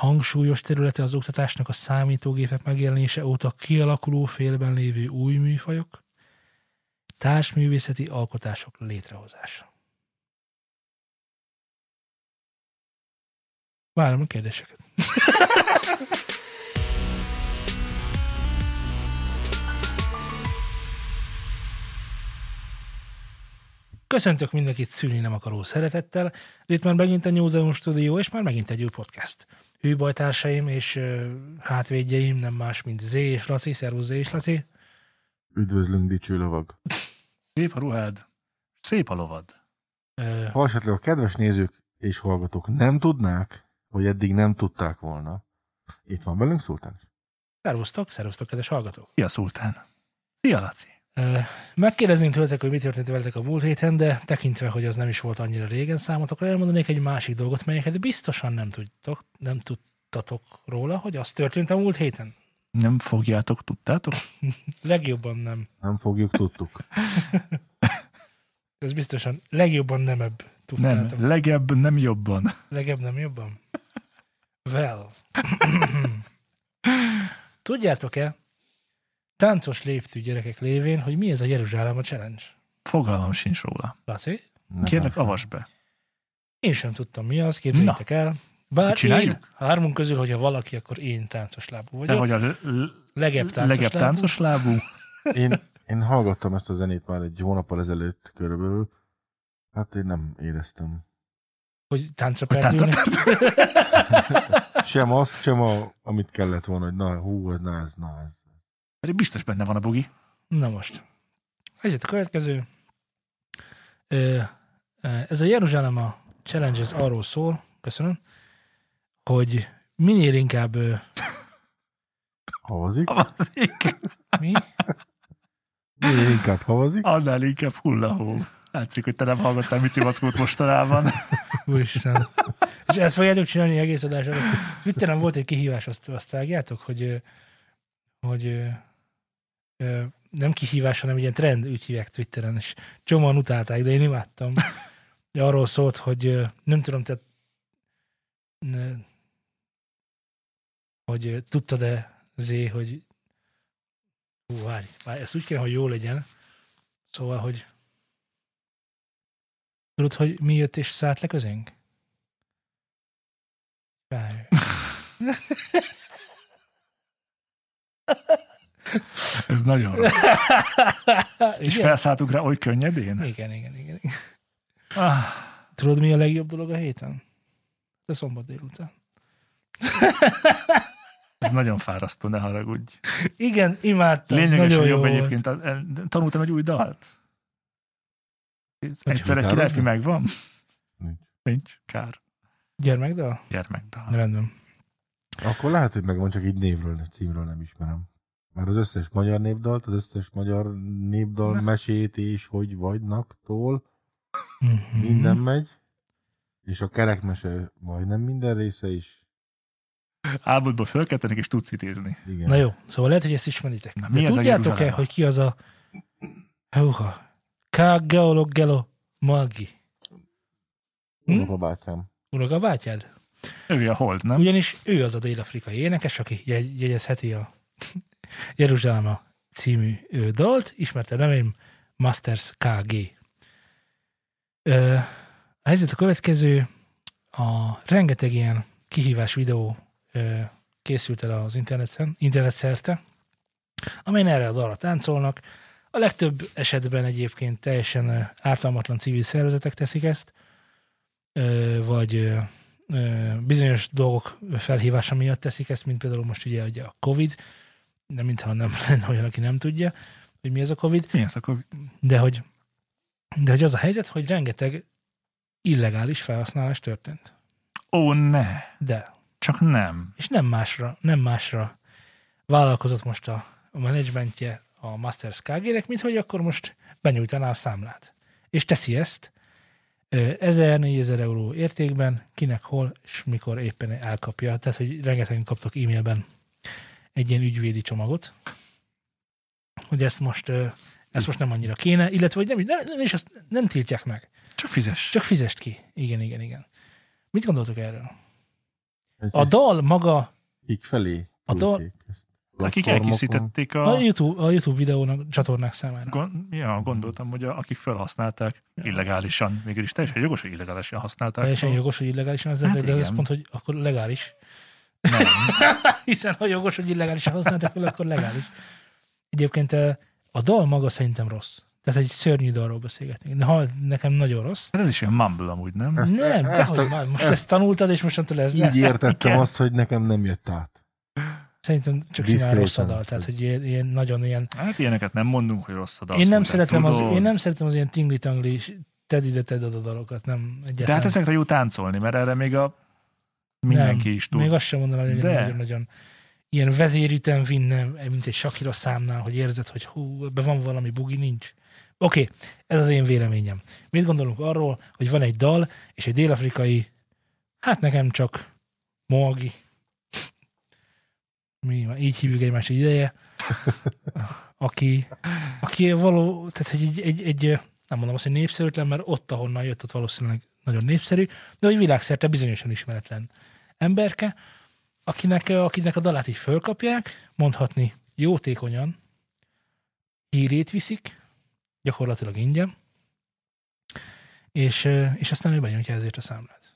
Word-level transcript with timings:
hangsúlyos 0.00 0.60
területe 0.60 1.02
az 1.02 1.14
oktatásnak 1.14 1.68
a 1.68 1.72
számítógépek 1.72 2.64
megjelenése 2.64 3.24
óta 3.24 3.50
kialakuló 3.50 4.24
félben 4.24 4.72
lévő 4.72 5.06
új 5.06 5.36
műfajok, 5.36 6.04
társművészeti 7.18 8.04
alkotások 8.04 8.74
létrehozása. 8.78 9.72
Várom 13.92 14.20
a 14.20 14.26
kérdéseket. 14.26 14.78
Köszöntök 24.06 24.52
mindenkit 24.52 24.90
szülni 24.90 25.18
nem 25.18 25.32
akaró 25.32 25.62
szeretettel. 25.62 26.32
Itt 26.66 26.84
már 26.84 26.94
megint 26.94 27.26
a 27.26 27.30
New 27.30 27.72
Studio, 27.72 28.18
és 28.18 28.30
már 28.30 28.42
megint 28.42 28.70
egy 28.70 28.82
új 28.82 28.88
podcast. 28.88 29.46
Hűbajtársaim 29.80 30.68
és 30.68 31.00
hátvédjeim 31.58 32.36
nem 32.36 32.54
más, 32.54 32.82
mint 32.82 33.00
Z 33.00 33.14
és 33.14 33.46
Laci. 33.46 33.72
Szervusz 33.72 34.06
Z 34.06 34.10
és 34.10 34.30
Laci. 34.30 34.64
Üdvözlünk, 35.54 36.08
dicső 36.08 36.36
lovag. 36.38 36.78
Szép 37.54 37.74
a 37.74 37.78
ruhád, 37.78 38.26
szép 38.80 39.08
a 39.08 39.14
lovad. 39.14 39.44
Uh, 40.16 40.50
Ha 40.50 40.64
esetleg 40.64 40.94
a 40.94 40.98
kedves 40.98 41.34
nézők 41.34 41.82
és 41.98 42.18
hallgatók 42.18 42.68
nem 42.68 42.98
tudnák, 42.98 43.68
vagy 43.88 44.06
eddig 44.06 44.34
nem 44.34 44.54
tudták 44.54 44.98
volna, 44.98 45.44
itt 46.04 46.22
van 46.22 46.38
velünk 46.38 46.60
Szultán. 46.60 46.94
is. 46.96 47.08
szervusztok, 47.62 48.10
szervusztok, 48.10 48.46
kedves 48.46 48.68
hallgatók. 48.68 49.10
Szia, 49.14 49.28
Szultán. 49.28 49.76
Szia, 50.40 50.60
Laci. 50.60 50.88
Megkérdezném 51.74 52.30
tőletek, 52.30 52.60
hogy 52.60 52.70
mi 52.70 52.78
történt 52.78 53.08
veletek 53.08 53.36
a 53.36 53.42
múlt 53.42 53.62
héten, 53.62 53.96
de 53.96 54.20
tekintve, 54.24 54.68
hogy 54.68 54.84
az 54.84 54.96
nem 54.96 55.08
is 55.08 55.20
volt 55.20 55.38
annyira 55.38 55.66
régen 55.66 55.96
számotokra, 55.96 56.46
elmondanék 56.46 56.88
egy 56.88 57.00
másik 57.00 57.34
dolgot, 57.34 57.64
melyeket 57.64 58.00
biztosan 58.00 58.52
nem 58.52 58.70
tudtok, 58.70 59.24
nem 59.38 59.58
tudtatok 59.58 60.42
róla, 60.64 60.96
hogy 60.96 61.16
az 61.16 61.32
történt 61.32 61.70
a 61.70 61.76
múlt 61.76 61.96
héten. 61.96 62.34
Nem 62.70 62.98
fogjátok, 62.98 63.64
tudtátok? 63.64 64.14
Legjobban 64.82 65.36
nem. 65.36 65.68
Nem 65.80 65.98
fogjuk, 65.98 66.30
tudtuk. 66.30 66.84
Ez 68.78 68.92
biztosan 68.92 69.40
legjobban 69.50 70.00
nem 70.00 70.20
ebb 70.20 70.44
tudtátok. 70.64 71.18
Nem, 71.18 71.28
legebb, 71.28 71.76
nem 71.76 71.98
jobban. 71.98 72.52
Legebb 72.68 72.98
nem 72.98 73.18
jobban? 73.18 73.60
Well. 74.72 75.10
Tudjátok-e, 77.62 78.36
táncos 79.40 79.82
léptű 79.84 80.20
gyerekek 80.20 80.58
lévén, 80.58 81.00
hogy 81.00 81.16
mi 81.18 81.30
ez 81.30 81.40
a 81.40 81.44
Jeruzsálem 81.44 81.96
a 81.96 82.00
challenge? 82.00 82.42
Fogalmam 82.82 83.32
sincs 83.32 83.62
róla. 83.62 83.96
Laci? 84.04 84.40
Nem 84.66 84.84
Kérlek, 84.84 85.16
avasd 85.16 85.48
be. 85.48 85.68
Én 86.60 86.72
sem 86.72 86.92
tudtam 86.92 87.26
mi 87.26 87.40
az, 87.40 87.58
képzeljétek 87.58 88.10
el. 88.10 88.32
Bár 88.68 88.92
Csináljuk? 88.94 89.32
én, 89.34 89.38
hármunk 89.56 89.94
közül, 89.94 90.16
hogyha 90.16 90.38
valaki, 90.38 90.76
akkor 90.76 90.98
én 90.98 91.26
táncos 91.28 91.68
lábú 91.68 92.04
De 92.04 92.14
vagyok. 92.14 92.18
hogy 92.18 92.30
a 92.30 92.36
l- 92.48 92.58
l- 92.62 92.92
legebb 93.14 93.50
táncos 93.50 93.76
legebb 93.76 93.92
lábú. 93.92 94.04
táncos 94.04 94.38
lábú? 94.38 94.70
Én, 95.32 95.60
én 95.86 96.02
hallgattam 96.02 96.54
ezt 96.54 96.70
a 96.70 96.74
zenét 96.74 97.06
már 97.06 97.20
egy 97.22 97.38
hónappal 97.42 97.80
ezelőtt 97.80 98.32
körülbelül. 98.34 98.90
Hát 99.72 99.94
én 99.94 100.04
nem 100.04 100.34
éreztem. 100.40 101.04
Hogy 101.88 102.08
táncra 102.14 102.46
perdülni. 102.46 102.92
Sem 104.84 105.12
azt, 105.12 105.42
sem 105.42 105.60
a, 105.60 105.92
amit 106.02 106.30
kellett 106.30 106.64
volna, 106.64 106.84
hogy 106.84 106.94
na, 106.94 107.16
hú, 107.18 107.52
ez, 107.52 107.60
na, 107.60 107.80
ez, 107.80 107.92
na, 107.96 108.22
ez. 108.26 108.32
Pedig 109.00 109.14
biztos 109.14 109.42
benne 109.42 109.64
van 109.64 109.76
a 109.76 109.80
bugi. 109.80 110.08
Na 110.48 110.68
most. 110.68 111.02
Ez 111.80 111.92
itt 111.92 112.02
a 112.04 112.08
következő. 112.08 112.66
Ö, 114.08 114.38
Ez 115.28 115.40
a 115.40 115.44
Jeruzsálem 115.44 115.96
a 115.96 116.16
challenge 116.42 116.80
ez 116.80 116.92
arról 116.92 117.22
szól, 117.22 117.62
köszönöm, 117.80 118.18
hogy 119.30 119.68
minél 119.94 120.34
inkább 120.34 120.74
ö, 120.74 120.94
Havazik? 122.68 123.08
Avazik. 123.10 123.96
mi? 124.40 124.52
Minél 125.98 126.30
inkább 126.30 126.60
havazik. 126.60 127.04
Annál 127.06 127.42
inkább 127.42 127.72
hullahó. 127.72 128.36
Látszik, 128.70 129.04
hogy 129.04 129.16
te 129.16 129.24
nem 129.24 129.38
hallgattál 129.38 129.80
Mici 129.80 130.00
Mackót 130.02 130.36
mostanában. 130.36 131.06
Úristen. 131.66 132.28
És 132.86 132.96
ezt 132.96 133.14
fogjátok 133.14 133.44
csinálni 133.44 133.78
egész 133.78 134.02
adás 134.02 134.26
alatt. 134.26 134.40
Twitteren 134.82 135.18
volt 135.20 135.36
egy 135.36 135.44
kihívás, 135.44 135.86
azt, 135.86 136.08
azt 136.08 136.30
vágjátok, 136.30 136.80
hogy, 136.80 137.22
hogy 138.20 138.66
nem 140.30 140.52
kihívás, 140.52 141.00
hanem 141.00 141.14
egy 141.16 141.20
ilyen 141.20 141.34
trend, 141.34 141.66
úgy 141.66 141.84
hívják 141.84 142.08
Twitteren, 142.08 142.56
és 142.56 142.74
csomóan 143.04 143.36
utálták, 143.36 143.82
de 143.82 143.90
én 143.90 144.02
imádtam. 144.02 144.54
Arról 145.32 145.66
szólt, 145.66 145.96
hogy 145.96 146.40
nem 146.64 146.82
tudom, 146.82 147.02
te 147.02 147.20
ö, 148.58 148.92
hogy 151.04 151.44
tudtad-e 151.48 152.18
Zé, 152.36 152.66
hogy 152.66 153.02
hú, 154.46 154.62
várj, 154.62 154.86
várj, 155.04 155.20
ezt 155.20 155.34
úgy 155.34 155.44
kéne, 155.44 155.60
hogy 155.60 155.72
jó 155.72 155.88
legyen. 155.88 156.26
Szóval, 157.10 157.38
hogy 157.38 157.64
tudod, 159.94 160.12
hogy 160.12 160.40
mi 160.40 160.54
jött 160.54 160.76
és 160.76 160.90
szállt 160.90 161.20
le 161.20 161.26
közénk? 161.26 161.72
Várj. 164.08 164.38
Ez 169.48 169.62
nagyon 169.62 169.94
rossz. 169.96 170.12
És 171.58 171.74
igen? 171.74 171.86
felszálltunk 171.86 172.30
rá 172.30 172.40
oly 172.40 172.58
könnyedén? 172.58 173.22
igen, 173.22 173.52
igen, 173.52 173.74
igen, 173.74 173.96
igen. 173.96 174.12
Ah, 174.96 175.24
Tudod, 175.74 176.00
mi 176.00 176.12
a 176.12 176.16
legjobb 176.16 176.48
dolog 176.48 176.70
a 176.70 176.76
héten? 176.76 177.22
De 178.04 178.14
szombat 178.14 178.46
délután. 178.46 178.90
ez 181.38 181.50
nagyon 181.50 181.78
fárasztó, 181.78 182.28
ne 182.28 182.38
haragudj. 182.38 182.98
Igen, 183.36 183.78
imádtam. 183.80 184.38
Lényegesen 184.38 184.66
nagyon 184.68 184.86
jobb 184.86 185.04
jó 185.04 185.10
volt. 185.10 185.12
egyébként. 185.12 185.46
E- 185.46 185.82
Tanultam 186.08 186.40
egy 186.40 186.50
új 186.50 186.62
dalt. 186.62 187.06
Egyszerre 188.78 189.14
gitározni? 189.14 189.48
királyfi 189.48 189.80
megvan? 189.80 190.24
Nincs. 190.96 191.18
Nincs. 191.42 191.80
Kár. 191.86 192.20
Gyermekdal? 192.76 193.40
Gyermekdal. 193.48 194.06
Rendben. 194.10 194.52
Akkor 195.44 195.70
lehet, 195.70 195.92
hogy 195.92 196.04
megvan, 196.04 196.30
csak 196.30 196.44
így 196.44 196.58
névről, 196.58 197.06
címről 197.12 197.44
nem 197.44 197.60
ismerem. 197.60 198.02
Már 198.52 198.68
az 198.68 198.76
összes 198.76 199.08
magyar 199.08 199.40
népdalt, 199.40 199.86
az 199.86 199.92
összes 199.92 200.30
magyar 200.32 200.74
népdal 201.08 201.54
Na. 201.54 201.60
mesét 201.60 202.16
és 202.16 202.46
hogy 202.46 202.76
vagynak-tól 202.76 203.84
Mhm. 204.58 204.98
minden 205.00 205.36
megy. 205.36 205.68
És 206.64 206.80
a 206.80 206.88
kerekmese 206.88 207.72
majdnem 207.80 208.20
minden 208.20 208.54
része 208.54 208.88
is. 208.88 209.24
Álmodból 210.42 210.86
fölkeltenek 210.86 211.36
és 211.36 211.46
tudsz 211.46 211.72
idézni. 211.72 212.16
Igen. 212.26 212.48
Na 212.48 212.54
jó, 212.54 212.68
szóval 212.84 213.08
lehet, 213.08 213.24
hogy 213.24 213.32
ezt 213.32 213.46
ismeritek. 213.46 213.94
Na, 213.94 214.08
De 214.08 214.20
mi 214.20 214.26
a 214.26 214.30
tudjátok-e, 214.30 214.90
hogy 214.90 215.08
ki 215.08 215.24
az 215.24 215.38
a 215.38 215.56
Húha. 216.70 217.28
Kágeologelo 217.70 218.84
Magi. 219.18 219.68
Hm? 221.24 221.32
Hm? 221.40 221.54
bátyám. 221.58 222.04
Unoka 222.30 222.58
bátyád? 222.58 223.12
Ő 223.68 223.88
a 223.88 223.94
hold, 223.94 224.24
nem? 224.24 224.40
Ugyanis 224.40 224.76
ő 224.84 225.04
az 225.04 225.14
a 225.14 225.18
dél-afrikai 225.18 225.76
énekes, 225.76 226.18
aki 226.18 226.40
jegy- 226.44 226.80
jegyezheti 226.80 227.32
a 227.32 227.52
Jeruzsálem 228.54 229.18
című 229.52 229.94
ö, 230.08 230.30
dalt, 230.30 230.72
ismerte 230.76 231.16
nevém 231.16 231.54
Masters 231.96 232.52
KG. 232.58 233.18
A 235.62 235.68
helyzet 235.68 235.90
a 235.90 235.96
következő, 235.96 236.68
a 237.30 237.78
rengeteg 237.86 238.32
ilyen 238.32 238.64
kihívás 238.88 239.34
videó 239.34 239.76
készült 240.82 241.22
el 241.22 241.30
az 241.30 241.54
interneten, 241.54 242.16
internet 242.18 242.52
szerte, 242.52 243.02
amelyen 244.02 244.26
erre 244.26 244.48
a 244.48 244.52
dalra 244.52 244.76
táncolnak. 244.76 245.40
A 245.90 245.98
legtöbb 245.98 246.50
esetben 246.54 247.04
egyébként 247.04 247.60
teljesen 247.60 248.30
ártalmatlan 248.40 248.98
civil 248.98 249.22
szervezetek 249.22 249.74
teszik 249.74 250.04
ezt, 250.04 250.32
vagy 251.84 252.32
bizonyos 253.40 253.88
dolgok 253.90 254.38
felhívása 254.58 255.14
miatt 255.14 255.40
teszik 255.40 255.68
ezt, 255.68 255.86
mint 255.86 255.98
például 255.98 256.24
most 256.24 256.46
ugye, 256.46 256.64
ugye 256.64 256.82
a 256.82 256.96
Covid, 256.98 257.34
de 258.10 258.22
mintha 258.22 258.52
nem 258.52 258.70
lenne 258.88 259.08
olyan, 259.08 259.24
aki 259.24 259.40
nem 259.40 259.56
tudja, 259.56 259.92
hogy 260.40 260.52
mi 260.52 260.60
ez 260.60 260.70
a 260.70 260.74
Covid, 260.74 261.08
Mi 261.12 261.20
ez 261.20 261.36
akkor? 261.36 261.64
de 262.00 262.18
hogy, 262.18 262.42
de 263.42 263.50
hogy 263.50 263.62
az 263.62 263.74
a 263.74 263.78
helyzet, 263.78 264.06
hogy 264.06 264.26
rengeteg 264.26 264.84
illegális 265.62 266.22
felhasználás 266.22 266.78
történt. 266.80 267.32
Ó, 267.92 268.12
ne. 268.12 268.62
De, 268.78 269.14
Csak 269.38 269.60
nem. 269.60 270.12
és 270.16 270.26
nem 270.28 270.44
másra, 270.44 270.96
nem 271.00 271.18
másra 271.18 271.78
vállalkozott 272.46 273.04
most 273.04 273.28
a, 273.28 273.44
a 273.70 273.78
menedzsmentje 273.78 274.64
a 274.80 274.96
Masters 274.96 275.40
KG-nek, 275.40 275.86
mint 275.86 276.00
hogy 276.00 276.16
akkor 276.16 276.40
most 276.40 276.76
benyújtaná 277.00 277.48
a 277.48 277.54
számlát. 277.54 278.14
És 278.50 278.64
teszi 278.64 278.96
ezt 278.96 279.32
1000-4000 280.10 281.18
euró 281.20 281.54
értékben, 281.54 282.22
kinek 282.34 282.62
hol 282.62 282.92
és 283.04 283.24
mikor 283.24 283.58
éppen 283.60 283.92
elkapja. 283.92 284.56
Tehát, 284.56 284.78
hogy 284.78 285.04
rengetegen 285.04 285.44
kaptok 285.44 285.76
e-mailben 285.76 286.24
egy 287.12 287.30
ilyen 287.30 287.42
ügyvédi 287.42 287.80
csomagot, 287.80 288.32
hogy 289.88 290.02
ezt 290.02 290.20
most, 290.20 290.48
ezt 291.10 291.26
most 291.26 291.38
nem 291.38 291.52
annyira 291.52 291.72
kéne, 291.72 292.10
illetve 292.10 292.40
hogy 292.40 292.48
nem, 292.48 292.64
nem, 292.66 292.84
nem, 292.86 293.00
és 293.00 293.12
azt 293.12 293.44
nem 293.48 293.66
tiltják 293.66 294.04
meg. 294.04 294.28
Csak 294.54 294.70
fizes. 294.70 295.10
Csak 295.10 295.22
fizest 295.22 295.58
ki. 295.58 295.76
Igen, 295.94 296.20
igen, 296.20 296.40
igen. 296.40 296.66
Mit 297.30 297.44
gondoltok 297.44 297.78
erről? 297.78 298.10
A 299.30 299.44
dal 299.44 299.80
maga, 299.80 300.34
Kik 300.66 300.84
felé? 300.84 301.28
A 301.44 301.54
dal- 301.54 301.92
ezt? 302.08 302.28
Akik 302.56 302.86
elkészítették 302.86 303.74
a 303.74 303.94
a... 303.94 303.98
YouTube, 303.98 304.42
a 304.42 304.50
YouTube 304.50 304.76
videónak, 304.76 305.28
csatornák 305.28 305.72
számára. 305.72 306.10
Gon, 306.10 306.48
ja, 306.50 306.80
gondoltam, 306.84 307.30
hogy 307.30 307.44
a, 307.44 307.58
akik 307.58 307.76
felhasználták 307.76 308.62
illegálisan, 308.82 309.62
mégis 309.64 309.92
teljesen 309.92 310.22
jogos, 310.22 310.40
hogy 310.40 310.52
illegálisan 310.52 311.00
használták. 311.00 311.42
Teljesen 311.42 311.70
jogos, 311.70 311.98
hogy 311.98 312.06
illegálisan 312.06 312.52
az 312.52 312.62
Hát 312.62 312.84
de 312.84 312.94
ez 312.94 313.14
pont, 313.14 313.28
hogy 313.28 313.46
akkor 313.50 313.74
legális. 313.74 314.34
Nem. 315.00 315.22
Hiszen 316.04 316.34
ha 316.38 316.46
jogos, 316.46 316.76
hogy 316.76 316.90
illegálisan 316.90 317.32
használtak 317.32 317.72
fel, 317.72 317.86
akkor 317.86 318.06
legális. 318.06 318.44
Egyébként 319.30 319.72
a 320.32 320.40
dal 320.42 320.66
maga 320.66 320.88
szerintem 320.88 321.28
rossz. 321.28 321.58
Tehát 321.84 322.00
egy 322.00 322.06
szörnyű 322.06 322.50
dalról 322.52 322.78
beszélgetünk. 322.78 323.42
Ha 323.42 323.62
nekem 323.82 324.12
nagyon 324.12 324.42
rossz. 324.42 324.68
Hát 324.72 324.82
ez 324.82 324.88
is 324.88 325.00
ilyen 325.00 325.12
mumble 325.14 325.50
amúgy, 325.50 325.74
nem? 325.74 325.98
Ezt- 325.98 326.12
nem, 326.16 326.44
ezt 326.44 326.56
dehogy 326.56 326.78
a-. 326.78 327.04
Most 327.10 327.22
ezt- 327.22 327.32
ezt 327.32 327.46
tanultad, 327.48 327.90
és 327.90 328.02
mostantól 328.02 328.40
ez 328.40 328.54
Így 328.54 328.60
lesz. 328.60 328.76
értettem 328.76 329.30
Igen. 329.30 329.42
azt, 329.42 329.56
hogy 329.56 329.72
nekem 329.72 330.02
nem 330.02 330.24
jött 330.24 330.48
át. 330.48 330.70
Szerintem 331.60 332.02
csak 332.10 332.26
simán 332.26 332.54
rossz 332.54 332.78
a 332.78 332.84
dal. 332.84 333.04
Tehát, 333.04 333.24
hogy 333.24 333.40
ilyen, 333.40 333.64
ilyen 333.64 333.86
nagyon 333.86 334.24
ilyen... 334.24 334.48
Hát 334.56 334.78
ilyeneket 334.78 335.12
nem 335.12 335.26
mondunk, 335.26 335.64
hogy 335.64 335.74
rossz 335.74 335.96
a 336.00 336.04
dal. 336.04 336.20
Én 336.20 336.28
nem, 336.28 336.44
szeretem 336.44 336.84
az, 336.84 336.98
én 337.00 337.22
nem 337.22 337.36
szeretem 337.36 337.66
az 337.66 337.74
ilyen 337.74 337.90
tingli-tangli, 337.90 338.60
tedd 339.06 339.22
ide, 339.24 339.42
tedd 339.42 339.62
oda 339.62 339.78
dalokat. 339.80 340.24
Nem 340.26 340.38
egyáltalán. 340.56 340.86
De 340.86 340.92
hát 340.92 341.04
ezekre 341.04 341.32
jó 341.32 341.44
táncolni, 341.44 341.98
mert 341.98 342.14
erre 342.14 342.34
még 342.34 342.56
a 342.56 342.74
mindenki 343.60 344.08
nem, 344.08 344.16
is 344.16 344.28
tud. 344.28 344.40
Még 344.40 344.52
azt 344.52 344.66
sem 344.66 344.78
mondanám, 344.78 345.06
hogy 345.06 345.22
nagyon-nagyon 345.22 345.88
ilyen 346.48 346.70
vezérütem 346.70 347.42
vinne, 347.42 347.84
mint 347.84 348.26
egy 348.26 348.34
Shakira 348.34 348.72
számnál, 348.72 349.20
hogy 349.20 349.36
érzed, 349.36 349.68
hogy 349.68 349.84
hú, 349.84 350.24
ebben 350.24 350.44
van 350.44 350.58
valami 350.60 350.90
bugi, 350.90 351.16
nincs. 351.16 351.54
Oké, 351.98 352.20
okay, 352.20 352.34
ez 352.66 352.80
az 352.80 352.88
én 352.88 353.04
véleményem. 353.04 353.60
Mit 353.90 354.04
gondolunk 354.04 354.38
arról, 354.38 354.80
hogy 354.92 355.10
van 355.10 355.22
egy 355.22 355.36
dal, 355.36 355.68
és 355.94 356.06
egy 356.06 356.14
dél-afrikai, 356.14 356.86
hát 357.58 357.80
nekem 357.80 358.10
csak 358.10 358.54
Moagi, 359.06 359.52
mi 361.66 361.86
van, 361.86 361.96
így 361.96 362.16
hívjuk 362.16 362.40
egymást 362.40 362.70
egy 362.70 362.76
ideje, 362.76 363.12
aki, 364.56 365.06
aki 365.60 365.92
való, 365.92 366.48
tehát 366.48 366.72
hogy 366.72 366.82
egy, 366.82 367.00
egy, 367.00 367.22
egy, 367.22 367.42
nem 367.88 367.98
mondom 367.98 368.14
azt, 368.14 368.22
hogy 368.22 368.32
népszerűtlen, 368.32 368.86
mert 368.86 369.02
ott, 369.04 369.32
ahonnan 369.32 369.64
jött, 369.64 369.82
ott 369.82 369.90
valószínűleg 369.90 370.40
nagyon 370.64 370.84
népszerű, 370.84 371.26
de 371.58 371.66
hogy 371.66 371.78
világszerte 371.78 372.26
bizonyosan 372.26 372.70
ismeretlen 372.70 373.30
emberke, 373.80 374.34
akinek, 375.04 375.48
akinek 375.48 375.96
a 375.96 376.00
dalát 376.00 376.26
így 376.26 376.36
fölkapják, 376.36 377.30
mondhatni 377.34 377.94
jótékonyan, 378.14 378.98
hírét 380.28 380.70
viszik, 380.70 381.20
gyakorlatilag 381.82 382.36
ingyen, 382.36 382.76
és, 384.52 384.84
és 385.14 385.30
aztán 385.30 385.52
ő 385.52 385.60
benyújtja 385.60 385.94
ezért 385.94 386.16
a 386.16 386.20
számlát. 386.20 386.74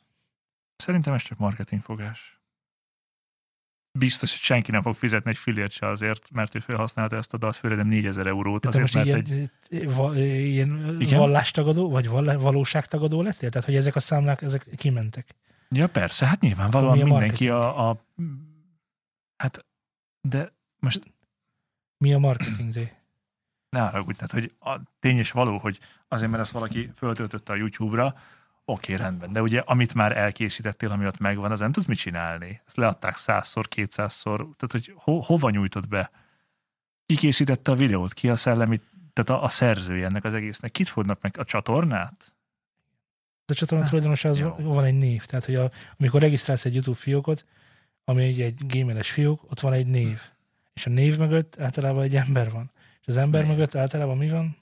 Szerintem 0.76 1.12
ez 1.12 1.22
csak 1.22 1.38
marketingfogás. 1.38 2.38
Biztos, 3.98 4.30
hogy 4.30 4.40
senki 4.40 4.70
nem 4.70 4.82
fog 4.82 4.94
fizetni 4.94 5.30
egy 5.30 5.36
fillért 5.36 5.72
se 5.72 5.88
azért, 5.88 6.30
mert 6.30 6.54
ő 6.54 6.58
felhasználta 6.58 7.16
ezt 7.16 7.34
a 7.34 7.38
dalt, 7.38 7.56
főleg 7.56 7.78
nem 7.78 7.86
4000 7.86 8.26
eurót. 8.26 8.60
Te 8.60 8.68
Azért, 8.68 8.92
mert 8.92 9.06
ilyen, 9.06 9.18
egy, 9.18 9.50
egy... 9.68 9.94
va, 9.94 10.16
ilyen 10.16 10.96
Igen? 11.00 11.18
vallástagadó, 11.18 11.90
vagy 11.90 12.08
vallá, 12.08 12.36
valóságtagadó 12.36 13.22
lettél? 13.22 13.50
Tehát, 13.50 13.66
hogy 13.66 13.76
ezek 13.76 13.96
a 13.96 14.00
számlák, 14.00 14.42
ezek 14.42 14.66
kimentek. 14.76 15.34
Ja 15.68 15.88
persze, 15.88 16.26
hát 16.26 16.40
nyilvánvalóan 16.40 17.00
a 17.00 17.04
mindenki 17.04 17.48
a, 17.48 17.88
a, 17.88 18.04
hát, 19.36 19.64
de 20.20 20.52
most 20.78 21.12
Mi 21.98 22.14
a 22.14 22.18
marketing, 22.18 22.72
Zé? 22.72 22.92
ne 23.74 23.80
haragudj, 23.80 24.16
tehát, 24.16 24.32
hogy 24.32 24.54
a 24.60 24.80
tény 25.00 25.18
és 25.18 25.30
való, 25.30 25.58
hogy 25.58 25.78
azért, 26.08 26.30
mert 26.30 26.42
ezt 26.42 26.52
valaki 26.52 26.90
föltöltötte 26.94 27.52
a 27.52 27.56
YouTube-ra, 27.56 28.14
oké, 28.64 28.94
rendben, 28.94 29.32
de 29.32 29.42
ugye 29.42 29.60
amit 29.60 29.94
már 29.94 30.16
elkészítettél, 30.16 30.90
ami 30.90 31.06
ott 31.06 31.18
megvan, 31.18 31.50
az 31.50 31.60
nem 31.60 31.72
tudsz 31.72 31.86
mit 31.86 31.98
csinálni. 31.98 32.62
Ezt 32.66 32.76
leadták 32.76 33.16
százszor, 33.16 33.68
kétszázszor, 33.68 34.36
tehát 34.36 34.70
hogy 34.70 34.92
ho, 34.96 35.20
hova 35.20 35.50
nyújtod 35.50 35.88
be? 35.88 36.10
Ki 37.06 37.14
készítette 37.14 37.72
a 37.72 37.74
videót? 37.74 38.12
Ki 38.12 38.28
a 38.28 38.36
szellemi, 38.36 38.80
tehát 39.12 39.42
a, 39.42 39.44
a 39.44 39.48
szerzője 39.48 40.06
ennek 40.06 40.24
az 40.24 40.34
egésznek? 40.34 40.70
Kit 40.70 40.88
fognak 40.88 41.20
meg? 41.20 41.38
A 41.38 41.44
csatornát? 41.44 42.33
A 43.46 43.54
csatorna 43.54 43.78
Hát, 43.82 43.88
tulajdonosa 43.92 44.28
az 44.28 44.38
jó. 44.38 44.54
van 44.56 44.84
egy 44.84 44.98
név. 44.98 45.24
Tehát, 45.26 45.44
hogy 45.44 45.54
a, 45.54 45.70
amikor 45.98 46.20
regisztrálsz 46.20 46.64
egy 46.64 46.74
YouTube 46.74 46.96
fiókot, 46.96 47.44
ami 48.04 48.22
egy, 48.22 48.40
egy 48.40 48.66
gameres 48.66 49.10
fiók, 49.10 49.42
ott 49.50 49.60
van 49.60 49.72
egy 49.72 49.86
név. 49.86 50.20
És 50.72 50.86
a 50.86 50.90
név 50.90 51.18
mögött 51.18 51.60
általában 51.60 52.02
egy 52.02 52.16
ember 52.16 52.50
van. 52.50 52.70
És 53.00 53.06
az 53.06 53.16
ember 53.16 53.40
Név. 53.42 53.50
mögött 53.50 53.74
általában 53.74 54.16
mi 54.16 54.28
van? 54.28 54.56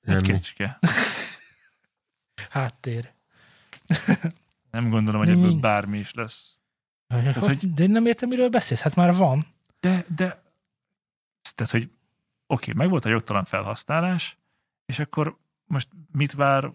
Egy 0.00 0.22
kicske. 0.22 0.78
Háttér. 2.50 3.12
Nem 4.70 4.88
gondolom, 4.90 5.20
hogy 5.20 5.30
ebből 5.30 5.54
bármi 5.54 5.98
is 5.98 6.14
lesz. 6.14 6.56
Hát, 7.08 7.36
hogy- 7.36 7.72
De 7.72 7.82
én 7.82 7.90
nem 7.90 8.06
értem, 8.06 8.28
miről 8.28 8.48
beszélsz. 8.48 8.80
Hát 8.80 8.94
már 8.94 9.14
van. 9.14 9.46
De, 9.80 10.04
de, 10.16 10.42
tehát, 11.54 11.72
hogy 11.72 11.90
oké, 12.46 12.72
meg 12.72 12.88
volt 12.88 13.04
a 13.04 13.08
jogtalan 13.08 13.44
felhasználás, 13.44 14.38
és 14.86 14.98
akkor 14.98 15.38
most 15.64 15.88
mit 16.12 16.32
vár 16.32 16.72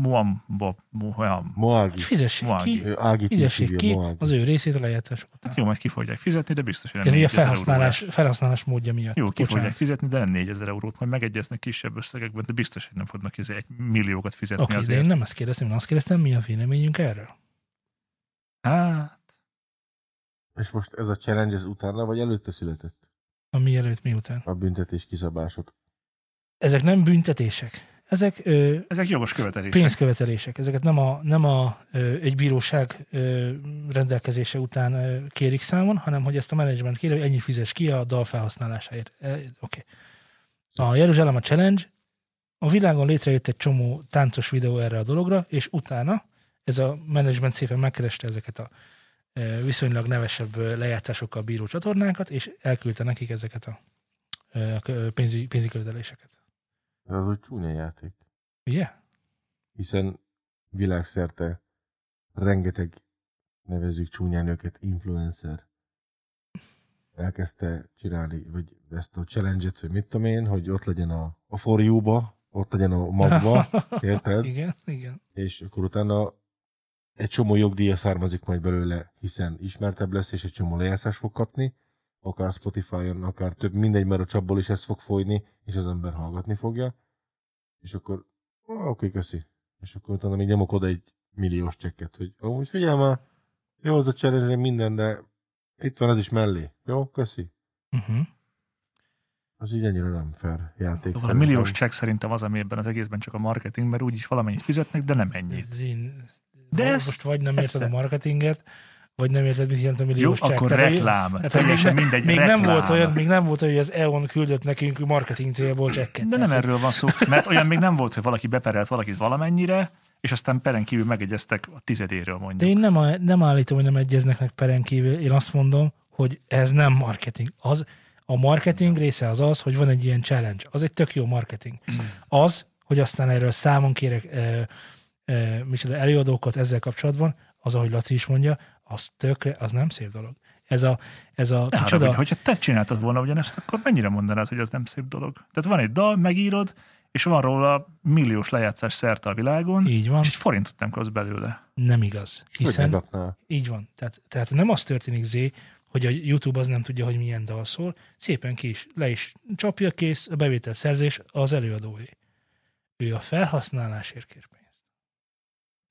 Muamba, 0.00 0.76
Muam? 0.90 1.52
Moagi. 1.54 2.00
Fizessék 2.00 2.48
Moagi. 2.48 2.80
ki. 2.80 2.86
Ő 2.86 2.98
Ágit 2.98 3.22
így 3.22 3.38
Fizessék 3.38 3.76
ki 3.76 3.98
az 4.18 4.30
ő 4.30 4.44
részét 4.44 4.74
a 4.74 4.80
lejátszás 4.80 5.22
után. 5.22 5.38
Hát 5.42 5.56
jó, 5.56 5.64
majd 5.64 5.78
ki 5.78 5.88
fogják 5.88 6.16
fizetni, 6.16 6.54
de 6.54 6.62
biztos, 6.62 6.92
hogy 6.92 7.00
nem 7.04 7.08
Ez 7.08 7.14
a 7.14 7.20
4000 7.20 7.38
euró 7.38 7.48
felhasználás, 7.48 8.04
felhasználás 8.10 8.64
módja 8.64 8.92
miatt. 8.92 9.16
Jó, 9.16 9.24
ki 9.24 9.30
Bocsánat. 9.30 9.52
fogják 9.52 9.72
fizetni, 9.72 10.08
de 10.08 10.18
nem 10.18 10.28
4000 10.28 10.68
eurót, 10.68 10.98
majd 10.98 11.10
megegyeznek 11.10 11.58
kisebb 11.58 11.96
összegekben, 11.96 12.44
de 12.46 12.52
biztos, 12.52 12.86
hogy 12.86 12.96
nem 12.96 13.06
fognak 13.06 13.38
izé 13.38 13.54
egy 13.54 13.64
milliókat 13.68 14.34
fizetni 14.34 14.64
Oké, 14.64 14.72
okay, 14.72 14.86
de 14.86 14.92
azért. 14.92 15.04
én 15.06 15.12
nem 15.12 15.22
ezt 15.22 15.34
kérdeztem, 15.34 15.68
én 15.68 15.74
azt 15.74 15.86
kérdeztem, 15.86 16.20
mi 16.20 16.34
a 16.34 16.40
véleményünk 16.40 16.98
erről? 16.98 17.28
Hát, 18.60 19.38
És 20.60 20.70
most 20.70 20.94
ez 20.94 21.08
a 21.08 21.16
challenge, 21.16 21.54
ez 21.56 21.64
utána 21.64 22.04
vagy 22.04 22.18
előtte 22.18 22.52
született? 22.52 23.08
A 23.50 23.58
mielőtt, 23.58 24.02
miután. 24.02 24.42
A 24.44 24.54
büntetés 24.54 25.06
kiszabások. 25.06 25.74
Ezek 26.58 26.82
nem 26.82 27.04
büntetések. 27.04 27.93
Ezek 28.14 28.40
ö, 28.42 28.76
ezek 28.88 29.08
jogos 29.08 29.32
követelések. 29.32 29.80
pénzkövetelések. 29.80 30.58
Ezeket 30.58 30.82
nem, 30.82 30.98
a, 30.98 31.20
nem 31.22 31.44
a, 31.44 31.78
ö, 31.92 32.14
egy 32.14 32.34
bíróság 32.34 33.06
ö, 33.10 33.50
rendelkezése 33.92 34.58
után 34.58 34.92
ö, 34.92 35.26
kérik 35.28 35.62
számon, 35.62 35.96
hanem 35.96 36.22
hogy 36.22 36.36
ezt 36.36 36.52
a 36.52 36.54
menedzsment 36.54 36.96
kéri, 36.96 37.12
hogy 37.12 37.22
ennyi 37.22 37.38
fizes 37.38 37.72
ki 37.72 37.90
a 37.90 38.04
dal 38.04 38.24
felhasználásáért. 38.24 39.12
E, 39.20 39.28
Oké. 39.60 39.84
Okay. 40.70 40.90
A 40.90 40.94
Jeruzsálem 40.94 41.36
a 41.36 41.40
Challenge, 41.40 41.82
a 42.58 42.68
világon 42.68 43.06
létrejött 43.06 43.48
egy 43.48 43.56
csomó 43.56 44.02
táncos 44.10 44.50
videó 44.50 44.78
erre 44.78 44.98
a 44.98 45.02
dologra, 45.02 45.46
és 45.48 45.68
utána 45.70 46.24
ez 46.64 46.78
a 46.78 46.98
menedzsment 47.06 47.54
szépen 47.54 47.78
megkereste 47.78 48.26
ezeket 48.26 48.58
a 48.58 48.70
ö, 49.32 49.64
viszonylag 49.64 50.06
nevesebb 50.06 50.56
lejátszásokkal 50.56 51.42
bíró 51.42 51.66
csatornákat, 51.66 52.30
és 52.30 52.50
elküldte 52.60 53.04
nekik 53.04 53.30
ezeket 53.30 53.64
a 53.64 53.80
pénzi, 55.14 55.46
pénzi 55.46 55.68
követeléseket. 55.68 56.33
Ez 57.04 57.16
az 57.16 57.26
úgy 57.26 57.40
csúnya 57.40 57.68
játék. 57.68 58.12
Ugye? 58.66 58.90
Hiszen 59.72 60.18
világszerte 60.68 61.60
rengeteg 62.32 63.02
nevezzük 63.62 64.08
csúnyán 64.08 64.46
őket 64.46 64.78
influencer 64.80 65.66
elkezdte 67.14 67.88
csinálni, 67.96 68.42
vagy 68.42 68.76
ezt 68.90 69.16
a 69.16 69.24
challenge-et, 69.24 69.78
hogy 69.78 69.90
mit 69.90 70.04
tudom 70.04 70.26
én, 70.26 70.46
hogy 70.46 70.70
ott 70.70 70.84
legyen 70.84 71.10
a, 71.10 71.36
a 71.46 71.56
for 71.56 71.80
you-ba, 71.80 72.38
ott 72.50 72.72
legyen 72.72 72.92
a 72.92 73.10
magba, 73.10 73.66
érted? 74.00 74.44
Igen, 74.44 74.74
igen. 74.84 75.20
És 75.32 75.60
akkor 75.60 75.84
utána 75.84 76.34
egy 77.14 77.28
csomó 77.28 77.54
jogdíja 77.54 77.96
származik 77.96 78.44
majd 78.44 78.60
belőle, 78.60 79.12
hiszen 79.20 79.56
ismertebb 79.60 80.12
lesz, 80.12 80.32
és 80.32 80.44
egy 80.44 80.52
csomó 80.52 80.76
lejátszást 80.76 81.18
fog 81.18 81.32
kapni, 81.32 81.74
akár 82.24 82.52
Spotify-on, 82.52 83.22
akár 83.22 83.52
több, 83.52 83.72
mindegy, 83.72 84.06
mert 84.06 84.20
a 84.20 84.24
csapból 84.26 84.58
is 84.58 84.68
ez 84.68 84.84
fog 84.84 85.00
folyni, 85.00 85.44
és 85.64 85.74
az 85.74 85.86
ember 85.86 86.12
hallgatni 86.12 86.54
fogja, 86.54 86.94
és 87.80 87.94
akkor, 87.94 88.24
oké, 88.66 89.10
köszi. 89.10 89.44
És 89.80 89.94
akkor 89.94 90.14
utána 90.14 90.36
még 90.36 90.46
nyomok 90.46 90.72
oda 90.72 90.86
egy 90.86 91.02
milliós 91.30 91.76
csekket, 91.76 92.16
hogy 92.16 92.34
amúgy 92.38 92.68
figyelj 92.68 92.98
már, 92.98 93.20
jó 93.82 93.96
az 93.96 94.06
a 94.06 94.12
challenge 94.12 94.56
minden, 94.56 94.94
de 94.94 95.18
itt 95.78 95.98
van 95.98 96.10
ez 96.10 96.18
is 96.18 96.28
mellé. 96.28 96.70
Jó, 96.84 97.06
köszi. 97.06 97.50
Uh-huh. 97.90 98.26
Az 99.56 99.72
így 99.72 99.84
ennyire 99.84 100.08
nem 100.08 100.32
fair 100.32 100.72
játék. 100.78 101.14
Szóval 101.14 101.30
a 101.30 101.34
milliós 101.34 101.70
csekk 101.70 101.90
szerintem 101.90 102.30
az, 102.30 102.42
ami 102.42 102.58
ebben 102.58 102.78
az 102.78 102.86
egészben 102.86 103.18
csak 103.18 103.34
a 103.34 103.38
marketing, 103.38 103.88
mert 103.90 104.02
úgyis 104.02 104.26
valamennyit 104.26 104.62
fizetnek, 104.62 105.02
de 105.02 105.14
nem 105.14 105.30
ennyit. 105.32 105.60
Ez 105.70 105.80
én, 105.80 106.24
De 106.70 106.84
ez- 106.84 107.06
most 107.06 107.22
vagy 107.22 107.40
nem 107.40 107.56
érted 107.56 107.80
persze. 107.80 107.86
a 107.86 107.96
marketinget, 108.00 108.64
vagy 109.16 109.30
nem 109.30 109.44
érted, 109.44 109.68
mit 109.68 109.80
jelent 109.80 110.00
a 110.00 110.04
Jó, 110.04 110.08
milliós 110.10 110.40
csekk. 110.40 110.50
akkor 110.50 110.68
Tehát, 110.68 110.84
reklám. 110.84 111.30
tehát, 111.32 111.50
Teljesen 111.52 111.94
még, 111.94 112.02
mindegy, 112.02 112.24
még 112.24 112.36
reklám. 112.36 112.60
nem 112.60 112.70
volt 112.72 112.88
olyan, 112.88 113.12
még 113.12 113.26
nem 113.26 113.44
volt 113.44 113.62
olyan, 113.62 113.74
hogy 113.74 113.82
az 113.82 113.92
EON 113.92 114.26
küldött 114.26 114.64
nekünk 114.64 114.98
marketing 114.98 115.54
célból 115.54 115.90
csekket. 115.90 116.28
De 116.28 116.36
nem 116.36 116.48
Tehát, 116.48 116.64
erről 116.64 116.78
van 116.78 116.90
szó, 116.90 117.08
mert 117.28 117.46
olyan 117.46 117.66
még 117.66 117.78
nem 117.78 117.96
volt, 117.96 118.14
hogy 118.14 118.22
valaki 118.22 118.46
beperelt 118.46 118.88
valakit 118.88 119.16
valamennyire, 119.16 119.90
és 120.20 120.32
aztán 120.32 120.60
peren 120.60 120.84
kívül 120.84 121.04
megegyeztek 121.04 121.68
a 121.74 121.80
tizedéről 121.80 122.36
De 122.38 122.44
mondjuk. 122.44 122.70
én 122.70 122.78
nem, 122.78 123.22
nem 123.22 123.42
állítom, 123.42 123.76
hogy 123.76 123.86
nem 123.86 123.96
egyeznek 123.96 124.40
meg 124.40 124.50
peren 124.50 124.82
kívül. 124.82 125.18
Én 125.18 125.30
azt 125.30 125.52
mondom, 125.52 125.92
hogy 126.10 126.40
ez 126.48 126.70
nem 126.70 126.92
marketing. 126.92 127.48
Az, 127.58 127.84
a 128.26 128.36
marketing 128.36 128.96
része 128.96 129.28
az 129.28 129.40
az, 129.40 129.60
hogy 129.60 129.76
van 129.76 129.88
egy 129.88 130.04
ilyen 130.04 130.22
challenge. 130.22 130.64
Az 130.70 130.82
egy 130.82 130.92
tök 130.92 131.14
jó 131.14 131.26
marketing. 131.26 131.74
Az, 132.28 132.66
hogy 132.84 132.98
aztán 132.98 133.30
erről 133.30 133.50
számon 133.50 133.92
kérek 133.92 134.24
e, 134.24 134.68
e, 135.24 135.64
micsoda 135.64 135.96
előadókat 135.96 136.56
ezzel 136.56 136.78
kapcsolatban, 136.78 137.34
az, 137.58 137.74
ahogy 137.74 137.90
Laci 137.90 138.14
is 138.14 138.26
mondja, 138.26 138.58
az 138.84 139.10
tökre, 139.16 139.56
az 139.58 139.72
nem 139.72 139.88
szép 139.88 140.10
dolog. 140.10 140.36
Ez 140.64 140.82
a, 140.82 140.98
ez 141.34 141.50
a 141.50 141.60
Ne 141.60 141.68
kicsoda, 141.68 141.84
haragudj, 141.86 142.16
hogyha 142.16 142.36
te 142.42 142.54
csináltad 142.54 143.00
volna 143.00 143.20
ugyanezt, 143.20 143.58
akkor 143.58 143.80
mennyire 143.82 144.08
mondanád, 144.08 144.48
hogy 144.48 144.58
az 144.58 144.70
nem 144.70 144.84
szép 144.84 145.04
dolog? 145.04 145.32
Tehát 145.34 145.70
van 145.70 145.78
egy 145.78 145.92
dal, 145.92 146.16
megírod, 146.16 146.74
és 147.10 147.22
van 147.22 147.40
róla 147.40 147.86
milliós 148.02 148.48
lejátszás 148.48 148.92
szerte 148.92 149.30
a 149.30 149.34
világon, 149.34 149.86
így 149.86 150.08
van, 150.08 150.20
és 150.20 150.28
egy 150.28 150.34
forintot 150.34 150.78
nem 150.78 150.90
kapsz 150.90 151.08
belőle. 151.08 151.68
nem 151.74 152.02
igaz. 152.02 152.44
Hiszen? 152.58 153.04
Így 153.46 153.68
van. 153.68 153.88
Tehát, 153.94 154.22
tehát 154.28 154.50
nem 154.50 154.70
az 154.70 154.82
történik 154.82 155.22
zé, 155.22 155.52
hogy 155.86 156.06
a 156.06 156.10
YouTube 156.10 156.58
az 156.58 156.66
nem 156.66 156.82
tudja, 156.82 157.04
hogy 157.04 157.16
milyen 157.16 157.44
dal 157.44 157.64
szól, 157.64 157.94
szépen 158.16 158.54
ki 158.54 158.68
is, 158.68 158.86
le 158.94 159.10
is 159.10 159.32
csapja 159.56 159.90
kész, 159.90 160.28
a 160.30 160.34
bevételszerzés 160.36 161.20
az 161.26 161.52
előadóé. 161.52 162.08
Ő 162.96 163.14
a 163.14 163.20
felhasználásért 163.20 164.26
kér 164.26 164.46
pénzt. 164.46 164.63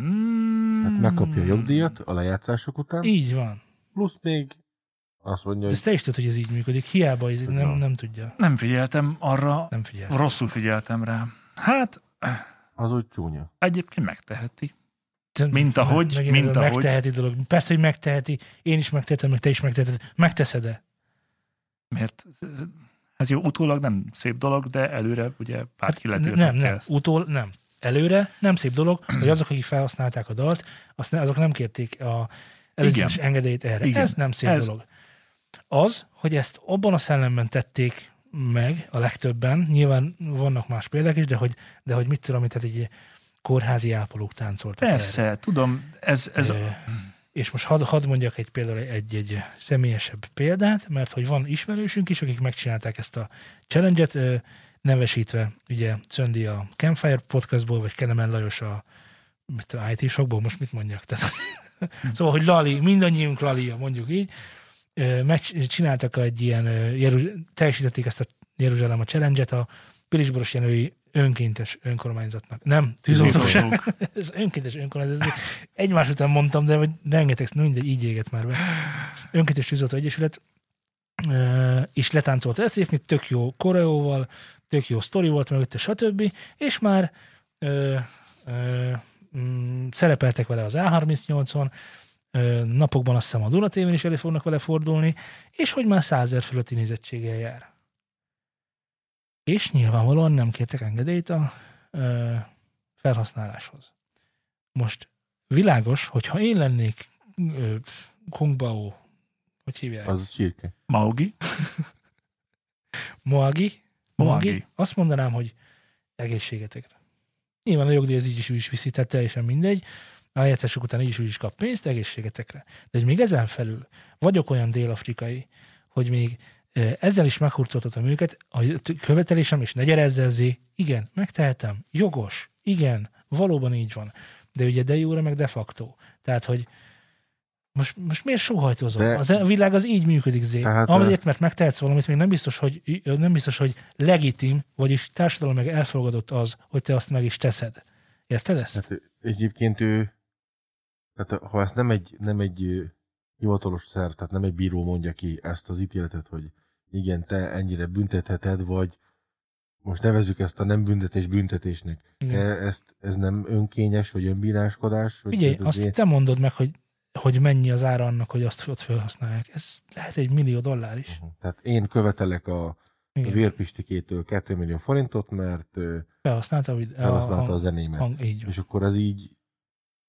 Mm. 0.04 0.84
Hát 0.84 1.00
megkapja 1.00 1.42
a 1.42 1.46
jogdíjat 1.46 2.00
a 2.00 2.14
lejátszások 2.14 2.78
után, 2.78 3.04
Így 3.04 3.34
van. 3.34 3.62
plusz 3.94 4.16
még 4.22 4.56
azt 5.26 5.44
mondja, 5.46 5.64
hogy 5.64 5.74
ezt 5.74 5.84
te 5.84 5.92
is 5.92 6.02
tudod, 6.02 6.16
hogy 6.16 6.26
ez 6.30 6.36
így 6.36 6.52
működik. 6.52 6.86
Hiába 6.86 7.32
ez 7.32 7.48
nem, 7.48 7.70
nem 7.70 7.94
tudja. 7.94 8.34
Nem 8.38 8.56
figyeltem 8.56 9.16
arra, 9.20 9.68
Nem 9.70 9.84
figyel. 9.84 10.10
rosszul 10.18 10.48
figyeltem 10.48 11.04
rá. 11.04 11.26
Hát, 11.56 12.02
az 12.76 12.92
úgy 12.92 13.08
csúnya. 13.08 13.52
egyébként 13.58 14.06
megteheti. 14.06 14.74
Te- 15.32 15.46
Mint 15.48 15.78
ahogy- 15.78 16.16
megint 16.16 16.32
mint 16.34 16.56
ahogy. 16.56 16.72
Megteheti 16.72 17.10
dolog. 17.10 17.36
Persze, 17.48 17.74
hogy 17.74 17.84
megteheti. 17.84 18.40
Én 18.62 18.78
is 18.78 18.90
megtehetem, 18.90 19.30
meg 19.30 19.40
te 19.40 19.50
is 19.50 19.62
megteheted. 19.62 20.02
Megteszed-e? 20.16 20.84
Mert 21.88 22.26
ez 23.16 23.30
jó, 23.30 23.40
utólag 23.42 23.80
nem 23.80 24.06
szép 24.12 24.38
dolog, 24.38 24.66
de 24.70 24.90
előre 24.92 25.32
ugye 25.40 25.56
pár 25.56 25.94
Hát, 25.94 26.06
írni 26.06 26.30
nem, 26.30 26.56
nem. 26.56 26.74
ezt. 26.74 26.90
Utól, 26.90 27.24
nem. 27.28 27.50
Előre 27.86 28.30
nem 28.40 28.56
szép 28.56 28.74
dolog, 28.74 29.04
hogy 29.20 29.30
azok, 29.30 29.50
akik 29.50 29.64
felhasználták 29.64 30.30
a 30.30 30.34
dalt, 30.34 30.66
azt 30.96 31.12
ne, 31.12 31.22
azok 31.22 31.38
nem 31.38 31.52
kérték 31.52 32.02
a 32.02 32.30
előzetes 32.76 33.18
engedélyt 33.18 33.64
erre. 33.66 33.86
Igen. 33.86 34.02
Ez 34.02 34.14
nem 34.14 34.32
szép 34.32 34.50
Ez- 34.50 34.66
dolog. 34.66 34.86
Az, 35.68 36.06
hogy 36.12 36.36
ezt 36.36 36.60
abban 36.66 36.94
a 36.94 36.98
szellemben 36.98 37.50
tették 37.50 38.12
meg 38.32 38.88
a 38.92 38.98
legtöbben, 38.98 39.68
nyilván 39.70 40.16
vannak 40.18 40.68
más 40.68 40.88
példák 40.88 41.16
is, 41.16 41.26
de 41.26 41.36
hogy, 41.36 41.56
de 41.84 41.94
hogy 41.94 42.08
mit 42.08 42.20
tudom, 42.20 42.48
tehát 42.48 42.70
egy 42.70 42.90
kórházi 43.42 43.92
ápolók 43.92 44.34
táncoltak 44.34 44.90
Persze, 44.90 45.36
tudom, 45.36 45.92
ez, 46.00 46.32
ez 46.36 46.50
Ö, 46.50 46.66
és 47.32 47.52
most 47.52 47.66
hadd 47.66 47.84
had 47.84 48.08
mondjak 48.08 48.38
egy 48.38 48.50
például 48.50 48.78
egy, 48.78 49.16
egy 49.16 49.44
személyesebb 49.56 50.26
példát, 50.34 50.90
mert 50.90 51.12
hogy 51.12 51.28
van 51.28 51.48
ismerősünk 51.48 52.10
is, 52.10 52.22
akik 52.22 52.40
megcsinálták 52.40 52.98
ezt 52.98 53.18
a 53.18 53.30
challenge-et, 53.68 54.44
nevesítve 54.84 55.52
ugye 55.70 55.96
Czöndi 56.08 56.46
a 56.46 56.68
Campfire 56.76 57.18
podcastból, 57.28 57.80
vagy 57.80 57.94
Kenemen 57.94 58.32
Lajos 58.32 58.62
a 58.62 58.84
mit, 59.46 59.74
a 59.74 59.92
IT 59.92 60.10
sokból, 60.10 60.42
most 60.42 60.60
mit 60.60 60.72
mondjak? 60.72 61.06
Tehát, 61.06 61.32
szóval, 62.16 62.34
hogy 62.34 62.46
Lali, 62.46 62.80
mindannyiunk 62.80 63.40
Lalia, 63.40 63.78
mondjuk 63.78 64.10
így, 64.10 64.30
megcsináltak 65.26 66.18
egy 66.18 66.42
ilyen, 66.42 66.66
teljesítették 67.54 68.06
ezt 68.06 68.20
a 68.20 68.26
Jeruzsálem 68.56 69.00
a 69.00 69.04
challenge-et 69.04 69.52
a 69.52 69.68
Pilisboros 70.10 70.54
Jenői 70.54 70.94
önkéntes 71.12 71.78
önkormányzatnak. 71.82 72.64
Nem, 72.64 72.94
tűzoltóság 73.02 73.82
ez 74.16 74.32
önkéntes 74.34 74.76
önkormányzat, 74.76 75.22
ez 75.22 75.34
egymás 75.74 76.10
után 76.10 76.30
mondtam, 76.30 76.66
de 76.66 76.90
rengeteg, 77.10 77.48
na 77.54 77.62
mindegy, 77.62 77.86
így 77.86 78.04
éget 78.04 78.32
már 78.32 78.48
be. 78.48 78.58
Önkéntes 79.32 79.68
tűzoltó 79.68 79.98
egyesület, 79.98 80.42
és 81.94 82.12
letáncolta 82.12 82.64
ezt, 82.64 82.76
egyébként 82.76 83.02
tök 83.02 83.30
jó 83.30 83.54
koreóval, 83.58 84.28
tök 84.74 84.88
jó 84.88 85.00
sztori 85.00 85.30
volt 85.30 85.50
mögötte, 85.50 85.78
stb. 85.78 86.32
És 86.58 86.80
már 86.80 87.12
ö, 87.58 87.98
ö, 88.46 88.92
mm, 89.38 89.88
szerepeltek 89.92 90.48
vele 90.48 90.64
az 90.64 90.74
A38-on, 90.78 91.72
ö, 92.32 92.64
napokban 92.66 93.16
azt 93.16 93.26
hiszem 93.26 93.44
a 93.44 93.50
Duna 93.50 93.68
TV-n 93.68 93.94
is 93.94 94.04
elő 94.04 94.16
fognak 94.16 94.44
vele 94.44 94.60
fordulni, 94.60 95.16
és 95.52 95.72
hogy 95.72 95.86
már 95.86 96.04
százer 96.04 96.44
fölötti 96.44 96.76
nézettséggel 96.76 97.36
jár. 97.36 97.74
És 99.44 99.72
nyilvánvalóan 99.72 100.32
nem 100.32 100.52
kértek 100.52 100.82
engedélyt 100.82 101.30
a 101.30 101.54
ö, 101.92 102.36
felhasználáshoz. 102.96 103.92
Most 104.72 105.10
világos, 105.48 106.08
hogyha 106.08 106.40
én 106.40 106.58
lennék 106.58 107.10
ö, 107.38 107.76
Kung 108.30 108.56
Bao, 108.56 108.94
hogy 109.64 109.78
hívják? 109.78 110.08
Az 110.08 110.20
a 110.20 110.26
csirke. 110.26 110.74
Maugi. 110.86 111.34
Moagi, 113.22 113.83
Moagi. 114.24 114.66
azt 114.76 114.96
mondanám, 114.96 115.32
hogy 115.32 115.54
egészségetekre. 116.16 116.96
Nyilván 117.64 117.88
a 117.88 117.92
jogdíj 117.92 118.16
az 118.16 118.26
így 118.26 118.38
is 118.38 118.50
úgy 118.50 118.56
is 118.58 118.70
viszi, 118.70 118.90
tehát 118.90 119.10
teljesen 119.10 119.44
mindegy. 119.44 119.84
A 120.34 120.44
játszások 120.44 120.84
után 120.84 121.02
így 121.02 121.08
is 121.08 121.20
úgy 121.20 121.26
is 121.26 121.38
kap 121.38 121.56
pénzt, 121.56 121.86
egészségetekre. 121.86 122.64
De 122.92 122.98
hogy 122.98 123.06
még 123.06 123.20
ezen 123.20 123.48
felül 123.48 123.88
vagyok 124.20 124.50
olyan 124.50 124.72
dél-afrikai, 124.72 125.48
hogy 125.88 126.10
még 126.10 126.38
ezzel 127.00 127.26
is 127.26 127.38
meghurcoltatom 127.38 128.06
őket, 128.06 128.38
a 128.50 128.60
követelésem, 129.02 129.62
és 129.62 129.74
ne 129.74 129.84
gyere 129.84 130.10
igen, 130.76 131.10
megtehetem, 131.14 131.86
jogos, 131.92 132.50
igen, 132.64 133.10
valóban 133.28 133.74
így 133.74 133.94
van. 133.94 134.14
De 134.52 134.66
ugye 134.66 134.84
de 134.84 134.98
jóra, 134.98 135.22
meg 135.22 135.36
de 135.36 135.48
facto. 135.48 135.96
Tehát, 136.22 136.46
hogy 136.46 136.68
most, 137.74 137.98
most 137.98 138.26
miért 138.26 138.40
sóhajtozol? 138.42 139.04
De- 139.04 139.18
Az 139.18 139.30
a 139.30 139.44
világ 139.46 139.74
az 139.74 139.88
így 139.88 140.06
működik, 140.06 140.42
Zé. 140.44 140.62
Tehát, 140.62 140.90
Azért, 140.90 141.24
mert 141.24 141.40
megtehetsz 141.40 141.80
valamit, 141.80 142.08
még 142.08 142.18
nem 142.18 142.30
biztos, 142.30 142.58
hogy, 142.58 143.02
nem 143.04 143.34
biztos, 143.34 143.58
hogy 143.58 143.76
legitim, 143.96 144.60
vagyis 144.76 145.10
társadalom 145.10 145.56
meg 145.56 145.68
elfogadott 145.68 146.32
az, 146.32 146.56
hogy 146.70 146.82
te 146.82 146.96
azt 146.96 147.10
meg 147.10 147.24
is 147.24 147.38
teszed. 147.38 147.84
Érted 148.28 148.58
ezt? 148.58 148.74
Hát 148.76 149.02
egyébként 149.22 149.82
ő, 149.82 150.14
tehát 151.16 151.44
ha 151.44 151.62
ezt 151.62 151.76
nem 151.76 151.92
egy, 151.92 152.16
nem 152.20 152.40
egy 152.40 152.82
hivatalos 153.38 153.88
szerv, 153.88 154.12
tehát 154.12 154.32
nem 154.32 154.44
egy 154.44 154.54
bíró 154.54 154.84
mondja 154.84 155.12
ki 155.12 155.40
ezt 155.42 155.70
az 155.70 155.82
ítéletet, 155.82 156.28
hogy 156.28 156.52
igen, 156.92 157.26
te 157.26 157.52
ennyire 157.52 157.86
büntetheted, 157.86 158.66
vagy 158.66 158.98
most 159.78 160.02
nevezzük 160.02 160.40
ezt 160.40 160.60
a 160.60 160.64
nem 160.64 160.84
büntetés 160.84 161.28
büntetésnek. 161.28 162.16
Igen. 162.18 162.36
E, 162.36 162.66
ezt, 162.66 162.84
ez 163.00 163.16
nem 163.16 163.46
önkényes, 163.48 164.12
vagy 164.12 164.26
önbíráskodás? 164.26 165.22
Vagy 165.22 165.34
Figyelj, 165.34 165.58
azt 165.60 165.78
ilyen- 165.78 165.92
te 165.94 166.04
mondod 166.04 166.40
meg, 166.40 166.52
hogy, 166.52 166.70
hogy 167.20 167.40
mennyi 167.42 167.72
az 167.72 167.84
ára 167.84 168.06
annak, 168.06 168.32
hogy 168.32 168.44
azt 168.44 168.68
ott 168.68 168.80
felhasználják. 168.80 169.50
Ez 169.54 169.80
lehet 169.96 170.18
egy 170.18 170.32
millió 170.32 170.60
dollár 170.60 170.98
is. 170.98 171.10
Uh-huh. 171.16 171.30
Tehát 171.40 171.60
én 171.62 171.88
követelek 171.88 172.48
a 172.48 172.78
vérpistikétől 173.14 174.24
2 174.24 174.56
millió 174.56 174.78
forintot, 174.78 175.30
mert 175.30 175.78
Felhasználta 176.22 176.72
a, 176.72 176.76
vid- 176.76 176.92
a, 176.92 176.96
felhasználta 176.96 177.36
hang, 177.36 177.50
a 177.50 177.58
zenémet. 177.58 178.00
hang, 178.00 178.22
így. 178.26 178.44
És 178.48 178.58
akkor 178.58 178.84
ez 178.84 178.96
így, 178.96 179.32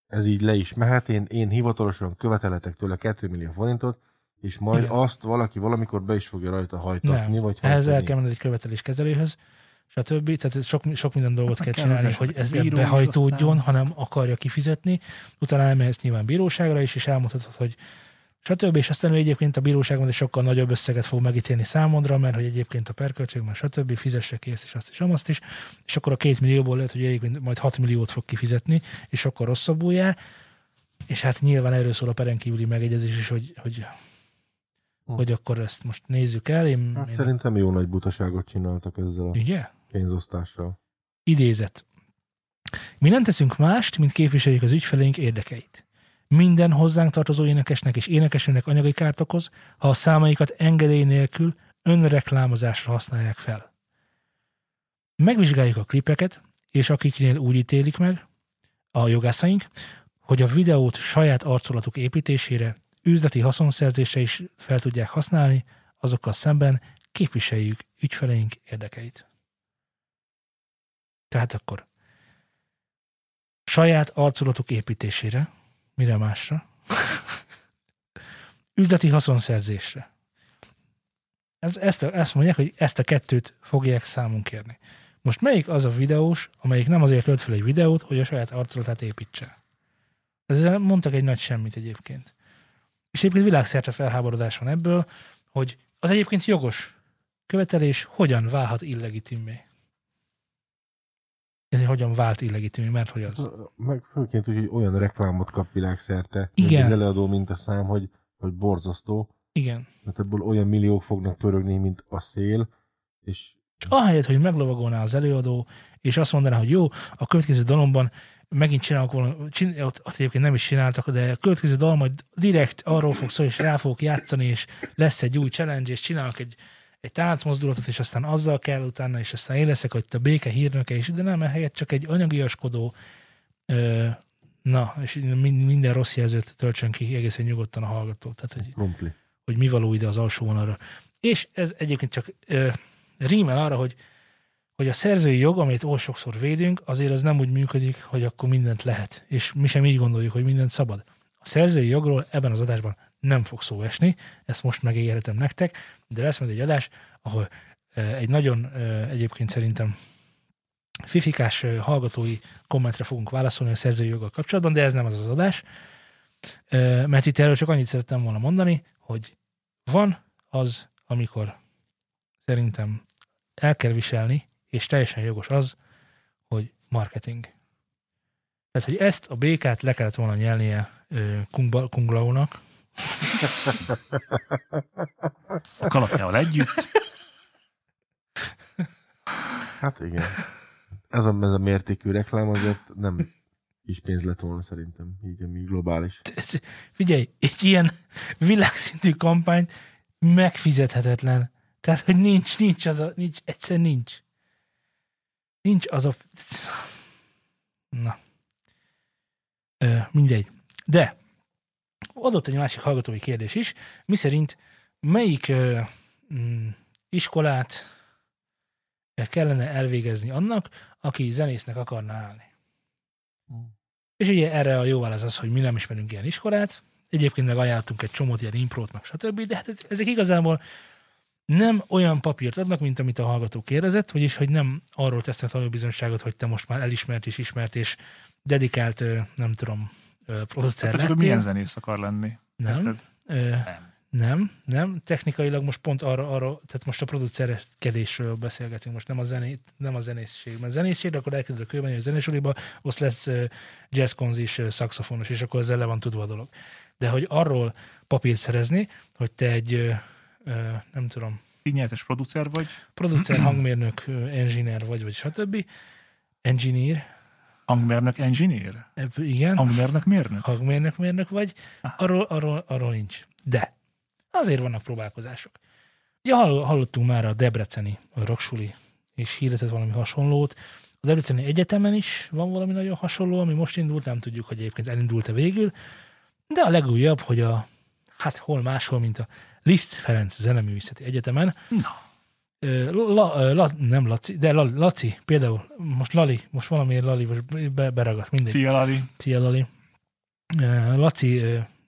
ez 0.07 0.27
így 0.27 0.41
le 0.41 0.55
is 0.55 0.75
mehet. 0.75 1.09
Én, 1.09 1.25
én 1.29 1.49
hivatalosan 1.49 2.17
követeletek 2.17 2.75
tőle 2.77 2.97
2 2.97 3.29
millió 3.29 3.53
forintot, 3.53 3.99
és 4.41 4.59
majd 4.59 4.83
Igen. 4.83 4.97
azt 4.97 5.23
valaki 5.23 5.59
valamikor 5.59 6.03
be 6.03 6.15
is 6.15 6.27
fogja 6.29 6.51
rajta 6.51 6.79
hajtatni, 6.79 7.35
Nem. 7.35 7.43
vagy 7.43 7.59
Ehhez 7.61 7.87
el 7.87 7.93
hajtani. 7.93 8.05
kell 8.07 8.17
menni 8.17 8.31
egy 8.31 8.39
követelés 8.39 8.83
kezelőhöz, 8.83 9.37
stb. 9.97 10.37
Tehát 10.37 10.63
sok, 10.67 10.83
sok 10.95 11.15
minden 11.15 11.35
dolgot 11.35 11.59
Hát 11.59 11.65
kell 11.65 11.83
csinálni, 11.85 12.09
az 12.09 12.17
hogy 12.17 12.33
ez 12.37 12.51
bíró 12.51 12.65
is 12.65 12.71
behajtódjon, 12.71 13.59
aztán. 13.59 13.65
hanem 13.75 13.93
akarja 13.95 14.37
kifizetni. 14.37 15.01
Utána 15.41 15.63
elmehetsz 15.63 16.01
nyilván 16.01 16.25
bíróságra 16.25 16.81
is, 16.83 16.95
és 16.95 17.07
elmondhatod, 17.07 17.55
hogy 17.55 17.77
stb. 18.41 18.77
És 18.77 18.91
aztán 18.91 19.13
ő 19.13 19.15
egyébként 19.15 19.57
a 19.57 19.61
bíróság 19.61 19.97
majd 19.97 20.09
egy 20.09 20.15
sokkal 20.15 20.43
nagyobb 20.43 20.71
összeget 20.71 21.05
fog 21.05 21.21
megítélni 21.21 21.65
számodra, 21.65 22.19
mert 22.19 22.35
hogy 22.35 22.45
egyébként 22.45 22.89
a 22.89 22.93
perköltség, 22.93 23.43
mert 23.43 23.57
stb. 23.57 23.97
fizesse 23.97 24.37
ki 24.37 24.51
ezt 24.51 24.65
és 24.65 24.75
azt 24.75 24.89
és 24.91 25.01
amazt 25.01 25.29
is, 25.29 25.41
és 25.87 25.97
akkor 25.97 26.13
a 26.13 26.17
két 26.17 26.41
millióból 26.41 26.77
lehet, 26.77 26.93
hogy 26.93 27.05
egyébként 27.05 27.41
majd 27.41 27.59
6 27.59 27.79
milliót 27.79 28.11
fog 28.11 28.25
kifizetni, 28.25 28.83
és 29.09 29.21
sokkal 29.21 29.47
rosszabbul 29.47 29.93
jár. 29.93 30.17
És 31.07 31.21
hát 31.21 31.41
nyilván 31.41 31.73
erről 31.73 31.93
szól 31.93 32.09
a 32.09 32.13
peren 32.13 32.37
kívüli 32.39 32.65
megegyezés 32.65 33.17
is, 33.19 33.29
hogy, 33.29 33.55
hogy, 33.57 33.85
Hm. 35.07 35.13
hogy 35.13 35.33
akkor 35.33 35.59
ezt 35.59 35.85
most 35.85 36.03
nézzük 36.07 36.49
el. 36.49 36.67
Én, 36.67 36.93
Hát 36.97 37.09
én, 37.09 37.15
szerintem 37.15 37.57
jó 37.57 37.71
nagy 37.71 37.89
butaságot 37.89 38.47
csináltak 38.47 38.99
ezzel 38.99 39.25
a 39.25 39.29
ugye? 39.29 39.69
Pénzosztással. 39.95 40.81
Idézet. 41.23 41.85
Mi 42.99 43.09
nem 43.09 43.23
teszünk 43.23 43.57
mást, 43.57 43.99
mint 43.99 44.13
képviseljük 44.13 44.63
az 44.63 44.73
ügyfeleink 44.73 45.19
érdekeit. 45.19 45.87
Minden 46.29 46.73
hozzánk 46.73 47.11
tartozó 47.11 47.45
énekesnek 47.47 47.97
és 47.97 48.07
énekesnőnek 48.07 48.67
anyagi 48.67 48.93
kárt 48.93 49.21
okoz, 49.21 49.51
ha 49.79 49.89
a 49.89 49.95
számaikat 49.95 50.51
engedély 50.51 51.05
nélkül 51.05 51.55
önreklámozásra 51.83 52.93
használják 52.93 53.37
fel. 53.37 53.75
Megvizsgáljuk 55.17 55.77
a 55.77 55.85
klipeket, 55.85 56.43
és 56.71 56.91
akiknél 56.91 57.37
úgy 57.37 57.55
ítélik 57.55 57.97
meg 57.97 58.27
a 58.91 59.09
jogászaink, 59.09 59.65
hogy 60.21 60.43
a 60.43 60.47
videót 60.47 60.97
saját 60.97 61.43
arcolatuk 61.43 61.97
építésére, 61.97 62.77
üzleti 63.03 63.41
haszonszerzésre 63.41 64.21
is 64.21 64.43
fel 64.57 64.79
tudják 64.79 65.09
használni, 65.09 65.65
azokkal 65.99 66.33
szemben 66.33 66.81
képviseljük 67.13 67.79
ügyfeleink 68.01 68.53
érdekeit. 68.65 69.34
Tehát 71.35 71.55
akkor 71.55 71.87
saját 73.65 74.11
arculatok 74.11 74.71
építésére, 74.71 75.49
mire 75.95 76.17
másra? 76.17 76.67
Üzleti 78.75 79.09
haszonszerzésre. 79.09 80.11
Ez, 81.59 81.77
ezt, 81.77 82.03
ezt 82.03 82.35
mondják, 82.35 82.57
hogy 82.57 82.73
ezt 82.77 82.99
a 82.99 83.03
kettőt 83.03 83.55
fogják 83.61 84.05
számon 84.05 84.43
kérni. 84.43 84.79
Most 85.23 85.41
melyik 85.41 85.69
az 85.69 85.85
a 85.85 85.91
videós, 85.91 86.51
amelyik 86.59 86.89
nem 86.89 87.03
azért 87.03 87.25
tölt 87.25 87.41
fel 87.41 87.55
egy 87.55 87.65
videót, 87.65 88.03
hogy 88.03 88.21
a 88.21 88.25
saját 88.25 88.51
arculatát 88.51 89.03
építse? 89.03 89.63
Ezzel 90.47 90.79
mondtak 90.79 91.13
egy 91.13 91.25
nagy 91.25 91.39
semmit 91.39 91.77
egyébként. 91.77 92.35
és 93.11 93.19
egyébként 93.19 93.45
világszerte 93.45 93.93
felháborodás 93.93 94.59
van 94.59 94.69
ebből, 94.69 95.07
hogy 95.51 95.77
az 95.99 96.11
egyébként 96.11 96.45
jogos 96.45 96.95
követelés 97.47 98.05
hogyan 98.11 98.49
válhat 98.49 98.83
illegitimé. 98.83 99.65
Ez 101.75 101.87
hogyan 101.87 102.13
vált 102.13 102.41
illegitimé, 102.41 102.89
mert 102.89 103.11
hogy 103.11 103.23
az. 103.23 103.49
Meg 103.77 104.05
főként 104.05 104.49
úgy, 104.49 104.55
hogy 104.55 104.69
olyan 104.73 104.99
reklámot 104.99 105.51
kap 105.51 105.73
világszerte, 105.73 106.51
Igen. 106.55 106.71
mint 106.71 106.85
az 106.85 106.91
előadó 106.91 107.27
mintaszám, 107.27 107.85
hogy, 107.85 108.09
hogy 108.37 108.53
borzasztó, 108.53 109.29
Igen. 109.53 109.87
mert 110.05 110.19
ebből 110.19 110.41
olyan 110.41 110.67
milliók 110.67 111.03
fognak 111.03 111.39
pörögni, 111.39 111.77
mint 111.77 112.05
a 112.09 112.21
szél, 112.21 112.69
és 113.21 113.55
És 113.79 113.87
ahelyett, 113.89 114.27
hogy 114.27 114.41
meglovagolná 114.41 115.03
az 115.03 115.15
előadó, 115.15 115.67
és 116.01 116.17
azt 116.17 116.33
mondaná, 116.33 116.59
hogy 116.59 116.71
jó, 116.71 116.89
a 117.17 117.27
következő 117.27 117.63
dalomban 117.63 118.11
megint 118.49 118.83
csinálok 118.83 119.13
volna, 119.13 119.49
csin, 119.51 119.83
ott, 119.83 120.01
ott 120.05 120.15
egyébként 120.15 120.45
nem 120.45 120.55
is 120.55 120.67
csináltak, 120.67 121.11
de 121.11 121.31
a 121.31 121.37
következő 121.37 121.75
dal 121.75 121.97
majd 121.97 122.13
direkt 122.35 122.83
arról 122.85 123.13
fog 123.13 123.31
szólni, 123.31 123.53
és 123.53 123.59
rá 123.59 123.77
fogok 123.77 124.03
játszani, 124.03 124.45
és 124.45 124.67
lesz 124.95 125.23
egy 125.23 125.39
új 125.39 125.49
challenge, 125.49 125.93
és 125.93 126.01
csinálok 126.01 126.39
egy, 126.39 126.57
egy 127.05 127.13
táncmozdulatot, 127.13 127.87
és 127.87 127.99
aztán 127.99 128.25
azzal 128.25 128.59
kell 128.59 128.83
utána, 128.83 129.19
és 129.19 129.33
aztán 129.33 129.57
én 129.57 129.67
leszek, 129.67 129.93
hogy 129.93 130.05
a 130.11 130.19
béke 130.19 130.51
hírnöke, 130.51 130.97
és 130.97 131.09
de 131.09 131.23
nem, 131.23 131.43
ehelyett 131.43 131.75
csak 131.75 131.93
egy 131.93 132.07
anyagiaskodó, 132.09 132.95
ö, 133.67 134.09
na, 134.63 134.95
és 135.03 135.15
min- 135.15 135.67
minden 135.67 135.93
rossz 135.93 136.17
jelzőt 136.17 136.55
töltsön 136.57 136.91
ki 136.91 137.15
egészen 137.15 137.45
nyugodtan 137.45 137.83
a 137.83 137.87
hallgató. 137.87 138.33
Tehát, 138.33 138.53
hogy 138.53 138.73
krumpli. 138.73 139.13
hogy 139.45 139.57
mi 139.57 139.69
való 139.69 139.95
ide 139.95 140.07
az 140.07 140.17
alsó 140.17 140.47
vonalra. 140.47 140.79
És 141.21 141.49
ez 141.53 141.75
egyébként 141.79 142.13
csak 142.13 142.27
ö, 142.47 142.69
rímel 143.19 143.59
arra, 143.59 143.77
hogy, 143.77 143.95
hogy 144.77 144.89
a 144.89 144.93
szerzői 144.93 145.39
jog, 145.39 145.59
amit 145.59 145.85
oly 145.85 145.99
sokszor 145.99 146.39
védünk, 146.39 146.83
azért 146.85 147.13
az 147.13 147.23
nem 147.23 147.39
úgy 147.39 147.51
működik, 147.51 148.03
hogy 148.03 148.25
akkor 148.25 148.49
mindent 148.49 148.83
lehet. 148.83 149.25
És 149.29 149.53
mi 149.53 149.67
sem 149.67 149.85
így 149.85 149.97
gondoljuk, 149.97 150.33
hogy 150.33 150.45
mindent 150.45 150.71
szabad. 150.71 151.05
A 151.39 151.47
szerzői 151.47 151.89
jogról 151.89 152.27
ebben 152.31 152.53
az 152.53 152.61
adásban 152.61 152.97
nem 153.25 153.43
fog 153.45 153.63
szó 153.63 153.83
esni, 153.83 154.17
ezt 154.45 154.63
most 154.63 154.83
megígérhetem 154.83 155.37
nektek, 155.37 155.77
de 156.07 156.23
lesz 156.23 156.39
majd 156.39 156.53
egy 156.53 156.61
adás, 156.61 156.89
ahol 157.23 157.49
egy 157.95 158.29
nagyon 158.29 158.73
egyébként 159.09 159.51
szerintem 159.51 159.97
fifikás 161.05 161.65
hallgatói 161.81 162.39
kommentre 162.67 163.05
fogunk 163.05 163.31
válaszolni 163.31 163.73
a 163.73 163.77
szerzői 163.77 164.09
joggal 164.09 164.31
kapcsolatban, 164.31 164.73
de 164.73 164.83
ez 164.83 164.93
nem 164.93 165.07
az 165.07 165.19
az 165.19 165.29
adás, 165.29 165.63
mert 167.07 167.27
itt 167.27 167.39
erről 167.39 167.57
csak 167.57 167.69
annyit 167.69 167.87
szerettem 167.87 168.23
volna 168.23 168.39
mondani, 168.39 168.85
hogy 168.99 169.37
van 169.85 170.25
az, 170.49 170.89
amikor 171.07 171.59
szerintem 172.45 173.03
el 173.55 173.77
kell 173.77 173.93
viselni, 173.93 174.49
és 174.69 174.87
teljesen 174.87 175.23
jogos 175.23 175.49
az, 175.49 175.77
hogy 176.49 176.73
marketing. 176.89 177.45
Tehát, 178.71 178.89
hogy 178.89 178.97
ezt 178.97 179.27
a 179.27 179.35
békát 179.35 179.83
le 179.83 179.93
kellett 179.93 180.15
volna 180.15 180.35
nyelnie 180.35 181.07
Kung, 181.51 181.89
Kung 181.89 182.11
A 185.79 185.87
kalapjával 185.87 186.37
együtt. 186.37 186.69
Hát 189.81 190.01
igen. 190.01 190.25
Ez 191.09 191.25
a, 191.25 191.37
ez 191.41 191.51
a 191.51 191.59
mértékű 191.59 192.11
reklám 192.11 192.49
azért 192.49 192.95
nem 192.95 193.29
kis 193.85 194.01
pénz 194.01 194.23
lett 194.23 194.41
volna 194.41 194.63
szerintem, 194.63 195.19
így 195.25 195.43
ami 195.43 195.63
globális. 195.63 196.21
figyelj, 196.93 197.31
egy 197.39 197.63
ilyen 197.63 197.91
világszintű 198.39 199.11
kampányt 199.11 199.73
megfizethetetlen. 200.19 201.51
Tehát, 201.81 202.01
hogy 202.01 202.17
nincs, 202.17 202.59
nincs 202.59 202.87
az 202.87 202.99
a, 202.99 203.13
nincs, 203.17 203.39
egyszer 203.45 203.79
nincs. 203.79 204.23
Nincs 205.61 205.87
az 205.91 206.05
a... 206.05 206.15
Na. 207.89 208.19
Ö, 209.79 209.99
mindegy. 210.11 210.51
De 210.87 211.17
adott 212.15 212.47
egy 212.47 212.55
másik 212.55 212.81
hallgatói 212.81 213.19
kérdés 213.19 213.55
is, 213.55 213.73
mi 214.05 214.15
szerint 214.15 214.57
melyik 215.01 215.49
ö, 215.49 215.81
mm, 216.35 216.69
iskolát 217.09 217.85
kellene 219.15 219.69
elvégezni 219.69 220.31
annak, 220.31 220.69
aki 221.01 221.31
zenésznek 221.31 221.77
akarna 221.77 222.13
állni. 222.13 222.43
És 224.17 224.29
ugye 224.29 224.53
erre 224.53 224.79
a 224.79 224.85
jó 224.85 225.01
válasz 225.01 225.23
az, 225.23 225.37
hogy 225.37 225.51
mi 225.51 225.61
nem 225.61 225.77
ismerünk 225.77 226.13
ilyen 226.13 226.25
iskolát, 226.25 226.83
egyébként 227.09 227.47
meg 227.47 227.57
ajánlottunk 227.57 228.03
egy 228.03 228.11
csomót 228.11 228.41
ilyen 228.41 228.55
imprót, 228.55 228.93
meg 228.93 229.05
stb., 229.05 229.41
de 229.41 229.57
hát 229.57 229.69
ez- 229.69 229.87
ezek 229.89 230.07
igazából 230.07 230.61
nem 231.45 231.85
olyan 231.89 232.21
papírt 232.21 232.59
adnak, 232.59 232.81
mint 232.81 232.99
amit 232.99 233.19
a 233.19 233.25
hallgató 233.25 233.63
kérdezett, 233.63 234.11
vagyis, 234.11 234.37
hogy 234.37 234.49
nem 234.49 234.83
arról 234.93 235.23
tesznek 235.23 235.51
tanulbizonyságot, 235.51 236.21
hogy 236.21 236.37
te 236.37 236.47
most 236.47 236.69
már 236.69 236.81
elismert 236.81 237.27
és 237.27 237.39
ismert 237.39 237.77
és 237.77 237.97
dedikált, 238.43 239.05
nem 239.35 239.53
tudom, 239.53 239.91
producer 240.27 240.91
hogy 240.91 241.01
lettél. 241.01 241.17
milyen 241.17 241.39
zenész 241.39 241.77
akar 241.77 241.99
lenni. 241.99 242.39
Nem. 242.57 242.99
Ö, 243.27 243.49
Nem. 243.49 243.93
nem, 244.11 244.51
nem. 244.65 245.01
Technikailag 245.05 245.65
most 245.65 245.79
pont 245.79 246.03
arra, 246.03 246.31
arra 246.31 246.61
tehát 246.67 246.87
most 246.87 247.03
a 247.03 247.05
producerkedésről 247.05 248.35
beszélgetünk, 248.35 248.95
most 248.95 249.09
nem 249.09 249.19
a, 249.19 249.25
zenét, 249.25 249.61
nem 249.77 249.95
a 249.95 250.01
zenészség. 250.01 250.61
Mert 250.61 250.73
zenészség, 250.73 251.17
akkor 251.17 251.33
elkezdődök 251.35 251.69
kőbenni 251.69 251.97
a 251.97 252.01
zenésuliba, 252.01 252.55
ott 252.83 252.99
lesz 252.99 253.29
jazzkonzis, 253.89 254.61
szaxofonos, 254.69 255.29
és 255.29 255.43
akkor 255.43 255.61
ezzel 255.61 255.79
le 255.79 255.85
van 255.85 256.01
tudva 256.01 256.23
a 256.23 256.27
dolog. 256.27 256.49
De 256.99 257.09
hogy 257.09 257.27
arról 257.29 257.75
papírt 258.07 258.39
szerezni, 258.39 258.89
hogy 259.15 259.33
te 259.33 259.51
egy, 259.51 259.91
nem 260.93 261.09
tudom, 261.09 261.41
Színjeltes 261.63 262.05
producer 262.05 262.51
vagy, 262.51 262.67
producer, 262.95 263.39
hangmérnök, 263.39 264.05
engineer 264.33 264.87
vagy, 264.87 265.03
vagy 265.03 265.15
stb. 265.15 265.67
Engineer, 266.41 267.07
hangmérnök 267.65 268.19
engineer, 268.19 268.87
igen. 269.17 269.57
hangmérnök 269.57 270.05
mérnök. 270.05 270.45
hangmérnök 270.45 270.97
mérnök 270.97 271.29
vagy, 271.29 271.55
arról, 271.97 272.23
arról, 272.23 272.65
arról 272.67 272.91
nincs. 272.91 273.27
De 273.45 273.75
azért 274.31 274.61
vannak 274.61 274.83
próbálkozások. 274.83 275.53
Ugye 276.25 276.35
hall, 276.35 276.65
hallottunk 276.65 277.07
már 277.07 277.25
a 277.25 277.33
Debreceni 277.33 277.99
a 278.15 278.25
Roksuli, 278.25 278.75
és 279.15 279.37
hirdetett 279.37 279.69
valami 279.69 279.91
hasonlót. 279.91 280.55
A 281.01 281.07
Debreceni 281.07 281.45
Egyetemen 281.45 281.95
is 281.95 282.29
van 282.31 282.53
valami 282.53 282.73
nagyon 282.73 282.95
hasonló, 282.95 283.41
ami 283.41 283.55
most 283.55 283.77
indult, 283.77 284.05
nem 284.05 284.19
tudjuk, 284.19 284.47
hogy 284.47 284.59
egyébként 284.59 284.89
elindult-e 284.89 285.33
végül. 285.33 285.73
De 286.47 286.61
a 286.61 286.71
legújabb, 286.71 287.21
hogy 287.21 287.41
a, 287.41 287.67
hát 288.19 288.37
hol 288.37 288.63
máshol, 288.63 288.99
mint 288.99 289.19
a 289.19 289.27
Liszt 289.63 289.93
Ferenc 289.93 290.41
Zeneművészeti 290.41 291.05
Egyetemen, 291.05 291.55
Na, 291.69 292.04
La, 292.59 293.53
la, 293.53 293.71
nem 293.79 294.07
Laci, 294.07 294.39
de 294.39 294.53
La, 294.53 294.71
Laci, 294.75 295.19
például, 295.25 295.67
most 295.77 296.13
Lali, 296.13 296.41
most 296.51 296.69
valamiért 296.69 297.05
Lali, 297.05 297.25
most 297.25 297.73
be, 297.73 297.91
beragadt, 297.91 298.31
mindegy. 298.31 298.53
szia 298.53 298.73
Lali. 298.73 299.03
Szia, 299.17 299.41
Lali. 299.41 299.67
Laci 300.97 301.43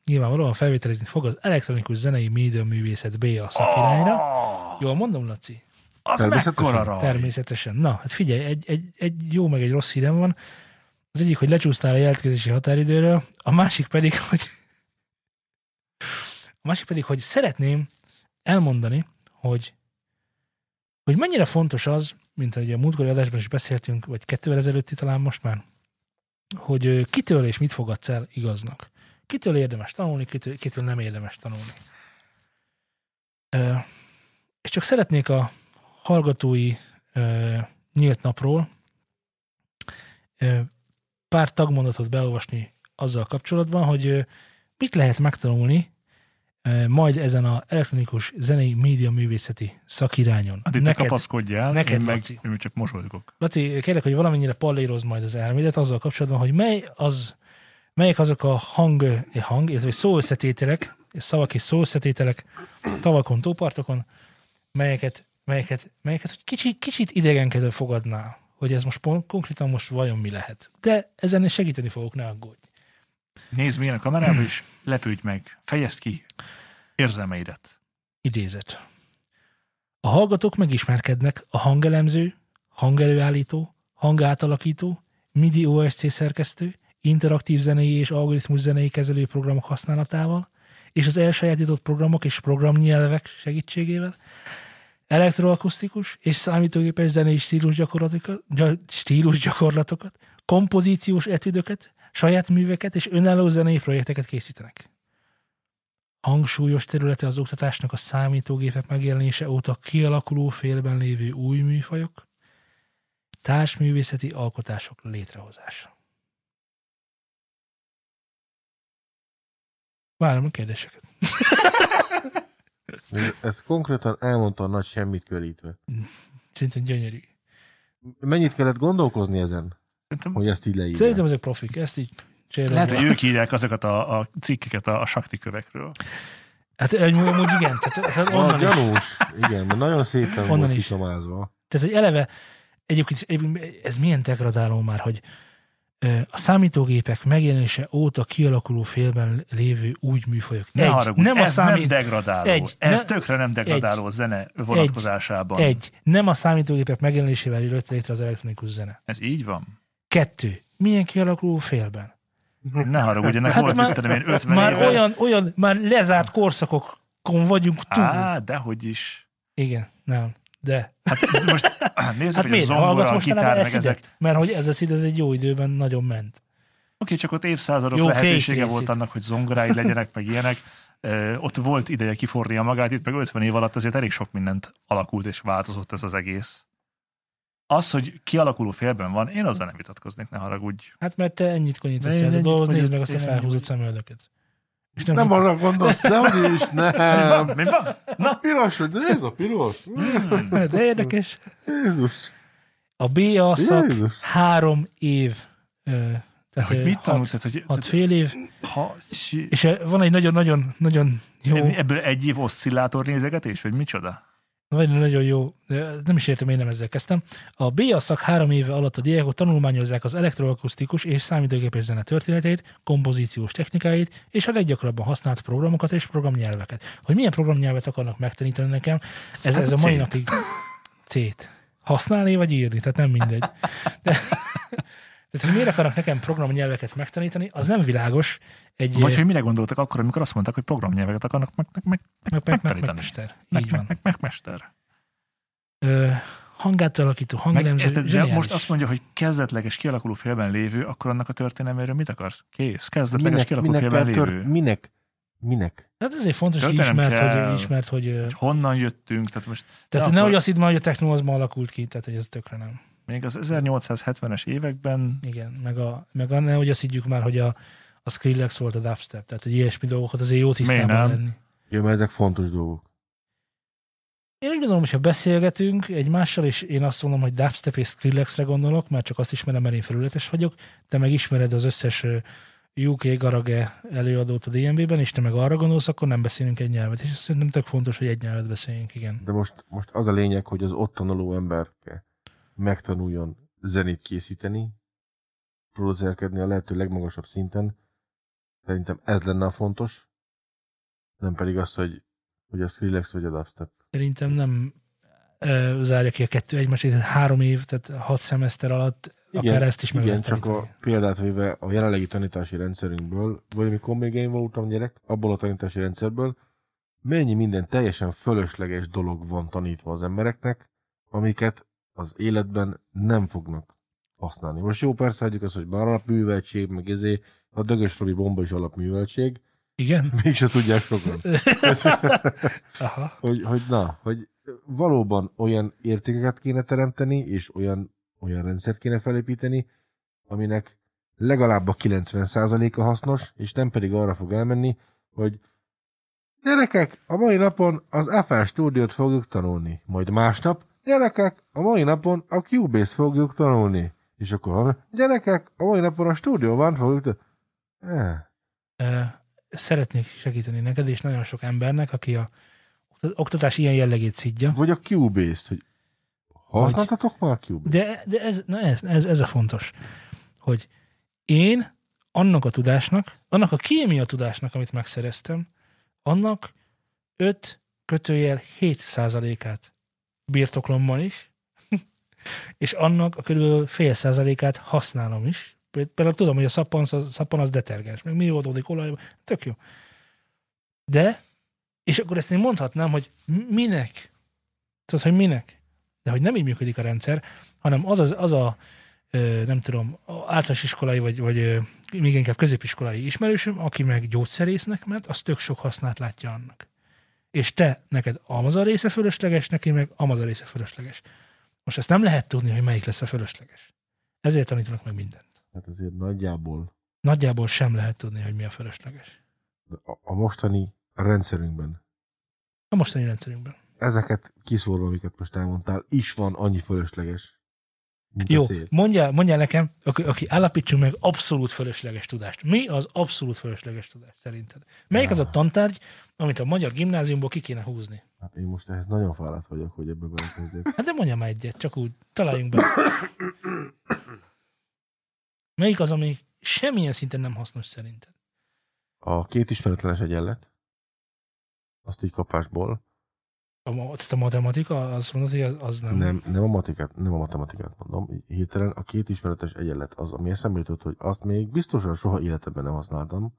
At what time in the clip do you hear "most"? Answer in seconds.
25.20-25.42, 68.82-68.98, 69.70-69.88, 171.46-171.78, 248.34-248.50, 259.48-259.64, 289.32-289.64, 289.68-289.90, 324.60-324.80, 411.64-411.78, 425.18-425.36, 438.44-438.68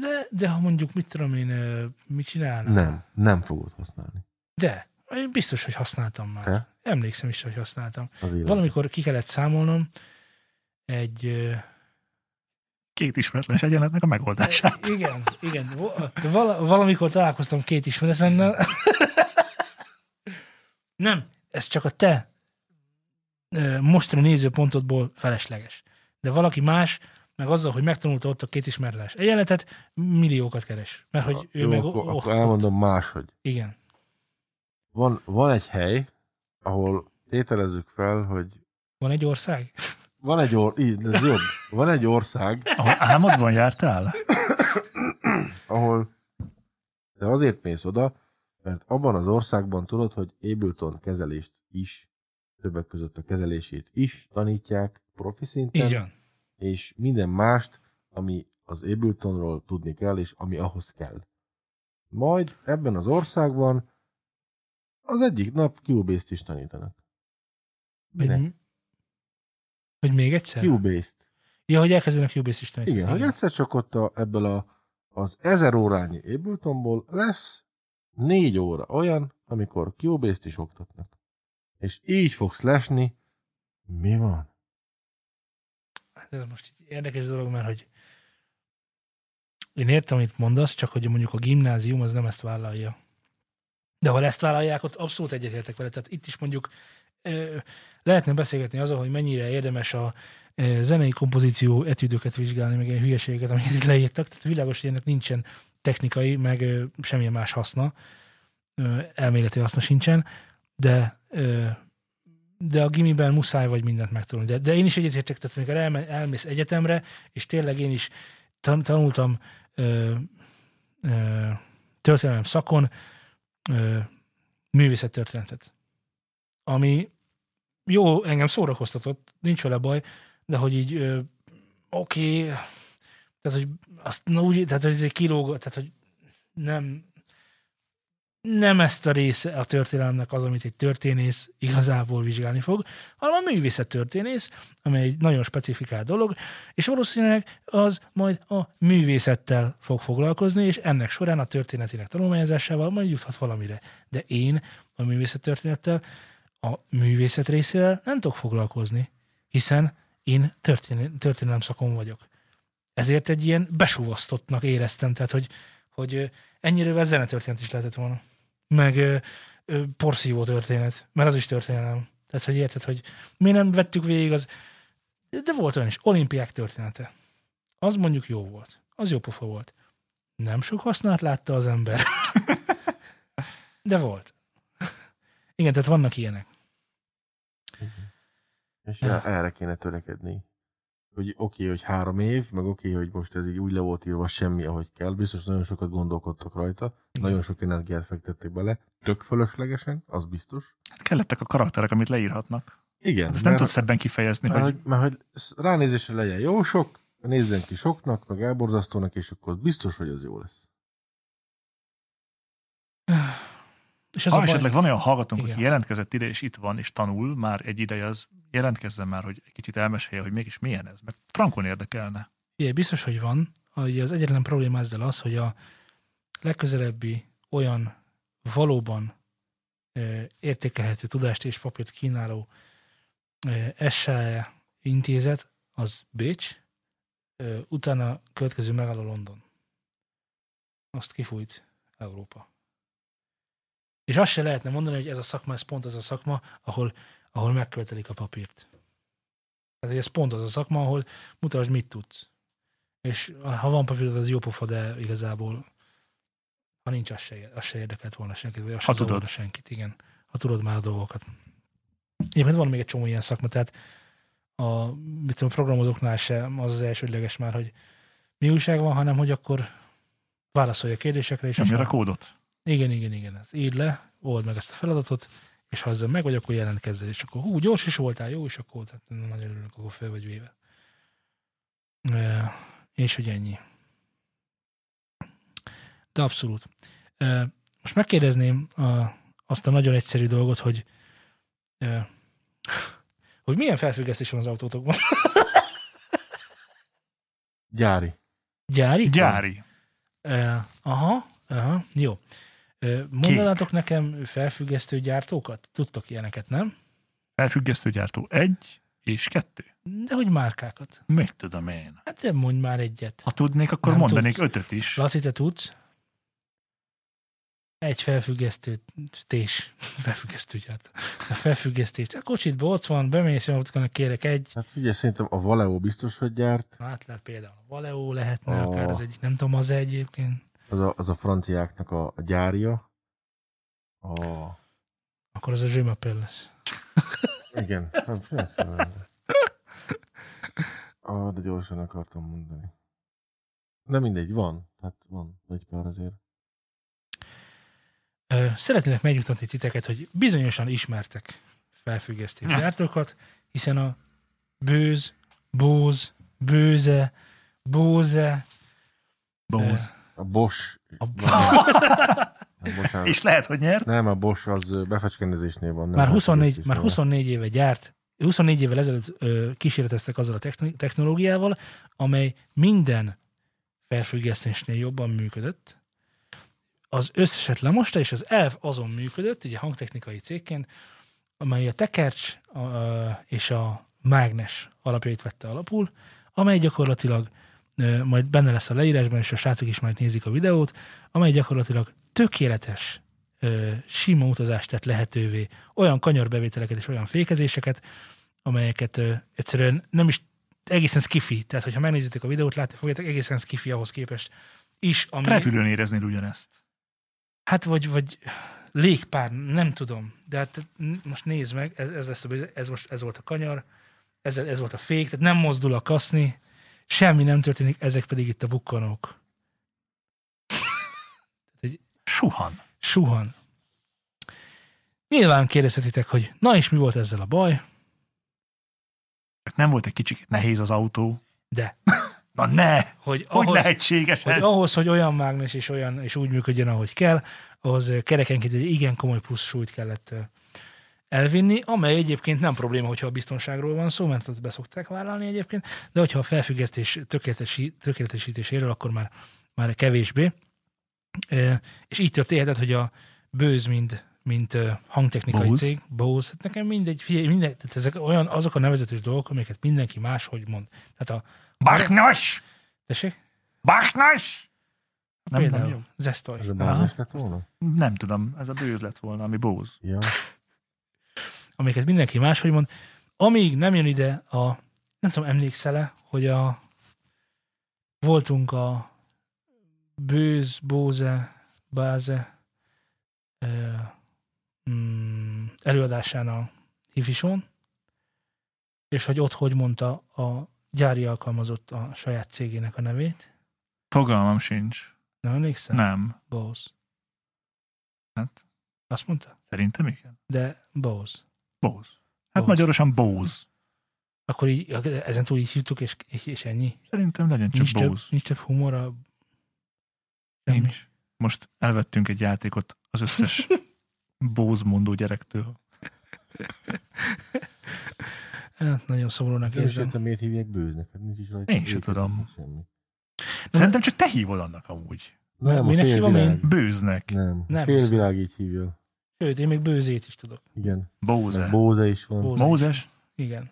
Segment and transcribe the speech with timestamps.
[0.00, 1.52] De, de ha mondjuk, mit tudom én,
[2.06, 2.72] mit csinálnál?
[2.72, 4.24] Nem, nem fogod használni.
[4.54, 6.44] De, én biztos, hogy használtam már.
[6.44, 6.68] Te?
[6.82, 8.08] Emlékszem is, hogy használtam.
[8.20, 9.88] Valamikor ki kellett számolnom
[10.84, 11.50] egy...
[12.92, 14.86] Két ismeretlenes egyenletnek a megoldását.
[14.86, 15.72] Igen, igen.
[15.76, 18.66] Val- val- valamikor találkoztam két ismeretlennel.
[20.96, 22.30] Nem, ez csak a te
[23.80, 25.82] mostani nézőpontodból felesleges.
[26.20, 26.98] De valaki más,
[27.36, 31.06] meg azzal, hogy megtanulta ott a két ismeretlenes egyenletet, milliókat keres.
[31.10, 33.24] Mert hogy ő Jó, meg akkor, ott, akkor elmondom máshogy.
[33.42, 33.76] Igen.
[34.90, 36.06] Van, van egy hely,
[36.62, 38.46] ahol tételezzük fel, hogy
[38.98, 39.72] Van egy ország?
[40.22, 41.38] Van egy or, így, ez jobb.
[41.70, 44.14] Van egy ország, Ahol álmodban jártál?
[45.66, 46.14] ahol
[47.14, 48.14] de azért mész oda,
[48.62, 52.10] mert abban az országban tudod, hogy Ableton kezelést is,
[52.60, 56.12] többek között a kezelését is tanítják profi szinten, van.
[56.56, 57.80] és minden mást,
[58.10, 61.26] ami az Abletonról tudni kell, és ami ahhoz kell.
[62.08, 63.90] Majd ebben az országban
[65.02, 66.96] az egyik nap Cubase-t is tanítanak.
[68.10, 68.40] Minek?
[68.40, 68.54] Hogy,
[70.02, 70.62] hogy még egyszer?
[70.62, 71.14] Cubase-t.
[71.66, 72.98] Ja, hogy elkezdenek Cubase is tanítani.
[72.98, 74.66] Igen, hogy egyszer csak ott a, ebből a,
[75.08, 77.64] az ezer órányi Abletonból lesz
[78.14, 81.18] négy óra olyan, amikor Cubase-t is oktatnak.
[81.78, 83.14] És így fogsz lesni.
[83.86, 84.50] Mi van?
[86.14, 87.86] Hát ez most így érdekes dolog, mert hogy
[89.72, 92.96] én értem, amit mondasz, csak hogy mondjuk a gimnázium az nem ezt vállalja.
[93.98, 95.90] De ha ezt vállalják, ott abszolút egyetértek vele.
[95.90, 96.68] Tehát itt is mondjuk
[98.02, 100.14] lehetne beszélgetni azon, hogy mennyire érdemes a
[100.54, 104.28] ö, zenei kompozíció etűdöket vizsgálni, meg ilyen hülyeségeket, amiket itt leírtak.
[104.28, 105.44] Tehát világos, hogy ennek nincsen
[105.80, 106.64] technikai, meg
[107.02, 107.92] semmilyen más haszna.
[109.14, 110.24] Elméleti haszna sincsen,
[110.76, 111.20] de
[112.68, 114.50] de a gimiben muszáj vagy mindent megtanulni.
[114.50, 118.08] De, de én is egyetértek, tehát amikor elme, elmész egyetemre, és tényleg én is
[118.60, 119.38] tan- tanultam
[119.74, 120.14] ö,
[121.02, 121.48] ö,
[122.00, 122.90] történelem szakon
[123.70, 123.98] ö,
[124.70, 125.72] művészettörténetet.
[126.64, 127.10] Ami
[127.84, 130.02] jó, engem szórakoztatott, nincs vele baj,
[130.46, 130.96] de hogy így
[131.90, 132.54] oké, okay,
[133.40, 133.68] tehát hogy
[134.02, 135.90] azt na, úgy, tehát hogy ez egy kilóg, tehát hogy
[136.52, 137.10] nem
[138.42, 142.82] nem ezt a része a történelemnek az, amit egy történész igazából vizsgálni fog,
[143.16, 144.50] hanem a művészet történész,
[144.82, 146.34] amely egy nagyon specifikált dolog,
[146.74, 153.10] és valószínűleg az majd a művészettel fog foglalkozni, és ennek során a történetének tanulmányozásával majd
[153.10, 153.80] juthat valamire.
[154.08, 154.62] De én
[154.94, 156.02] a művészettörténettel,
[156.64, 159.10] a művészet részével nem tudok foglalkozni,
[159.48, 162.28] hiszen én történelem, történelem szakon vagyok.
[162.94, 165.48] Ezért egy ilyen besúvasztottnak éreztem, tehát hogy,
[165.88, 168.20] hogy ennyire zenetörténet is lehetett volna.
[168.66, 169.22] Meg
[169.96, 172.08] porszívó történet, mert az is történelem.
[172.26, 173.02] Tehát, hogy érted, hogy
[173.36, 174.46] mi nem vettük végig az,
[175.30, 177.12] de volt olyan is, olimpiák története.
[177.78, 178.78] Az mondjuk jó volt.
[178.94, 179.74] Az jó pofa volt.
[180.36, 182.02] Nem sok hasznát látta az ember.
[183.82, 184.34] de volt.
[185.54, 186.46] Igen, tehát vannak ilyenek.
[188.84, 190.44] És erre kéne törekedni.
[191.14, 193.80] Hogy oké, okay, hogy három év, meg oké, okay, hogy most ez így úgy le
[193.80, 195.14] volt írva semmi, ahogy kell.
[195.14, 197.26] Biztos nagyon sokat gondolkodtak rajta, Igen.
[197.28, 198.78] nagyon sok energiát fektettek bele.
[199.02, 200.74] Tök fölöslegesen, az biztos.
[200.90, 202.80] Hát kellettek a karakterek, amit leírhatnak.
[202.98, 204.82] Igen, Hát ezt nem tudsz ebben kifejezni, mert, hogy hogy...
[204.84, 205.18] mert hogy
[205.56, 210.38] ránézésre legyen jó sok, nézzen ki soknak, meg elborzasztónak, és akkor biztos, hogy az jó
[210.38, 210.68] lesz.
[214.12, 215.52] És az ha a baj, esetleg van olyan hallgatónk, Igen.
[215.52, 219.42] aki jelentkezett ide, és itt van, és tanul már egy ideje, az jelentkezzen már, hogy
[219.44, 222.30] egy kicsit elmesélje, hogy mégis milyen ez, mert frankon érdekelne.
[222.58, 223.50] Ugye, biztos, hogy van.
[223.74, 225.54] Ugye az egyetlen probléma ezzel az, hogy a,
[226.42, 227.96] legközelebbi olyan
[228.54, 229.14] valóban
[229.92, 232.48] ö, értékelhető tudást és papírt kínáló
[233.46, 236.60] ö, SAE intézet, az Bécs,
[237.36, 239.42] ö, utána következő megálló London.
[240.90, 241.66] Azt kifújt
[241.98, 242.51] Európa.
[244.04, 246.92] És azt se lehetne mondani, hogy ez a szakma, ez pont az a szakma, ahol,
[247.32, 248.68] ahol megkövetelik a papírt.
[249.80, 251.04] Tehát ez pont az a szakma, ahol
[251.38, 252.26] mutasd, mit tudsz.
[253.00, 255.64] És ha van papírod, az jó pofa, de igazából
[256.84, 259.26] ha nincs, az se, az se érdekelt volna senkit, vagy az Ha se tudod.
[259.26, 259.94] senkit, igen.
[260.26, 261.24] Ha tudod már a dolgokat.
[262.16, 263.72] Egyébként van még egy csomó ilyen szakma, tehát
[264.54, 267.72] a, mit tudom, programozóknál se az az elsődleges már, hogy
[268.38, 269.68] mi újság van, hanem hogy akkor
[270.52, 272.36] válaszolj a kérdésekre, és Nyomja a kódot.
[272.64, 273.36] Igen, igen, igen.
[273.36, 275.28] Ezt írd le, old meg ezt a feladatot,
[275.68, 278.58] és ha ezzel meg vagy, akkor jelentkezzel, és akkor hú, gyors is voltál, jó is
[278.58, 280.54] akkor, tehát nagyon örülök, akkor fel vagy véve.
[282.02, 282.54] E,
[282.94, 283.58] és hogy ennyi.
[286.12, 286.68] De abszolút.
[287.16, 287.48] E,
[287.82, 289.02] most megkérdezném a,
[289.46, 290.84] azt a nagyon egyszerű dolgot, hogy
[291.78, 292.08] e,
[293.44, 294.94] hogy milyen felfüggesztés van az autótokban?
[297.68, 298.14] Gyári.
[298.66, 299.08] Gyári?
[299.08, 299.62] Gyári.
[300.20, 302.18] E, aha, aha, jó.
[303.10, 305.68] Mondanátok nekem felfüggesztő gyártókat?
[305.72, 306.76] Tudtok ilyeneket, nem?
[307.34, 309.64] Felfüggesztőgyártó egy és kettő.
[309.82, 311.02] De hogy márkákat?
[311.06, 312.00] Mit tudom én?
[312.04, 313.20] Hát de mondj már egyet.
[313.24, 314.48] Ha tudnék, akkor Nem mondanék tudsz.
[314.48, 314.96] ötöt is.
[314.96, 315.72] Laci, te tudsz?
[317.78, 318.80] Egy felfüggesztő
[319.26, 319.74] tés.
[319.76, 320.90] Felfüggesztő gyártó.
[321.30, 322.06] A felfüggesztés.
[322.14, 324.50] A kocsitban ott van, bemész, hogy kérek egy.
[324.54, 326.74] Hát ugye szerintem a Valeo biztos, hogy gyárt.
[326.78, 328.70] Hát lehet például a Valeo lehetne, Ó.
[328.70, 330.42] akár az egyik, nem tudom, az egyébként.
[330.72, 332.90] Az a, az a franciáknak a, a gyárja.
[334.00, 334.10] A,
[335.32, 336.50] Akkor az a Zsimapel lesz.
[337.54, 337.88] igen.
[337.92, 338.76] Hát, miért nem?
[341.00, 342.72] Ah, de gyorsan akartam mondani.
[343.82, 344.68] De mindegy, van.
[344.82, 346.14] Hát van egy pár azért.
[348.56, 353.16] Szeretnének megnyugtatni titeket, hogy bizonyosan ismertek felfüggesztő gyártókat,
[353.50, 353.96] hiszen a
[354.58, 355.12] bőz,
[355.50, 357.12] bóz, bőze,
[357.62, 358.46] bóze,
[359.46, 359.96] Bóz.
[360.22, 360.78] A Bosch.
[360.98, 361.06] a,
[362.76, 363.08] bocsánat.
[363.08, 363.84] És lehet, hogy nyert.
[363.84, 365.88] Nem, a Bosch az befecskendezésnél van.
[365.88, 366.82] nem már 24, már felfüggesztésnél.
[366.82, 371.58] 24 éve gyárt, 24 évvel ezelőtt ö, kísérleteztek azzal a technológiával,
[371.96, 373.18] amely minden
[373.88, 375.76] felfüggesztésnél jobban működött.
[376.88, 380.66] Az összeset lemosta, és az ELF azon működött, ugye hangtechnikai cégként,
[381.36, 382.60] amely a tekercs a,
[383.26, 385.90] és a mágnes alapjait vette alapul,
[386.34, 387.28] amely gyakorlatilag
[388.04, 390.76] majd benne lesz a leírásban, és a srácok is majd nézik a videót,
[391.10, 393.00] amely gyakorlatilag tökéletes
[393.86, 397.82] sima utazást tett lehetővé, olyan kanyarbevételeket és olyan fékezéseket,
[398.42, 399.00] amelyeket
[399.34, 400.22] egyszerűen nem is
[400.64, 404.30] egészen skifi, tehát hogyha megnézitek a videót, látni fogjátok, egészen skifi ahhoz képest
[404.78, 405.26] is, ami...
[405.26, 406.48] Repülőn éreznél ugyanezt.
[407.44, 408.18] Hát vagy, vagy
[408.72, 410.14] légpár, nem tudom.
[410.28, 410.68] De hát
[411.04, 413.64] most nézd meg, ez, ez, lesz, a- ez, most, ez volt a kanyar,
[414.22, 416.38] ez, ez volt a fék, tehát nem mozdul a kaszni,
[416.92, 419.20] semmi nem történik, ezek pedig itt a bukkanók.
[422.04, 422.60] Suhan.
[422.78, 423.34] Suhan.
[425.08, 427.60] Nyilván kérdezhetitek, hogy na és mi volt ezzel a baj,
[429.54, 431.20] Nem volt egy kicsit nehéz az autó.
[431.48, 431.76] de
[432.32, 432.80] Na ne!
[432.80, 434.42] hogy Hogy ahhoz, lehetséges hogy ez?
[434.42, 437.22] ahhoz, hogy olyan mágnes és, olyan, és úgy működjön, ahogy kell,
[437.60, 440.14] ahhoz kerekenként egy igen komoly plusz súlyt kellett
[441.12, 445.66] elvinni, amely egyébként nem probléma, hogyha a biztonságról van szó, mert ott beszokták vállalni egyébként,
[445.92, 449.10] de hogyha a felfüggesztés tökéletesi, tökéletesítéséről, akkor már,
[449.54, 450.32] már kevésbé.
[451.28, 451.52] Ö,
[451.88, 452.90] És így történhetett, hogy a
[453.30, 455.64] bőz, mint, mint hangtechnikai Bose.
[455.64, 459.58] cég, Bose, hát nekem mindegy, figyelj, mindegy, tehát ezek olyan, azok a nevezetős dolgok, amiket
[459.60, 460.66] mindenki máshogy mond.
[460.96, 462.42] Tehát a, Bachnas!
[462.86, 463.20] tessék?
[463.60, 464.50] Bachnas!
[465.30, 465.82] Nem, nem Például jó.
[465.96, 466.38] Zestoy.
[466.40, 467.40] Ez a lett volna?
[467.58, 469.78] Nem tudom, ez a bőz lett volna, ami bóz.
[469.80, 469.98] Ja.
[471.62, 472.68] Amiket mindenki máshogy mond,
[473.16, 474.58] amíg nem jön ide a,
[475.00, 476.60] nem tudom, emlékszel-e, hogy a
[477.98, 478.90] voltunk a
[479.94, 482.38] Bőz, Bóze, Báze
[483.38, 483.72] ö,
[484.70, 486.50] mm, előadásán a
[486.92, 487.44] Hifison,
[488.88, 493.34] és hogy ott hogy mondta a gyári alkalmazott a saját cégének a nevét.
[493.88, 494.94] Fogalmam sincs.
[495.20, 495.76] Nem emlékszel?
[495.76, 496.20] Nem.
[496.28, 496.70] Bose.
[498.14, 498.44] Hát,
[498.86, 499.38] Azt mondta?
[499.48, 500.18] szerintem igen.
[500.26, 501.18] De Bose.
[501.62, 501.86] Bóz.
[502.32, 502.46] Hát Bose.
[502.46, 503.46] magyarosan bóz.
[504.24, 504.70] Akkor így,
[505.04, 506.78] ezen túl így hívtuk, és, és, és ennyi.
[506.90, 508.06] Szerintem legyen csak Nincs több, bóz.
[508.10, 508.94] nincs több humor a...
[510.44, 510.88] Nincs.
[511.16, 513.46] Most elvettünk egy játékot az összes
[514.34, 515.60] bóz mondó gyerektől.
[518.54, 519.84] Hát, nagyon szomorúnak érzem.
[519.84, 520.88] értem, miért hívják bőznek.
[520.92, 521.52] Hát nincs is rajta.
[521.52, 522.28] Én se bőz, tudom.
[522.34, 522.60] Semmi.
[523.50, 525.18] Szerintem csak te hívod annak amúgy.
[525.38, 526.40] Nem, Minek a hívom én?
[526.48, 527.10] Bőznek.
[527.10, 528.81] Nem, Nem félvilág így hívja.
[529.22, 530.40] Sőt, én még bőzét is tudok.
[530.56, 530.90] Igen.
[530.98, 531.46] Bóze.
[531.46, 532.22] Bóze is van.
[532.22, 532.44] Bóze.
[532.44, 532.88] Mózes.
[533.14, 533.50] Igen.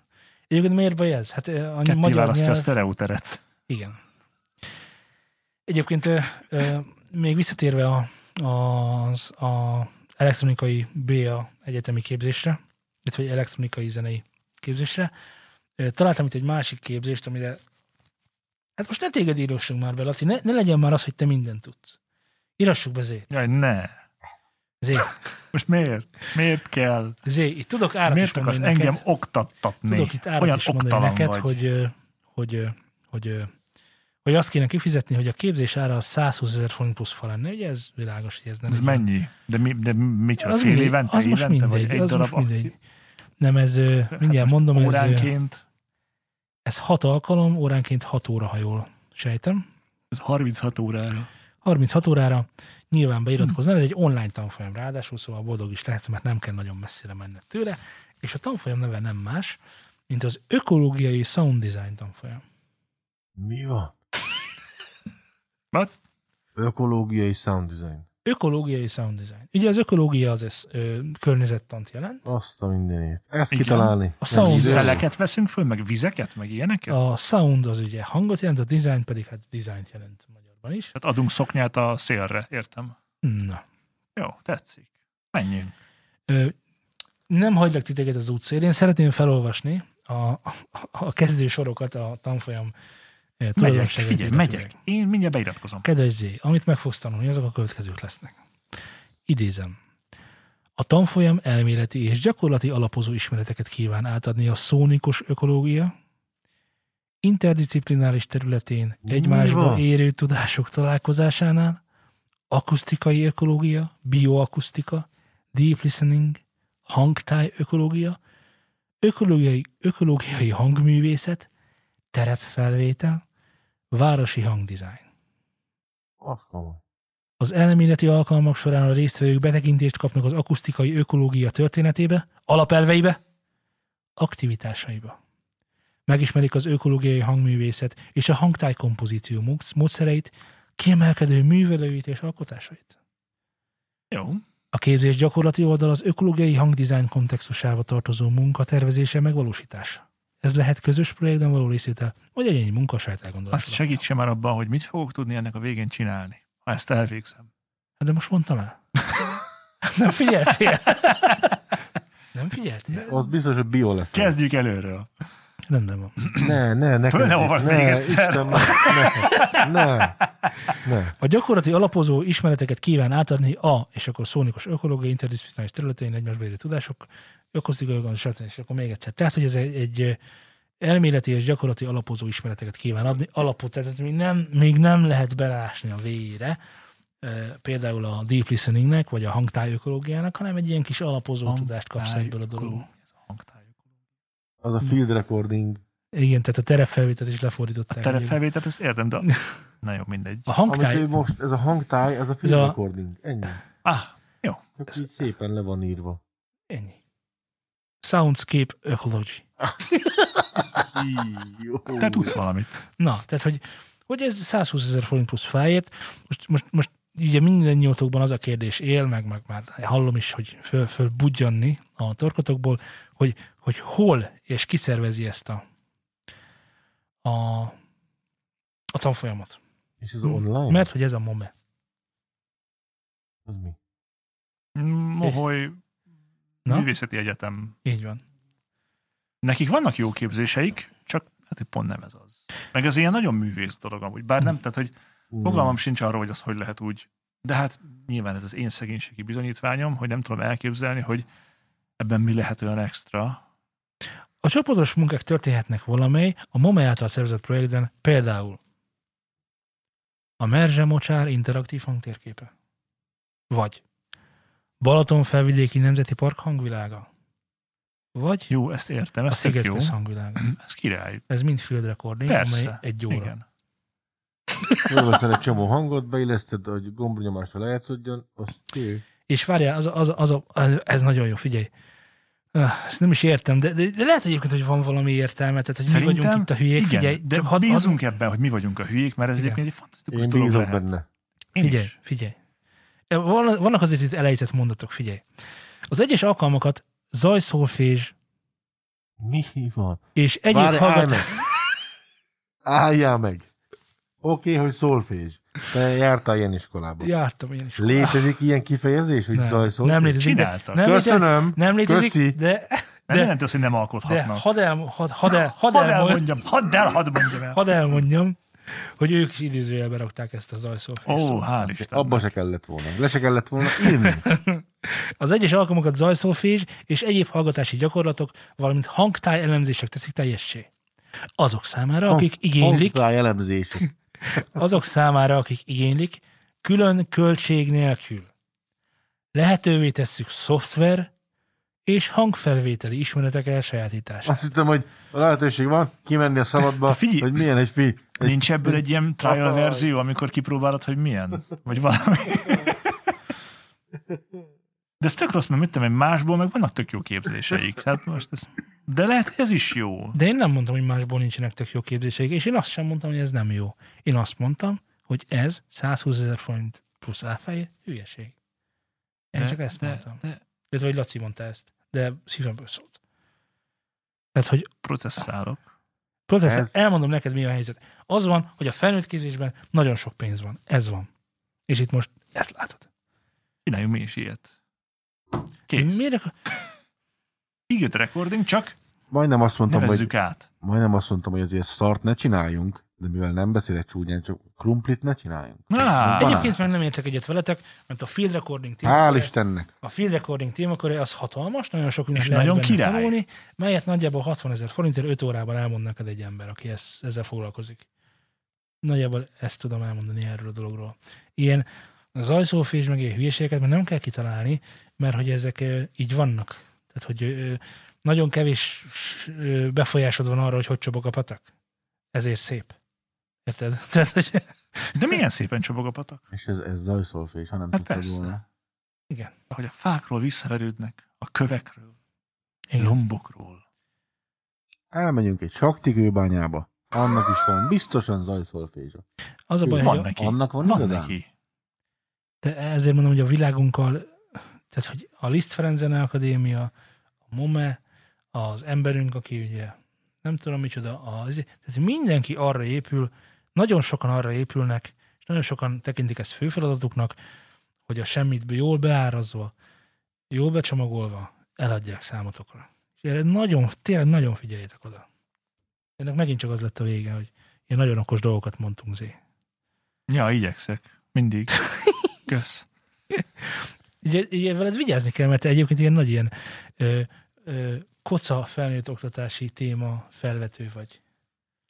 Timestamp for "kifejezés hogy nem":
308.63-309.49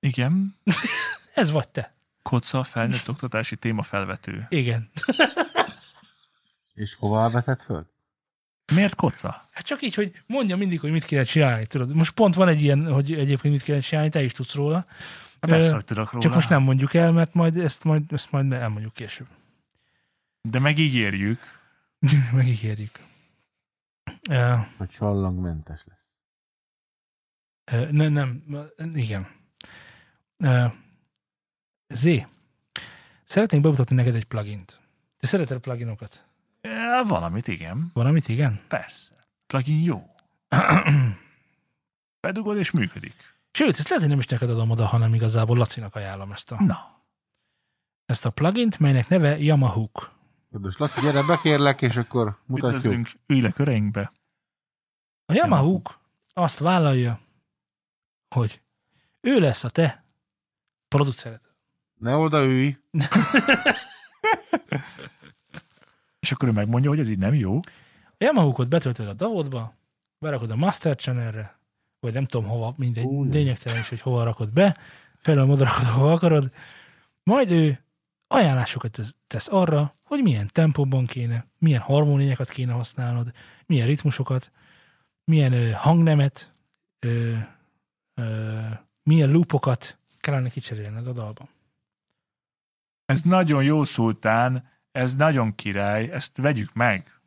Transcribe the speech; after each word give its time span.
Igen. 0.01 0.57
Ez 1.35 1.51
vagy 1.51 1.68
te. 1.68 1.95
Koca 2.22 2.62
felnőtt 2.62 3.09
oktatási 3.09 3.57
téma 3.57 3.83
felvető. 3.83 4.47
Igen. 4.49 4.91
És 6.74 6.95
hová 6.99 7.28
vetett 7.28 7.62
föl? 7.62 7.87
Miért 8.74 8.95
koca? 8.95 9.49
Hát 9.51 9.64
csak 9.66 9.83
így, 9.83 9.95
hogy 9.95 10.22
mondja 10.26 10.57
mindig, 10.57 10.81
hogy 10.81 10.91
mit 10.91 11.05
kéne 11.05 11.22
csinálni. 11.22 11.66
Tudod? 11.66 11.95
Most 11.95 12.11
pont 12.11 12.35
van 12.35 12.49
egy 12.49 12.62
ilyen, 12.62 12.93
hogy 12.93 13.12
egyébként 13.12 13.55
mit 13.55 13.62
kéne 13.62 13.81
csinálni, 13.81 14.11
te 14.11 14.22
is 14.22 14.33
tudsz 14.33 14.55
róla. 14.55 14.87
Hát 15.41 15.51
persze, 15.51 15.74
hogy 15.74 15.85
tudok 15.85 16.12
róla. 16.12 16.24
Csak 16.24 16.35
most 16.35 16.49
nem 16.49 16.62
mondjuk 16.62 16.95
el, 16.95 17.12
mert 17.12 17.35
majd 17.35 17.57
ezt 17.57 17.85
majd, 17.85 18.03
ezt 18.12 18.31
majd 18.31 18.53
elmondjuk 18.53 18.93
később. 18.93 19.26
De 20.43 20.59
megígérjük. 20.59 21.59
Megígérjük. 22.32 22.98
Hogy 24.76 24.88
csallangmentes 24.88 25.84
lesz. 25.84 25.98
ne, 27.90 28.09
nem, 28.09 28.44
igen. 28.94 29.28
Zé, 31.88 32.26
szeretnénk 33.24 33.62
bemutatni 33.62 33.96
neked 33.96 34.14
egy 34.14 34.24
plugint. 34.24 34.80
Te 35.18 35.26
szereted 35.26 35.59
pluginokat? 35.61 36.24
Ja, 36.61 37.05
valamit, 37.07 37.48
igen. 37.48 37.90
Valamit, 37.92 38.28
igen? 38.28 38.61
Persze. 38.68 39.11
Plugin 39.46 39.82
jó. 39.82 40.14
Bedugod 42.20 42.57
és 42.57 42.70
működik. 42.70 43.14
Sőt, 43.53 43.78
ezt 43.78 43.88
lehet, 43.88 44.01
hogy 44.01 44.09
nem 44.09 44.18
is 44.18 44.26
neked 44.26 44.51
adom 44.51 44.70
oda, 44.70 44.86
hanem 44.86 45.14
igazából 45.14 45.57
Lacinak 45.57 45.94
ajánlom 45.94 46.32
ezt 46.32 46.53
a, 46.53 46.62
Na. 46.62 47.03
ezt 48.07 48.24
a 48.24 48.30
plugint, 48.30 48.78
melynek 48.78 49.09
neve 49.09 49.38
Yamahook. 49.38 50.19
Kedves 50.51 50.76
Laci, 50.76 51.01
gyere, 51.01 51.22
bekérlek, 51.22 51.82
és 51.82 51.96
akkor 51.96 52.38
mutatjuk. 52.46 52.78
Üdvözlünk, 52.78 53.11
ülj 53.26 53.40
le 53.40 53.51
köreinkbe. 53.51 54.12
A 55.26 55.32
Yamahook 55.32 56.01
azt 56.32 56.59
vállalja, 56.59 57.20
hogy 58.34 58.61
ő 59.20 59.38
lesz 59.38 59.64
a 59.64 59.68
te 59.68 60.05
producered. 60.88 61.40
Ne 61.94 62.16
odaülj. 62.16 62.78
És 66.20 66.32
akkor 66.32 66.48
ő 66.48 66.53
megmondja, 66.53 66.90
hogy 66.90 66.98
ez 66.98 67.09
így 67.09 67.18
nem 67.18 67.34
jó. 67.34 67.57
A 68.05 68.24
Yamahookot 68.24 68.68
betöltöd 68.68 69.09
a 69.09 69.14
DAW-ba, 69.14 69.74
berakod 70.18 70.51
a 70.51 70.57
Master 70.57 70.96
Channelre, 70.96 71.59
vagy 72.01 72.12
nem 72.12 72.24
tudom 72.24 72.48
hova, 72.48 72.74
mindegy, 72.76 73.05
Úgy. 73.05 73.32
lényegtelen 73.32 73.80
is, 73.80 73.88
hogy 73.88 74.01
hova 74.01 74.22
rakod 74.22 74.53
be, 74.53 74.76
felül 75.16 75.51
oda 75.51 75.64
rakod, 75.64 75.84
hova 75.84 76.12
akarod, 76.12 76.53
majd 77.22 77.51
ő 77.51 77.84
ajánlásokat 78.26 79.01
tesz 79.26 79.48
arra, 79.48 79.94
hogy 80.11 80.22
milyen 80.22 80.48
tempóban 80.52 81.06
kéne, 81.06 81.46
milyen 81.58 81.80
harmóniákat 81.80 82.48
kéne 82.48 82.72
használnod, 82.72 83.32
milyen 83.66 83.86
ritmusokat, 83.86 84.50
milyen 85.24 85.52
ö, 85.52 85.70
hangnemet, 85.70 86.54
ö, 86.98 87.34
ö, 88.14 88.58
milyen 89.02 89.30
loopokat 89.30 89.98
kellene 90.18 90.48
kicserélned 90.48 91.06
a 91.06 91.12
dalban. 91.12 91.48
Ez 93.04 93.22
nagyon 93.22 93.62
jó 93.62 93.84
szultán, 93.84 94.68
ez 94.92 95.16
nagyon 95.16 95.54
király, 95.54 96.11
ezt 96.12 96.36
vegyük 96.36 96.72
meg. 96.72 97.20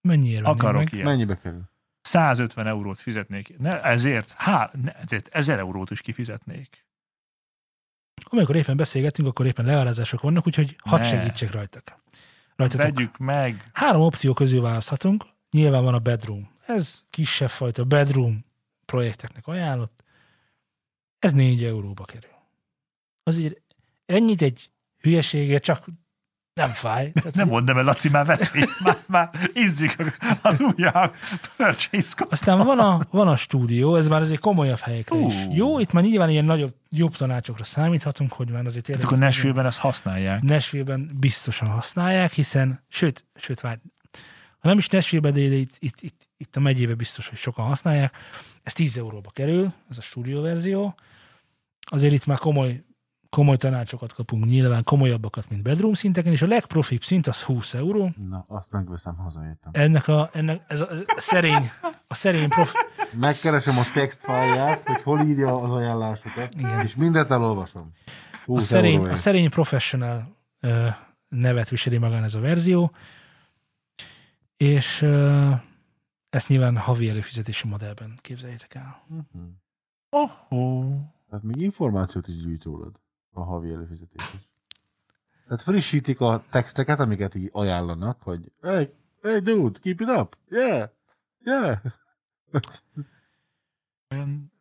Mennyiért 0.00 0.42
vennéd 0.42 0.58
Akarok 0.58 0.82
meg? 0.82 0.92
ilyet. 0.92 1.04
Mennyibe 1.04 1.38
kerül? 1.38 1.62
150 2.00 2.66
eurót 2.66 2.98
fizetnék. 2.98 3.58
Ne, 3.58 3.82
ezért, 3.82 4.30
há, 4.36 4.70
ne, 4.82 4.92
ezért 4.92 5.28
1000 5.28 5.58
eurót 5.58 5.90
is 5.90 6.00
kifizetnék. 6.00 6.86
Amikor 8.30 8.56
éppen 8.56 8.76
beszélgetünk, 8.76 9.28
akkor 9.28 9.46
éppen 9.46 9.64
leállázások 9.64 10.20
vannak, 10.20 10.46
úgyhogy 10.46 10.76
hadd 10.84 11.00
Ne. 11.00 11.06
segítsek 11.06 11.50
rajtak. 11.50 11.98
Rajtatok. 12.58 12.94
Vegyük 12.94 13.18
meg. 13.18 13.70
Három 13.72 14.02
opció 14.02 14.32
közül 14.32 14.60
választhatunk. 14.60 15.24
Nyilván 15.50 15.84
van 15.84 15.94
a 15.94 15.98
bedroom. 15.98 16.50
Ez 16.66 17.04
kisebb 17.10 17.48
fajta 17.48 17.84
bedroom 17.84 18.44
projekteknek 18.84 19.46
ajánlott. 19.46 20.04
Ez 21.18 21.32
4 21.32 21.64
euróba 21.64 22.04
kerül. 22.04 22.30
Azért 23.22 23.60
ennyit 24.06 24.42
egy 24.42 24.70
hülyeségért 25.00 25.62
csak 25.62 25.86
nem 26.58 26.70
fáj. 26.70 27.12
Tehát, 27.12 27.34
Nem 27.34 27.48
mondd 27.48 27.70
el, 27.70 27.82
Laci, 27.82 28.08
már 28.08 28.26
veszi. 28.26 28.64
Már, 28.84 28.96
már 29.06 29.30
izzik 29.52 29.96
az 30.42 30.60
ujjak. 30.60 31.16
Code. 31.56 32.30
Aztán 32.30 32.58
van 32.58 32.78
a, 32.78 33.00
van 33.10 33.28
a 33.28 33.36
stúdió, 33.36 33.96
ez 33.96 34.08
már 34.08 34.20
azért 34.20 34.40
komolyabb 34.40 34.78
helyekre 34.78 35.18
is. 35.18 35.34
Ú. 35.34 35.54
Jó, 35.54 35.78
itt 35.78 35.92
már 35.92 36.02
nyilván 36.02 36.30
ilyen 36.30 36.44
nagyobb, 36.44 36.74
jobb 36.90 37.16
tanácsokra 37.16 37.64
számíthatunk, 37.64 38.32
hogy 38.32 38.50
már 38.50 38.64
azért 38.64 38.84
Tehát 38.84 39.02
akkor 39.02 39.18
Nashville-ben 39.18 39.66
ezt 39.66 39.78
használják. 39.78 40.42
Nashville-ben 40.42 41.10
biztosan 41.20 41.68
használják, 41.68 42.32
hiszen, 42.32 42.84
sőt, 42.88 43.24
sőt, 43.34 43.60
várj, 43.60 43.78
ha 44.58 44.68
nem 44.68 44.78
is 44.78 44.88
Nashville-ben, 44.88 45.32
de 45.32 45.40
itt, 45.40 45.74
itt, 45.78 46.00
itt, 46.00 46.28
itt 46.36 46.56
a 46.56 46.60
megyében 46.60 46.96
biztos, 46.96 47.28
hogy 47.28 47.38
sokan 47.38 47.64
használják. 47.64 48.16
Ez 48.62 48.72
10 48.72 48.98
euróba 48.98 49.30
kerül, 49.30 49.72
ez 49.90 49.98
a 49.98 50.00
stúdió 50.00 50.42
verzió. 50.42 50.94
Azért 51.80 52.12
itt 52.12 52.26
már 52.26 52.38
komoly, 52.38 52.82
komoly 53.30 53.56
tanácsokat 53.56 54.12
kapunk, 54.12 54.44
nyilván 54.44 54.84
komolyabbakat, 54.84 55.50
mint 55.50 55.62
bedroom 55.62 55.94
szinteken, 55.94 56.32
és 56.32 56.42
a 56.42 56.46
legprofibb 56.46 57.02
szint 57.02 57.26
az 57.26 57.42
20 57.42 57.74
euró. 57.74 58.10
Na, 58.28 58.44
azt 58.48 58.70
megveszem, 58.70 59.16
hazaértem. 59.16 59.70
Ennek 59.72 60.08
a, 60.08 60.30
ennek, 60.32 60.64
ez 60.68 60.80
a, 60.80 60.90
ez 60.90 60.98
a 61.06 61.20
szerény, 61.20 61.70
a 62.06 62.14
szerény 62.14 62.48
profi, 62.48 62.76
Megkeresem 63.12 63.78
a 63.78 63.82
textfáját, 63.94 64.86
hogy 64.86 65.02
hol 65.02 65.20
írja 65.20 65.60
az 65.60 65.70
ajánlásokat, 65.70 66.54
Igen. 66.54 66.84
és 66.84 66.94
mindent 66.94 67.30
elolvasom. 67.30 67.92
a 68.32 68.36
20 68.44 68.64
szerény, 68.64 69.00
a 69.06 69.14
szerény 69.14 69.50
professional 69.50 70.36
ö, 70.60 70.86
nevet 71.28 71.68
viseli 71.68 71.98
magán 71.98 72.24
ez 72.24 72.34
a 72.34 72.40
verzió, 72.40 72.92
és 74.56 75.02
ö, 75.02 75.50
ezt 76.30 76.48
nyilván 76.48 76.76
havi 76.76 77.08
előfizetési 77.08 77.68
modellben 77.68 78.18
képzeljétek 78.20 78.74
el. 78.74 79.02
Mhm. 79.06 79.44
Oh, 80.10 80.30
Tehát 81.28 81.44
még 81.44 81.56
információt 81.56 82.28
is 82.28 82.36
gyűjt 82.36 82.62
rólad 82.62 83.00
a 83.40 83.44
havi 83.44 83.72
előfizetés 83.72 84.34
is. 84.34 84.48
Tehát 85.46 85.62
frissítik 85.62 86.20
a 86.20 86.44
texteket, 86.50 86.98
amiket 86.98 87.34
így 87.34 87.48
ajánlanak, 87.52 88.22
hogy 88.22 88.52
hey, 88.62 88.92
hey 89.22 89.40
dude, 89.40 89.78
keep 89.82 90.00
it 90.00 90.08
up, 90.08 90.36
yeah, 90.50 90.88
yeah. 91.44 91.78
Olyan, 94.10 94.52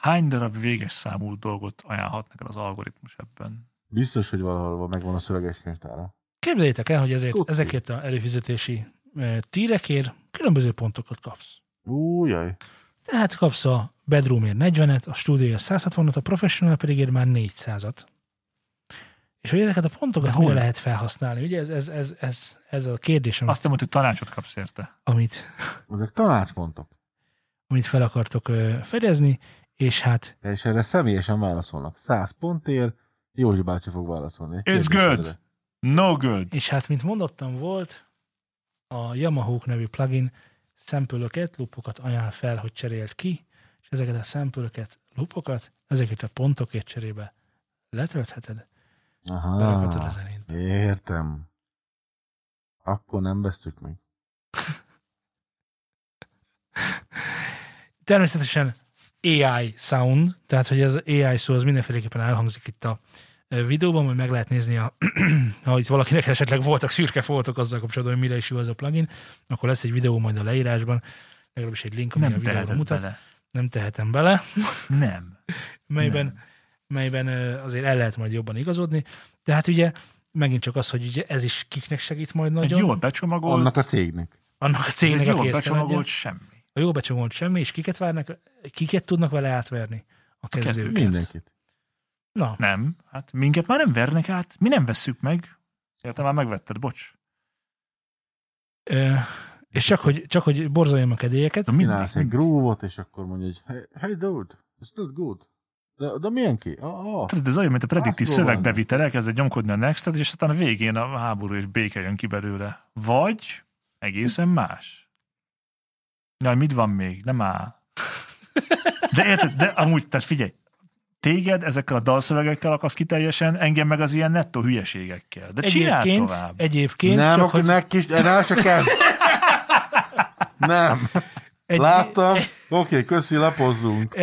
hány 0.00 0.28
darab 0.28 0.58
véges 0.58 0.92
számú 0.92 1.38
dolgot 1.38 1.82
ajánlhat 1.86 2.28
neked 2.28 2.46
az 2.46 2.56
algoritmus 2.56 3.16
ebben? 3.18 3.70
Biztos, 3.86 4.30
hogy 4.30 4.40
valahol 4.40 4.88
megvan 4.88 5.14
a 5.14 5.18
szöveges 5.18 5.58
könyvtára. 5.58 6.14
Képzeljétek 6.38 6.88
el, 6.88 7.00
hogy 7.00 7.12
ezért, 7.12 7.32
Tudti. 7.32 7.50
ezekért 7.50 7.88
a 7.88 8.04
előfizetési 8.04 8.86
ö, 9.14 9.38
tírekért 9.50 10.14
különböző 10.30 10.72
pontokat 10.72 11.20
kapsz. 11.20 11.56
Újjaj. 11.84 12.56
Tehát 13.10 13.36
kapsz 13.36 13.64
a 13.64 13.92
bedroomért 14.04 14.56
40-et, 14.58 15.08
a 15.08 15.14
stúdióért 15.14 15.62
160-at, 15.68 16.16
a 16.16 16.20
professional 16.20 16.76
pedig 16.76 16.98
ér 16.98 17.10
már 17.10 17.26
400-at. 17.28 17.96
És 19.40 19.50
hogy 19.50 19.60
ezeket 19.60 19.84
a 19.84 19.90
pontokat 19.98 20.30
hol? 20.34 20.54
lehet 20.54 20.78
felhasználni? 20.78 21.44
Ugye 21.44 21.60
ez, 21.60 21.68
ez, 21.68 21.88
ez, 21.88 22.14
ez, 22.20 22.56
ez 22.70 22.86
a 22.86 22.96
kérdés, 22.96 23.40
amit, 23.40 23.52
Azt 23.52 23.64
mondta, 23.64 23.84
hogy 23.84 23.92
tanácsot 24.02 24.30
kapsz 24.30 24.56
érte. 24.56 25.00
amit, 25.04 25.42
Ezek 25.90 26.10
tanácspontok. 26.12 26.88
amit 27.66 27.86
fel 27.86 28.02
akartok 28.02 28.46
fedezni, 28.82 29.38
és 29.76 30.00
hát 30.00 30.36
És 30.42 30.64
erre 30.64 30.82
személyesen 30.82 31.40
válaszolnak. 31.40 31.98
100 31.98 32.30
pontért 32.38 32.96
Józsi 33.32 33.62
bácsi 33.62 33.90
fog 33.90 34.08
válaszolni. 34.08 34.60
It's 34.64 34.86
good. 34.90 35.38
No 35.78 36.16
good. 36.16 36.54
És 36.54 36.68
hát, 36.68 36.88
mint 36.88 37.02
mondottam, 37.02 37.56
volt 37.56 38.10
a 38.88 39.14
Yamaha 39.14 39.60
nevű 39.64 39.86
plugin 39.86 40.32
szempölöket, 40.78 41.56
lupokat 41.56 41.98
ajánl 41.98 42.30
fel, 42.30 42.56
hogy 42.56 42.72
cserélt 42.72 43.14
ki, 43.14 43.46
és 43.80 43.88
ezeket 43.88 44.14
a 44.14 44.22
szempölöket, 44.22 44.98
lupokat, 45.14 45.72
ezeket 45.86 46.22
a 46.22 46.28
pontokért 46.32 46.86
cserébe 46.86 47.34
letöltheted, 47.90 48.66
Aha, 49.24 50.10
zenét. 50.10 50.48
értem. 50.48 51.48
Akkor 52.82 53.20
nem 53.20 53.42
vesztük 53.42 53.80
meg. 53.80 53.98
Természetesen 58.04 58.74
AI 59.22 59.74
sound, 59.76 60.36
tehát 60.46 60.68
hogy 60.68 60.82
az 60.82 61.02
AI 61.06 61.36
szó 61.36 61.54
az 61.54 61.62
mindenféleképpen 61.62 62.20
elhangzik 62.20 62.66
itt 62.66 62.84
a 62.84 62.98
videóban, 63.48 64.04
majd 64.04 64.16
meg 64.16 64.30
lehet 64.30 64.48
nézni, 64.48 64.76
a, 64.76 64.96
ha 65.64 65.78
itt 65.78 65.86
valakinek 65.86 66.26
esetleg 66.26 66.62
voltak 66.62 66.90
szürke 66.90 67.20
foltok 67.22 67.58
azzal 67.58 67.80
kapcsolatban, 67.80 68.16
hogy 68.18 68.26
mire 68.26 68.36
is 68.38 68.50
jó 68.50 68.56
az 68.56 68.68
a 68.68 68.74
plugin, 68.74 69.08
akkor 69.46 69.68
lesz 69.68 69.84
egy 69.84 69.92
videó 69.92 70.18
majd 70.18 70.38
a 70.38 70.42
leírásban, 70.42 71.02
legalábbis 71.52 71.84
egy 71.84 71.94
link, 71.94 72.14
ami 72.14 72.24
a 72.24 72.28
Nem 72.28 72.38
videóra 72.38 72.58
teheted 72.58 72.76
mutat. 72.76 73.00
bele. 73.00 73.18
Nem 73.50 73.68
tehetem 73.68 74.10
bele. 74.10 74.40
Nem. 74.88 75.38
melyben, 75.86 76.24
Nem. 76.24 76.38
melyben 76.86 77.54
azért 77.58 77.84
el 77.84 77.96
lehet 77.96 78.16
majd 78.16 78.32
jobban 78.32 78.56
igazodni. 78.56 79.04
De 79.44 79.52
hát 79.54 79.66
ugye 79.66 79.92
megint 80.32 80.62
csak 80.62 80.76
az, 80.76 80.90
hogy 80.90 81.06
ugye 81.06 81.24
ez 81.28 81.44
is 81.44 81.66
kiknek 81.68 81.98
segít 81.98 82.34
majd 82.34 82.50
Egy 82.52 82.56
nagyon. 82.56 82.78
jól 82.78 82.96
becsomagolt, 82.96 83.58
Annak 83.58 83.76
a 83.76 83.84
cégnek. 83.84 84.38
Annak 84.58 84.80
a 84.80 84.86
egy 84.86 84.94
cégnek, 84.94 85.26
jól 85.26 85.38
aki 85.38 85.46
ezt 85.48 85.56
becsomagolt 85.56 86.06
semmi. 86.06 86.38
A 86.72 86.80
jó 86.80 86.92
becsomagolt 86.92 87.32
semmi, 87.32 87.60
és 87.60 87.70
kiket 87.72 87.96
várnak, 87.96 88.38
kiket 88.70 89.04
tudnak 89.04 89.30
vele 89.30 89.48
átverni? 89.48 90.04
A 90.38 90.48
kezdők. 90.48 90.74
kezdőket. 90.74 91.02
Mindenkit. 91.02 91.52
Na, 92.32 92.54
Nem. 92.58 92.96
Hát 93.10 93.32
minket 93.32 93.66
már 93.66 93.78
nem 93.78 93.92
vernek 93.92 94.28
át. 94.28 94.56
Mi 94.60 94.68
nem 94.68 94.84
vesszük 94.84 95.20
meg. 95.20 95.58
Értem, 96.02 96.24
már 96.24 96.34
megvetted, 96.34 96.78
bocs. 96.78 97.12
ö, 98.90 99.14
és 99.68 99.84
csak 99.84 100.00
hogy, 100.00 100.24
csak 100.26 100.42
hogy 100.42 100.70
borzoljam 100.70 101.10
a 101.10 101.14
kedélyeket, 101.14 101.64
De 101.64 101.70
mindig. 101.70 101.88
Csinálsz 101.94 102.16
egy 102.16 102.28
groove 102.28 102.86
és 102.86 102.98
akkor 102.98 103.26
mondja, 103.26 103.46
hogy 103.46 103.62
hey, 103.66 103.82
hey 103.92 104.14
dude, 104.14 104.54
it's 104.80 104.94
not 104.94 105.12
good. 105.12 105.46
De, 105.96 106.18
de 106.20 106.30
milyen 106.30 106.58
ki? 106.58 106.72
Ah, 106.80 107.06
ah. 107.06 107.26
Tudod, 107.26 107.46
ez 107.46 107.56
olyan, 107.58 107.70
mint 107.70 107.82
a 107.82 107.86
prediktív 107.86 108.26
Azt 108.26 108.34
próbálom. 108.36 108.60
szövegbevitel, 108.60 109.00
elkezded 109.00 109.36
nyomkodni 109.36 109.70
a 109.70 109.76
nextet, 109.76 110.14
és 110.14 110.28
aztán 110.30 110.50
a 110.50 110.54
végén 110.54 110.96
a 110.96 111.18
háború 111.18 111.54
és 111.54 111.66
béke 111.66 112.00
jön 112.00 112.16
ki 112.16 112.26
belőle. 112.26 112.90
Vagy 112.92 113.64
egészen 113.98 114.48
más. 114.48 115.10
Jaj, 116.44 116.54
mit 116.54 116.72
van 116.72 116.90
még? 116.90 117.24
Nem 117.24 117.40
áll. 117.40 117.74
De 119.14 119.26
érted, 119.26 119.52
de 119.52 119.64
amúgy, 119.66 120.08
tehát 120.08 120.26
figyelj, 120.26 120.54
téged 121.20 121.64
ezekkel 121.64 121.96
a 121.96 122.00
dalszövegekkel 122.00 122.72
akarsz 122.72 122.94
ki 122.94 123.04
teljesen, 123.04 123.56
engem 123.56 123.86
meg 123.86 124.00
az 124.00 124.14
ilyen 124.14 124.30
nettó 124.30 124.60
hülyeségekkel. 124.60 125.50
De 125.52 125.62
csinál 125.62 126.00
egyébként, 126.00 126.26
tovább. 126.26 126.54
egyébként 126.56 127.16
nem, 127.16 127.34
csak 127.34 127.38
akkor 127.38 127.60
hogy 127.60 127.68
ne 127.68 127.86
kis, 127.86 128.06
erre 128.06 128.42
se 128.42 128.54
kezd. 128.54 128.88
Nem. 130.56 131.08
egy, 131.66 131.78
Láttam. 131.78 132.36
Oké, 132.36 132.46
okay, 132.68 133.04
köszi, 133.04 133.36
lapozzunk. 133.36 134.14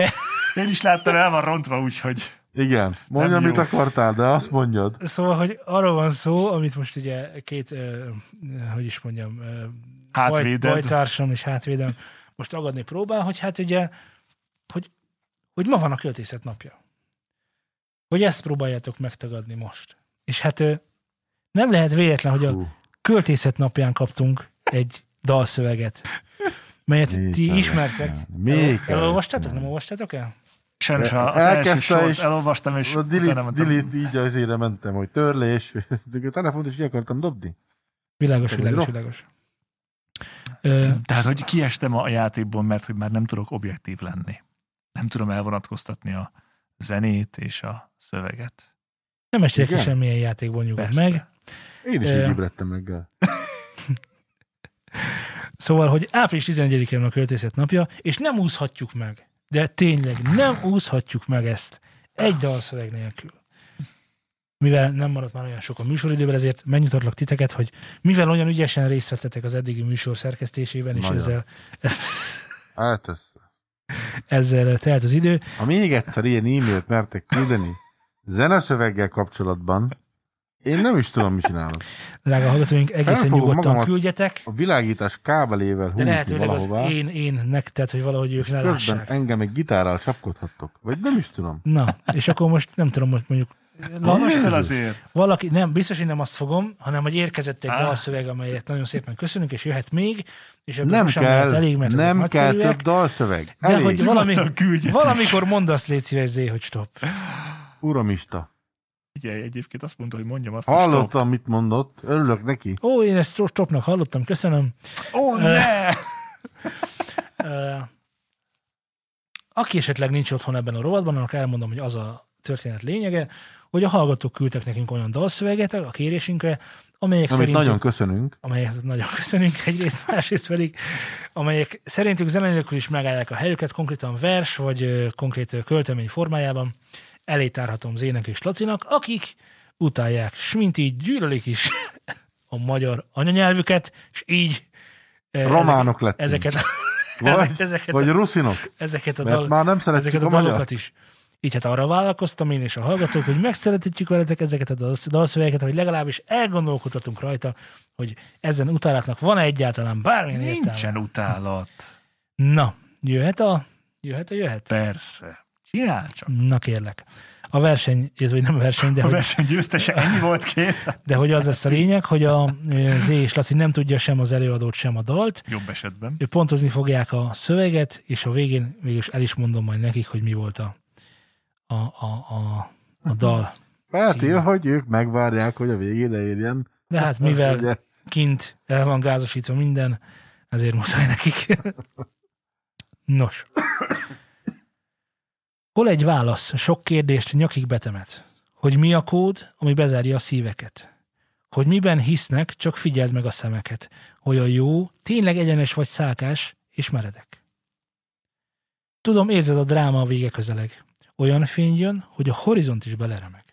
Én 0.55 0.67
is 0.67 0.81
láttam, 0.81 1.15
el 1.15 1.29
van 1.29 1.41
rontva, 1.41 1.81
úgyhogy 1.81 2.31
Igen, 2.53 2.95
mondja, 3.07 3.39
mit 3.39 3.57
akartál, 3.57 4.13
de 4.13 4.23
azt 4.23 4.51
mondjad. 4.51 4.95
Szóval, 4.99 5.35
hogy 5.35 5.59
arról 5.65 5.93
van 5.93 6.11
szó, 6.11 6.51
amit 6.51 6.75
most 6.75 6.95
ugye 6.95 7.29
két, 7.43 7.75
hogy 8.73 8.85
is 8.85 9.01
mondjam, 9.01 9.37
baj, 9.37 10.23
hátvéded. 10.23 10.71
bajtársam 10.71 11.31
és 11.31 11.43
hátvédem 11.43 11.95
most 12.35 12.53
agadni 12.53 12.81
próbál, 12.81 13.21
hogy 13.21 13.39
hát 13.39 13.59
ugye, 13.59 13.89
hogy, 14.73 14.91
hogy 15.53 15.67
ma 15.67 15.77
van 15.77 15.91
a 15.91 15.95
költészet 15.95 16.43
napja. 16.43 16.83
Hogy 18.07 18.23
ezt 18.23 18.41
próbáljátok 18.41 18.99
megtagadni 18.99 19.53
most. 19.53 19.97
És 20.23 20.39
hát 20.41 20.59
nem 21.51 21.71
lehet 21.71 21.93
véletlen, 21.93 22.33
hogy 22.33 22.45
a 22.45 22.75
költészet 23.01 23.57
napján 23.57 23.93
kaptunk 23.93 24.47
egy 24.63 25.03
dalszöveget, 25.21 26.03
melyet 26.85 27.15
még 27.15 27.33
ti 27.33 27.55
ismertek. 27.55 28.27
Még 28.27 28.81
kell 28.81 28.97
Elolvastátok? 28.97 29.53
Nem 29.53 29.63
olvastátok 29.65 30.13
el? 30.13 30.33
Sajnos 30.77 31.11
az 31.11 31.45
Elkezdte 31.45 31.95
első 31.95 32.09
és- 32.09 32.19
elolvastam, 32.19 32.77
és 32.77 32.95
A 32.95 32.99
utána 32.99 33.19
delete, 33.19 33.41
mondtam, 33.41 33.67
delete, 33.67 33.97
így 33.97 34.15
azért 34.15 34.57
mentem, 34.57 34.93
hogy 34.93 35.09
törlés. 35.09 35.73
A 36.23 36.29
telefont 36.29 36.65
is 36.65 36.75
ki 36.75 36.83
akartam 36.83 37.19
dobni. 37.19 37.55
Világos, 38.17 38.55
világos, 38.55 38.85
világos. 38.85 39.25
Tehát, 41.05 41.25
hogy 41.25 41.43
kiestem 41.43 41.95
a 41.95 42.07
játékból, 42.09 42.63
mert 42.63 42.85
hogy 42.85 42.95
már 42.95 43.11
nem 43.11 43.25
tudok 43.25 43.51
objektív 43.51 43.99
lenni. 44.01 44.41
Nem 44.91 45.07
tudom 45.07 45.29
elvonatkoztatni 45.29 46.13
a 46.13 46.31
zenét 46.77 47.37
és 47.37 47.61
a 47.63 47.93
szöveget. 47.97 48.75
nem 49.29 49.43
estek 49.43 49.65
ki 49.65 49.71
Igen? 49.71 49.83
semmilyen 49.83 50.15
játékból 50.17 50.63
nyugodt 50.63 50.93
meg. 50.93 51.25
Én 51.85 52.01
is 52.01 52.07
így 52.09 52.15
ébredtem 52.15 52.71
reggel. 52.71 53.09
Szóval, 55.57 55.87
hogy 55.87 56.07
április 56.11 56.45
11-én 56.51 56.99
van 56.99 57.07
a 57.07 57.11
költészet 57.11 57.55
napja, 57.55 57.87
és 57.97 58.17
nem 58.17 58.39
úszhatjuk 58.39 58.93
meg. 58.93 59.29
De 59.47 59.67
tényleg 59.67 60.15
nem 60.35 60.63
úszhatjuk 60.63 61.27
meg 61.27 61.47
ezt 61.47 61.81
egy 62.13 62.35
dalszöveg 62.35 62.91
nélkül. 62.91 63.31
Mivel 64.57 64.91
nem 64.91 65.11
maradt 65.11 65.33
már 65.33 65.45
olyan 65.45 65.59
sok 65.61 65.79
a 65.79 65.83
műsoridőben, 65.83 66.35
ezért 66.35 66.65
megnyugtatlak 66.65 67.13
titeket, 67.13 67.51
hogy 67.51 67.71
mivel 68.01 68.29
olyan 68.29 68.47
ügyesen 68.47 68.87
részt 68.87 69.09
vettetek 69.09 69.43
az 69.43 69.53
eddigi 69.53 69.81
műsor 69.81 70.17
szerkesztésében, 70.17 70.95
és 70.95 71.01
Nagyon. 71.01 71.17
ezzel, 71.17 71.45
Hát 72.75 73.07
ez... 73.07 73.19
ezzel 74.27 74.77
telt 74.77 75.03
az 75.03 75.11
idő, 75.11 75.39
Ha 75.57 75.65
még 75.65 75.93
egyszer 75.93 76.25
ilyen 76.25 76.45
e-mailt 76.45 76.87
mertek 76.87 77.25
küldeni, 77.25 77.71
zeneszöveggel 78.25 79.09
kapcsolatban 79.09 79.97
én 80.63 80.81
nem 80.81 80.97
is 80.97 81.09
tudom, 81.09 81.33
mit 81.33 81.45
csinálok. 81.45 81.83
Drága 82.23 82.49
hallgatóink, 82.49 82.91
egészen 82.91 83.29
nyugodtan 83.29 83.83
küldjetek, 83.83 84.41
A 84.43 84.51
világítás 84.51 85.19
kábelével 85.21 85.93
de 85.95 86.03
lehetőleg 86.03 86.49
az 86.49 86.67
valahová, 86.67 86.89
én, 86.89 87.07
én 87.07 87.41
nek, 87.49 87.69
tehát, 87.69 87.91
hogy 87.91 88.03
valahogy 88.03 88.33
ők 88.33 88.49
ne 88.49 88.61
közben 88.61 88.71
lássák. 88.71 89.09
engem 89.09 89.41
egy 89.41 89.51
gitárral 89.51 89.99
csapkodhattok. 89.99 90.71
Vagy 90.81 90.97
nem 91.01 91.17
is 91.17 91.29
tudom. 91.29 91.59
Na, 91.63 91.95
és 92.13 92.27
akkor 92.27 92.49
most 92.49 92.69
nem 92.75 92.89
tudom, 92.89 93.11
hogy 93.11 93.23
mondjuk 93.27 93.49
la, 94.01 94.17
Most 94.17 94.37
el 94.37 94.53
azért. 94.53 95.09
valaki, 95.11 95.47
nem, 95.47 95.71
biztos, 95.71 95.97
hogy 95.97 96.05
nem 96.07 96.19
azt 96.19 96.35
fogom, 96.35 96.75
hanem 96.77 97.01
hogy 97.01 97.15
érkezett 97.15 97.63
egy 97.63 97.69
dalszöveg, 97.69 98.27
amelyet 98.27 98.67
nagyon 98.67 98.85
szépen 98.85 99.15
köszönünk, 99.15 99.51
és 99.51 99.65
jöhet 99.65 99.91
még, 99.91 100.25
és 100.63 100.77
ebből 100.77 100.91
Nem 100.91 101.05
kell, 101.05 101.55
elég, 101.55 101.77
mert 101.77 101.93
nem 101.93 102.27
kell 102.27 102.53
több 102.53 102.81
dalszöveg. 102.81 103.55
De 103.59 103.67
Elég. 103.67 103.83
hogy 103.83 104.03
valami, 104.03 104.33
valamikor 104.91 105.43
mondd 105.43 105.69
azt, 105.71 105.87
légy 105.87 106.03
szíves, 106.03 106.29
Zé, 106.29 106.47
hogy 106.47 106.61
stop. 106.61 106.99
Uramista. 107.79 108.53
Figyelj, 109.19 109.41
egyébként 109.41 109.83
azt 109.83 109.97
mondta, 109.97 110.17
hogy 110.17 110.25
mondjam 110.25 110.53
azt, 110.53 110.67
hogy 110.67 110.79
stop. 110.79 110.91
Hallottam, 110.91 111.29
mit 111.29 111.47
mondott. 111.47 111.99
Örülök 112.03 112.43
neki. 112.43 112.73
Ó, 112.81 113.03
én 113.03 113.15
ezt 113.17 113.41
stopnak 113.47 113.83
hallottam, 113.83 114.23
köszönöm. 114.23 114.69
Ó, 115.13 115.35
ne! 115.35 115.89
Aki 119.57 119.77
esetleg 119.77 120.09
nincs 120.09 120.31
otthon 120.31 120.55
ebben 120.55 120.75
a 120.75 120.81
rovatban, 120.81 121.15
annak 121.15 121.33
elmondom, 121.33 121.69
hogy 121.69 121.77
az 121.77 121.95
a 121.95 122.29
történet 122.41 122.81
lényege, 122.81 123.27
hogy 123.75 123.83
a 123.83 123.89
hallgatók 123.89 124.31
küldtek 124.33 124.65
nekünk 124.65 124.91
olyan 124.91 125.11
dalszöveget 125.11 125.73
a 125.73 125.89
kérésünkre, 125.91 126.59
amelyek 126.99 127.31
Amit 127.31 127.39
szerintük, 127.39 127.63
nagyon 127.63 127.79
köszönünk. 127.79 128.37
amelyeket 128.41 128.83
nagyon 128.83 129.07
köszönünk 129.15 129.53
egyrészt, 129.65 130.07
másrészt 130.07 130.47
pedig, 130.47 130.75
amelyek 131.33 131.81
szerintük 131.83 132.27
zene 132.27 132.49
nélkül 132.49 132.77
is 132.77 132.87
megállják 132.89 133.31
a 133.31 133.35
helyüket, 133.35 133.71
konkrétan 133.71 134.15
vers 134.19 134.55
vagy 134.55 135.07
konkrét 135.15 135.63
költemény 135.65 136.07
formájában. 136.07 136.73
Elé 137.25 137.47
tárhatom 137.47 137.95
Zének 137.95 138.27
és 138.27 138.41
Lacinak, 138.41 138.85
akik 138.89 139.35
utálják, 139.77 140.35
s 140.35 140.53
mint 140.53 140.77
így 140.77 140.95
gyűlölik 140.95 141.45
is 141.45 141.69
a 142.45 142.57
magyar 142.57 143.05
anyanyelvüket, 143.13 143.91
és 144.11 144.23
így 144.25 144.63
Románok 145.31 146.01
lettünk. 146.01 146.21
ezeket, 146.21 146.53
Vagy, 147.19 147.51
ezeket, 147.67 147.91
vagy 147.91 148.07
ruszinok. 148.07 148.55
ezeket 148.77 149.19
a 149.19 149.23
dal, 149.23 149.47
már 149.47 149.65
nem 149.65 149.79
ezeket 149.85 150.21
a 150.21 150.25
a 150.25 150.29
magyar. 150.29 150.43
dalokat 150.43 150.71
is. 150.71 150.93
Így 151.45 151.53
hát 151.53 151.65
arra 151.65 151.87
vállalkoztam 151.87 152.51
én 152.51 152.61
és 152.61 152.77
a 152.77 152.81
hallgatók, 152.81 153.23
hogy 153.23 153.39
megszeretítjük 153.39 154.09
veletek 154.09 154.39
ezeket 154.39 154.69
a 154.69 154.73
dal- 154.73 155.07
dalszövegeket, 155.07 155.61
hogy 155.61 155.75
legalábbis 155.75 156.21
elgondolkodhatunk 156.25 157.19
rajta, 157.19 157.55
hogy 157.95 158.15
ezen 158.39 158.69
utálatnak 158.69 159.19
van-e 159.19 159.41
egyáltalán 159.41 160.01
bármilyen 160.01 160.41
értelme. 160.41 160.65
Nincsen 160.65 160.97
utálat. 160.97 161.69
Na, 162.35 162.73
jöhet 163.01 163.39
a, 163.39 163.65
jöhet 164.01 164.31
a 164.31 164.35
jöhet? 164.35 164.67
Persze. 164.67 165.45
Csinál 165.71 166.07
csak. 166.07 166.27
Na 166.27 166.57
kérlek. 166.59 167.03
A 167.49 167.59
verseny, 167.59 168.11
ez 168.17 168.31
vagy 168.31 168.41
nem 168.41 168.55
a 168.55 168.57
verseny, 168.57 168.93
de 168.93 168.99
A 168.99 169.03
hogy, 169.03 169.11
verseny 169.13 169.45
győztese 169.45 169.93
ennyi 169.93 170.19
volt 170.19 170.43
kész. 170.43 170.87
de 171.05 171.15
hogy 171.15 171.31
az 171.31 171.45
lesz 171.45 171.65
a 171.65 171.69
lényeg, 171.69 172.05
hogy 172.05 172.23
a 172.23 172.55
Z 173.05 173.09
és 173.09 173.33
Laci 173.33 173.53
nem 173.53 173.71
tudja 173.71 173.97
sem 173.97 174.19
az 174.19 174.31
előadót, 174.31 174.73
sem 174.73 174.97
a 174.97 175.01
dalt, 175.01 175.43
Jobb 175.47 175.69
esetben. 175.69 176.15
ő 176.17 176.25
pontozni 176.25 176.69
fogják 176.69 177.13
a 177.13 177.29
szöveget, 177.33 178.03
és 178.05 178.25
a 178.25 178.31
végén 178.31 178.77
végül 178.81 179.01
el 179.11 179.21
is 179.21 179.33
mondom 179.35 179.63
majd 179.63 179.79
nekik, 179.79 180.07
hogy 180.07 180.21
mi 180.21 180.33
volt 180.33 180.59
a, 180.59 180.75
a, 181.67 181.73
a, 181.73 182.25
a, 182.29 182.71
a 183.01 183.13
dal. 183.13 183.51
Feltéve, 183.89 184.39
hogy 184.39 184.65
ők 184.65 184.85
megvárják, 184.85 185.57
hogy 185.57 185.69
a 185.69 185.77
végére 185.77 186.21
érjen. 186.21 186.69
De 186.87 186.99
hát 186.99 187.19
mivel 187.19 187.57
Ugye, 187.57 187.75
kint 188.07 188.57
el 188.65 188.85
van 188.85 188.99
gázosítva 188.99 189.53
minden, 189.53 189.99
ezért 190.49 190.73
muszáj 190.73 191.07
nekik. 191.07 191.57
Nos. 193.05 193.45
Hol 195.71 195.87
egy 195.87 196.03
válasz 196.03 196.57
sok 196.57 196.83
kérdést 196.83 197.33
nyakig 197.33 197.67
betemet? 197.67 198.25
Hogy 198.53 198.77
mi 198.77 198.93
a 198.93 199.01
kód, 199.01 199.53
ami 199.57 199.73
bezárja 199.73 200.15
a 200.15 200.19
szíveket? 200.19 200.93
Hogy 201.49 201.67
miben 201.67 201.99
hisznek, 201.99 202.49
csak 202.49 202.77
figyeld 202.77 203.11
meg 203.11 203.25
a 203.25 203.31
szemeket. 203.31 203.89
Hogy 204.19 204.37
a 204.37 204.45
jó, 204.45 204.89
tényleg 205.03 205.37
egyenes 205.37 205.73
vagy 205.73 205.87
szálkás, 205.87 206.55
és 206.69 206.89
meredek. 206.89 207.43
Tudom, 209.01 209.29
érzed 209.29 209.57
a 209.57 209.63
dráma 209.63 210.01
a 210.01 210.05
vége 210.05 210.29
közeleg. 210.29 210.84
Olyan 211.15 211.45
fény 211.45 211.77
jön, 211.77 212.05
hogy 212.07 212.29
a 212.29 212.33
horizont 212.33 212.85
is 212.85 212.95
beleremeg. 212.95 213.43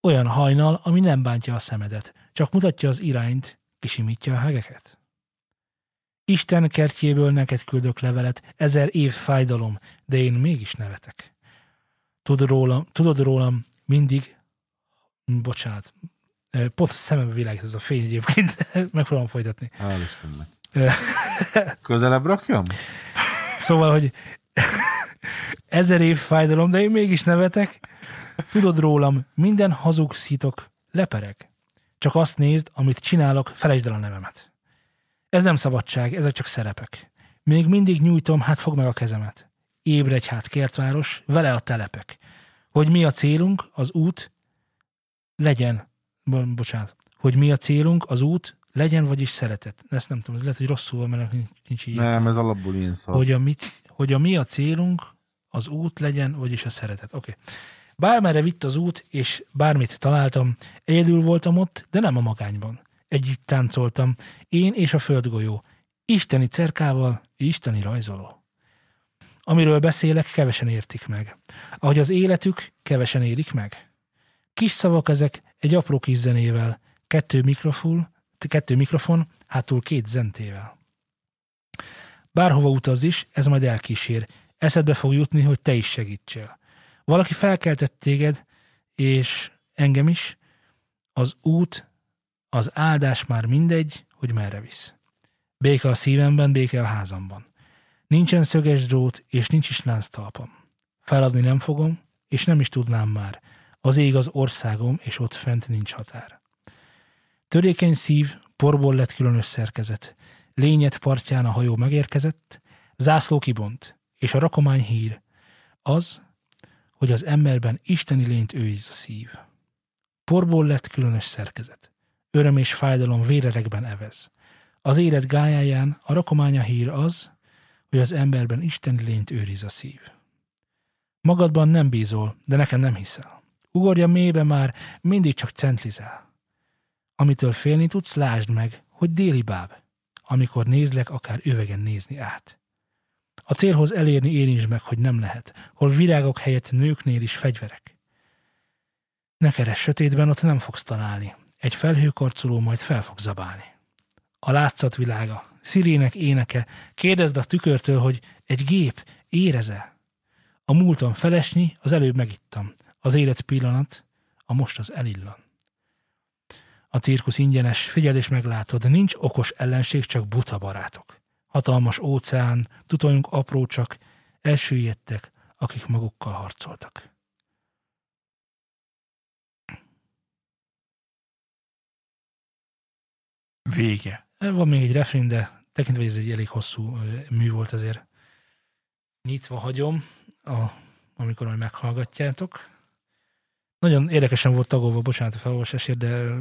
Olyan 0.00 0.26
hajnal, 0.26 0.80
ami 0.82 1.00
nem 1.00 1.22
bántja 1.22 1.54
a 1.54 1.58
szemedet, 1.58 2.14
csak 2.32 2.52
mutatja 2.52 2.88
az 2.88 3.00
irányt, 3.00 3.58
kisimítja 3.78 4.34
a 4.34 4.38
hegeket. 4.38 4.98
Isten 6.24 6.68
kertjéből 6.68 7.30
neked 7.30 7.64
küldök 7.64 8.00
levelet, 8.00 8.54
ezer 8.56 8.88
év 8.90 9.12
fájdalom, 9.12 9.78
de 10.04 10.16
én 10.16 10.32
mégis 10.32 10.74
nevetek. 10.74 11.34
Tudod 12.22 12.48
rólam, 12.48 12.86
tudod 12.92 13.18
rólam 13.18 13.66
mindig, 13.84 14.36
bocsánat, 15.24 15.94
eh, 16.50 16.68
pont 16.68 16.90
szemembe 16.90 17.34
világít 17.34 17.62
ez 17.62 17.74
a 17.74 17.78
fény 17.78 18.04
egyébként, 18.04 18.56
megpróbálom 18.92 19.26
folytatni. 19.26 19.70
Hál' 19.78 19.98
Istennek. 20.02 20.48
Ö. 20.72 20.86
Közelebb 21.82 22.26
rakjam? 22.26 22.64
Szóval, 23.58 23.90
hogy 23.90 24.12
ezer 25.66 26.00
év 26.00 26.18
fájdalom, 26.18 26.70
de 26.70 26.80
én 26.80 26.90
mégis 26.90 27.22
nevetek. 27.22 27.80
Tudod 28.50 28.78
rólam, 28.78 29.26
minden 29.34 29.72
hazugszítok, 29.72 30.70
lepereg. 30.90 31.50
Csak 31.98 32.14
azt 32.14 32.38
nézd, 32.38 32.70
amit 32.72 32.98
csinálok, 32.98 33.48
felejtsd 33.54 33.86
el 33.86 33.92
a 33.92 33.98
nevemet. 33.98 34.52
Ez 35.28 35.42
nem 35.42 35.56
szabadság, 35.56 36.14
ezek 36.14 36.32
csak 36.32 36.46
szerepek. 36.46 37.10
Még 37.42 37.66
mindig 37.66 38.00
nyújtom, 38.00 38.40
hát 38.40 38.58
fog 38.60 38.76
meg 38.76 38.86
a 38.86 38.92
kezemet. 38.92 39.50
Ébredj 39.82 40.28
hát, 40.28 40.48
kertváros, 40.48 41.22
vele 41.26 41.54
a 41.54 41.58
telepek. 41.58 42.18
Hogy 42.70 42.88
mi 42.90 43.04
a 43.04 43.10
célunk, 43.10 43.64
az 43.72 43.92
út, 43.92 44.32
legyen, 45.36 45.88
bo- 46.24 46.54
bocsánat, 46.54 46.96
hogy 47.16 47.36
mi 47.36 47.52
a 47.52 47.56
célunk, 47.56 48.04
az 48.08 48.20
út, 48.20 48.56
legyen 48.72 49.04
vagyis 49.04 49.28
szeretet. 49.28 49.84
Ezt 49.88 50.08
nem 50.08 50.18
tudom, 50.18 50.36
ez 50.36 50.42
lehet, 50.42 50.58
hogy 50.58 50.66
rosszul 50.66 50.98
van, 50.98 51.08
mert 51.08 51.32
nincs- 51.32 51.50
nincs 51.68 51.86
így. 51.86 51.96
Nem, 51.96 52.26
ez 52.26 52.36
alapból 52.36 52.74
ilyen 52.74 52.94
szar. 52.94 53.14
hogy 53.14 53.32
a, 53.32 53.38
mit, 53.38 53.79
hogy 54.00 54.12
a 54.12 54.18
mi 54.18 54.36
a 54.36 54.44
célunk, 54.44 55.02
az 55.48 55.68
út 55.68 55.98
legyen, 55.98 56.32
vagyis 56.32 56.64
a 56.64 56.70
szeretet. 56.70 57.14
Oké. 57.14 57.30
Okay. 57.30 57.54
Bármerre 57.96 58.42
vitt 58.42 58.64
az 58.64 58.76
út, 58.76 59.04
és 59.10 59.44
bármit 59.52 59.98
találtam, 59.98 60.56
egyedül 60.84 61.20
voltam 61.20 61.58
ott, 61.58 61.86
de 61.90 62.00
nem 62.00 62.16
a 62.16 62.20
magányban. 62.20 62.80
Együtt 63.08 63.42
táncoltam, 63.44 64.14
én 64.48 64.72
és 64.72 64.94
a 64.94 64.98
földgolyó. 64.98 65.64
Isteni 66.04 66.46
cerkával, 66.46 67.22
isteni 67.36 67.80
rajzoló. 67.80 68.44
Amiről 69.40 69.78
beszélek, 69.78 70.30
kevesen 70.30 70.68
értik 70.68 71.06
meg. 71.06 71.38
Ahogy 71.78 71.98
az 71.98 72.10
életük, 72.10 72.72
kevesen 72.82 73.22
érik 73.22 73.52
meg. 73.52 73.92
Kis 74.54 74.70
szavak 74.70 75.08
ezek, 75.08 75.42
egy 75.58 75.74
apró 75.74 75.98
kis 75.98 76.16
zenével, 76.16 76.80
kettő 77.06 77.42
mikrofon, 77.42 78.08
kettő 78.48 78.76
mikrofon, 78.76 79.28
hátul 79.46 79.80
két 79.80 80.06
zentével. 80.06 80.79
Bárhova 82.32 82.68
utaz 82.68 83.02
is, 83.02 83.26
ez 83.32 83.46
majd 83.46 83.64
elkísér. 83.64 84.26
Eszedbe 84.58 84.94
fog 84.94 85.12
jutni, 85.12 85.42
hogy 85.42 85.60
te 85.60 85.74
is 85.74 85.86
segítsél. 85.86 86.58
Valaki 87.04 87.32
felkeltett 87.32 87.98
téged, 87.98 88.44
és 88.94 89.50
engem 89.74 90.08
is, 90.08 90.38
az 91.12 91.36
út, 91.40 91.88
az 92.48 92.70
áldás 92.74 93.26
már 93.26 93.46
mindegy, 93.46 94.06
hogy 94.12 94.32
merre 94.32 94.60
visz. 94.60 94.94
Béke 95.58 95.88
a 95.88 95.94
szívemben, 95.94 96.52
béke 96.52 96.80
a 96.80 96.84
házamban. 96.84 97.44
Nincsen 98.06 98.42
szöges 98.42 98.86
drót, 98.86 99.24
és 99.28 99.46
nincs 99.48 99.68
is 99.68 99.82
lánctalpam. 99.82 100.58
Feladni 101.00 101.40
nem 101.40 101.58
fogom, 101.58 102.00
és 102.28 102.44
nem 102.44 102.60
is 102.60 102.68
tudnám 102.68 103.08
már. 103.08 103.42
Az 103.80 103.96
ég 103.96 104.16
az 104.16 104.28
országom, 104.32 104.98
és 105.02 105.18
ott 105.18 105.32
fent 105.32 105.68
nincs 105.68 105.92
határ. 105.92 106.40
Törékeny 107.48 107.94
szív, 107.94 108.34
porból 108.56 108.94
lett 108.94 109.12
különös 109.12 109.44
szerkezet. 109.44 110.16
Lényet 110.60 110.98
partján 110.98 111.46
a 111.46 111.50
hajó 111.50 111.76
megérkezett, 111.76 112.60
zászló 112.96 113.38
kibont, 113.38 113.98
és 114.18 114.34
a 114.34 114.38
rakomány 114.38 114.82
hír. 114.82 115.20
Az, 115.82 116.20
hogy 116.90 117.12
az 117.12 117.24
emberben 117.24 117.80
isteni 117.82 118.26
lényt 118.26 118.52
őriz 118.52 118.88
a 118.90 118.92
szív. 118.92 119.30
Porból 120.24 120.66
lett 120.66 120.86
különös 120.86 121.24
szerkezet. 121.24 121.92
Öröm 122.30 122.56
és 122.56 122.74
fájdalom 122.74 123.22
vérerekben 123.22 123.84
evez. 123.84 124.30
Az 124.82 124.96
élet 124.96 125.26
gályáján 125.26 126.00
a 126.02 126.12
rakománya 126.12 126.62
hír 126.62 126.88
az, 126.88 127.30
hogy 127.88 127.98
az 127.98 128.12
emberben 128.12 128.62
isteni 128.62 129.02
lényt 129.02 129.30
őriz 129.30 129.62
a 129.62 129.68
szív. 129.68 130.00
Magadban 131.20 131.68
nem 131.68 131.90
bízol, 131.90 132.36
de 132.44 132.56
nekem 132.56 132.80
nem 132.80 132.94
hiszel. 132.94 133.42
Ugorja 133.70 134.06
mélybe 134.06 134.42
már, 134.42 134.74
mindig 135.00 135.34
csak 135.34 135.50
centlizel. 135.50 136.32
Amitől 137.14 137.52
félni 137.52 137.86
tudsz, 137.86 138.14
lásd 138.14 138.50
meg, 138.50 138.82
hogy 138.88 139.12
déli 139.12 139.42
báb, 139.42 139.72
amikor 140.30 140.66
nézlek, 140.66 141.10
akár 141.10 141.40
üvegen 141.42 141.80
nézni 141.80 142.18
át. 142.18 142.58
A 143.44 143.52
célhoz 143.52 143.92
elérni 143.92 144.32
érintsd 144.32 144.68
meg, 144.68 144.80
hogy 144.80 144.98
nem 144.98 145.20
lehet, 145.20 145.70
hol 145.74 145.88
virágok 145.88 146.38
helyett 146.38 146.70
nőknél 146.70 147.22
is 147.22 147.36
fegyverek. 147.36 147.96
Ne 149.36 149.50
keres 149.50 149.78
sötétben, 149.78 150.28
ott 150.28 150.42
nem 150.42 150.58
fogsz 150.58 150.82
találni. 150.82 151.34
Egy 151.56 151.74
felhőkarcoló 151.74 152.60
majd 152.60 152.78
fel 152.78 153.02
fog 153.02 153.18
zabálni. 153.18 153.64
A 154.38 154.50
látszat 154.50 154.96
világa, 154.96 155.48
szirének 155.60 156.14
éneke, 156.14 156.66
kérdezd 156.94 157.36
a 157.36 157.44
tükörtől, 157.44 157.98
hogy 157.98 158.20
egy 158.44 158.64
gép 158.64 159.04
éreze. 159.28 159.96
A 160.64 160.72
múlton 160.72 161.12
felesni, 161.12 161.76
az 161.80 161.92
előbb 161.92 162.16
megittam. 162.16 162.74
Az 163.00 163.14
élet 163.14 163.40
pillanat, 163.40 164.04
a 164.44 164.54
most 164.54 164.78
az 164.78 164.92
elillan. 164.92 165.36
A 166.92 166.98
cirkusz 166.98 167.38
ingyenes, 167.38 167.90
figyeld 167.90 168.16
és 168.16 168.28
meglátod, 168.28 168.90
nincs 168.90 169.14
okos 169.14 169.50
ellenség, 169.50 170.04
csak 170.04 170.28
buta 170.28 170.58
barátok. 170.58 171.20
Hatalmas 171.46 171.98
óceán, 171.98 172.68
tutojunk 172.86 173.26
apró 173.26 173.66
csak, 173.66 173.96
elsüllyedtek, 174.40 175.32
akik 175.56 175.86
magukkal 175.86 176.32
harcoltak. 176.32 177.10
Vége. 183.62 184.28
Van 184.38 184.68
még 184.68 184.82
egy 184.82 184.92
refrén, 184.92 185.28
de 185.28 185.64
tekintve, 185.72 186.02
hogy 186.02 186.12
ez 186.12 186.18
egy 186.18 186.30
elég 186.30 186.48
hosszú 186.48 186.98
mű 187.30 187.50
volt, 187.50 187.72
ezért 187.72 188.06
nyitva 189.22 189.58
hagyom, 189.58 190.04
a, 190.42 190.66
amikor 191.16 191.46
majd 191.46 191.58
meghallgatjátok. 191.58 192.68
Nagyon 193.78 194.08
érdekesen 194.08 194.52
volt 194.52 194.68
tagolva, 194.68 195.00
bocsánat 195.00 195.34
a 195.34 195.38
felolvasásért, 195.38 195.98
de 195.98 196.34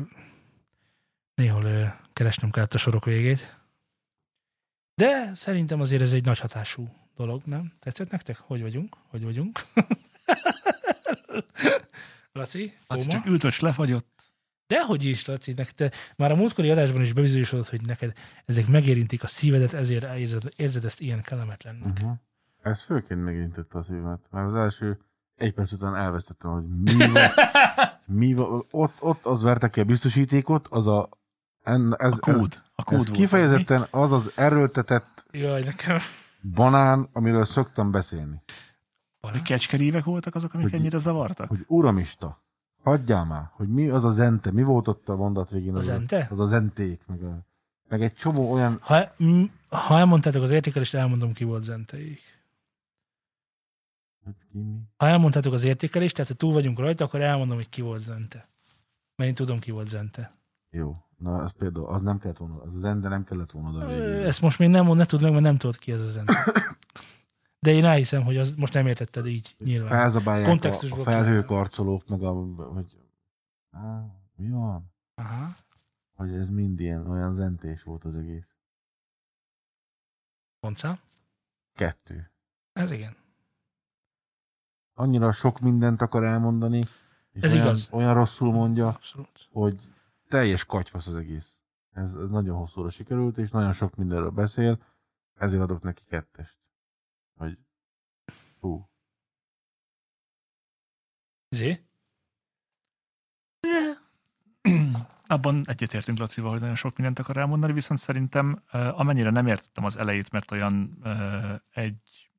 néhol 1.39 1.63
ö, 1.63 1.85
keresnem 2.13 2.49
kellett 2.49 2.73
a 2.73 2.77
sorok 2.77 3.05
végét. 3.05 3.57
De 4.95 5.31
szerintem 5.35 5.81
azért 5.81 6.01
ez 6.01 6.13
egy 6.13 6.25
nagy 6.25 6.39
hatású 6.39 6.89
dolog, 7.15 7.41
nem? 7.45 7.73
Tetszett 7.79 8.11
nektek? 8.11 8.37
Hogy 8.37 8.61
vagyunk? 8.61 8.95
Hogy 9.07 9.23
vagyunk? 9.23 9.59
Laci? 12.31 12.73
Az 12.87 12.99
Óma? 12.99 13.09
csak 13.09 13.25
ültös 13.25 13.59
lefagyott. 13.59 14.07
Dehogy 14.67 15.03
is, 15.03 15.25
Laci, 15.25 15.51
neked, 15.51 15.75
te 15.75 15.91
már 16.17 16.31
a 16.31 16.35
múltkori 16.35 16.69
adásban 16.69 17.01
is 17.01 17.13
bebizonyosodott, 17.13 17.69
hogy 17.69 17.85
neked 17.85 18.13
ezek 18.45 18.67
megérintik 18.67 19.23
a 19.23 19.27
szívedet, 19.27 19.73
ezért 19.73 20.17
érzed, 20.17 20.43
érzed 20.55 20.85
ezt 20.85 20.99
ilyen 20.99 21.21
kellemetlennek. 21.21 21.85
Uh-huh. 21.85 22.11
Ez 22.61 22.83
főként 22.83 23.23
megintette 23.23 23.77
a 23.77 23.81
szívemet. 23.81 24.19
Már 24.29 24.43
az 24.43 24.55
első 24.55 24.99
egy 25.35 25.53
perc 25.53 25.71
után 25.71 25.95
elvesztettem, 25.95 26.51
hogy 26.51 26.67
mi 26.67 27.07
van, 27.11 27.29
mi 28.05 28.33
van. 28.33 28.65
Ott, 28.71 28.95
ott 28.99 29.25
az 29.25 29.41
verte 29.41 29.69
ki 29.69 29.79
a 29.79 29.83
biztosítékot, 29.83 30.67
az 30.67 30.87
a 30.87 31.09
en, 31.69 31.95
ez, 31.97 32.13
A 32.13 32.19
kód. 32.19 32.53
A 32.53 32.73
ez, 32.75 32.83
kód 32.83 32.99
ez 32.99 33.05
volt. 33.07 33.19
kifejezetten 33.19 33.87
az 33.91 34.11
az 34.11 34.31
erőltetett 34.35 35.25
Jaj, 35.31 35.63
nekem. 35.63 35.97
banán, 36.53 37.09
amiről 37.13 37.45
szoktam 37.45 37.91
beszélni. 37.91 38.41
Hogy 39.21 39.41
kecskerívek 39.41 40.03
voltak 40.03 40.35
azok, 40.35 40.53
amik 40.53 40.65
Hogy- 40.69 40.79
ennyire 40.79 40.97
zavartak? 40.97 41.47
Hogy 41.49 41.63
uramista, 41.67 42.41
hagyjál 42.83 43.25
már, 43.25 43.49
hogy 43.53 43.67
mi 43.69 43.87
az 43.87 44.03
a 44.03 44.11
zente, 44.11 44.51
mi 44.51 44.63
volt 44.63 44.87
ott 44.87 45.09
a 45.09 45.15
mondat 45.15 45.49
végén? 45.49 45.73
A 45.73 45.77
az 45.77 45.83
zente? 45.83 46.27
Az 46.31 46.39
a 46.39 46.45
zenték, 46.45 47.01
meg, 47.07 47.23
a, 47.23 47.45
meg 47.87 48.01
egy 48.01 48.13
csomó 48.13 48.51
olyan, 48.51 48.77
Ha, 48.81 48.99
m- 49.17 49.51
ha 49.69 49.97
elmondtátok 49.97 50.41
az 50.43 50.49
értékelést, 50.51 50.93
elmondom, 50.93 51.33
ki 51.33 51.43
volt 51.43 51.63
Zenteik. 51.63 52.21
Ha 54.97 55.07
elmondtátok 55.07 55.53
az 55.53 55.63
értékelést, 55.63 56.15
tehát 56.15 56.31
ha 56.31 56.37
túl 56.37 56.53
vagyunk 56.53 56.79
rajta, 56.79 57.03
akkor 57.03 57.21
elmondom, 57.21 57.55
hogy 57.57 57.69
ki 57.69 57.81
volt 57.81 57.99
Zente. 58.01 58.47
Mert 59.15 59.29
én 59.29 59.35
tudom, 59.35 59.59
ki 59.59 59.71
volt 59.71 59.87
Zente. 59.87 60.31
Jó, 60.69 60.95
na 61.19 61.43
az 61.43 61.51
például, 61.57 61.85
az 61.87 62.01
nem 62.01 62.19
kellett 62.19 62.37
volna, 62.37 62.61
az 62.61 62.75
a 62.75 62.79
zende 62.79 63.07
nem 63.07 63.23
kellett 63.23 63.51
volna 63.51 63.69
oda 63.69 63.93
Ö, 63.93 64.05
végén. 64.09 64.25
Ezt 64.25 64.41
most 64.41 64.59
még 64.59 64.69
nem 64.69 64.85
mond, 64.85 64.97
ne 64.97 65.05
tudd 65.05 65.21
meg, 65.21 65.31
mert 65.31 65.43
nem 65.43 65.55
tudod 65.55 65.77
ki 65.77 65.91
ez 65.91 65.99
a 66.01 66.07
Zente. 66.07 66.33
De 67.59 67.71
én 67.71 67.85
elhiszem, 67.85 68.23
hogy 68.23 68.37
az 68.37 68.53
most 68.55 68.73
nem 68.73 68.87
értetted 68.87 69.27
így 69.27 69.55
nyilván. 69.59 69.89
Felzabálják 69.89 70.63
a, 70.65 70.67
a 70.69 71.03
felhőkarcolók, 71.03 72.07
meg 72.07 72.23
a, 72.23 72.31
hogy 72.73 72.97
á, 73.71 74.05
mi 74.35 74.49
van? 74.49 74.91
Aha. 75.15 75.55
Hogy 76.15 76.33
ez 76.33 76.49
mind 76.49 76.79
ilyen, 76.79 77.07
olyan 77.09 77.31
zentés 77.31 77.83
volt 77.83 78.03
az 78.03 78.15
egész. 78.15 78.47
Pontszám? 80.59 80.99
Kettő. 81.73 82.31
Ez 82.73 82.91
igen. 82.91 83.15
Annyira 84.93 85.31
sok 85.31 85.59
mindent 85.59 86.01
akar 86.01 86.23
elmondani, 86.23 86.77
és 87.31 87.41
Ez 87.41 87.53
olyan, 87.53 87.65
igaz. 87.65 87.89
olyan 87.91 88.13
rosszul 88.13 88.51
mondja, 88.51 88.87
Abszolút. 88.87 89.47
hogy 89.51 89.79
teljes 90.29 90.65
katyvasz 90.65 91.07
az 91.07 91.15
egész. 91.15 91.57
Ez, 91.91 92.15
ez 92.15 92.29
nagyon 92.29 92.57
hosszúra 92.57 92.89
sikerült, 92.89 93.37
és 93.37 93.49
nagyon 93.49 93.73
sok 93.73 93.95
mindenről 93.95 94.29
beszél, 94.29 94.83
ezért 95.33 95.61
adok 95.61 95.81
neki 95.81 96.03
kettest. 96.05 96.57
Hogy 97.35 97.57
hú, 98.59 98.89
Zé? 101.49 101.83
Abban 105.27 105.63
egyetértünk 105.65 106.17
Lacival, 106.17 106.51
hogy 106.51 106.59
nagyon 106.59 106.75
sok 106.75 106.95
mindent 106.95 107.19
akar 107.19 107.37
elmondani, 107.37 107.73
viszont 107.73 107.99
szerintem 107.99 108.63
amennyire 108.71 109.29
nem 109.29 109.47
értettem 109.47 109.83
az 109.83 109.97
elejét, 109.97 110.31
mert 110.31 110.51
olyan 110.51 110.97
egy 111.69 112.31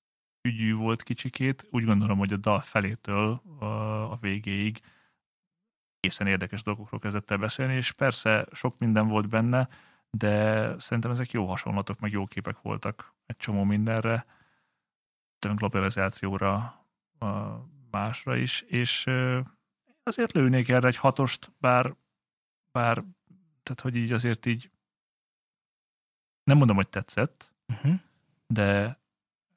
ügyű 0.43 0.75
volt 0.75 1.03
kicsikét, 1.03 1.67
úgy 1.71 1.85
gondolom, 1.85 2.19
hogy 2.19 2.33
a 2.33 2.37
dal 2.37 2.61
felétől 2.61 3.43
a 4.11 4.17
végéig 4.17 4.81
egészen 6.01 6.27
érdekes 6.27 6.63
dolgokról 6.63 7.01
kezdett 7.01 7.31
el 7.31 7.39
beszélni, 7.39 7.75
és 7.75 7.93
persze 7.93 8.47
sok 8.53 8.79
minden 8.79 9.09
volt 9.09 9.29
benne, 9.29 9.69
de 10.11 10.79
szerintem 10.79 11.11
ezek 11.11 11.31
jó 11.31 11.47
hasonlatok, 11.47 12.01
meg 12.01 12.11
jó 12.11 12.27
képek 12.27 12.61
voltak 12.61 13.15
egy 13.27 13.37
csomó 13.37 13.65
mindenre, 13.65 14.27
globalizációra, 15.55 16.85
másra 17.91 18.37
is, 18.37 18.61
és 18.61 19.07
azért 20.03 20.33
lőnék 20.33 20.69
erre 20.69 20.89
egy 20.89 20.97
hatost, 20.97 21.53
bár, 21.59 21.95
bár 22.73 23.05
tehát 23.63 23.81
hogy 23.81 23.97
így 23.97 24.13
azért 24.13 24.47
így 24.47 24.71
nem 26.45 26.57
mondom, 26.57 26.77
hogy 26.77 26.89
tetszett, 26.89 27.49
Uh-huh. 27.71 27.95
de 28.47 29.01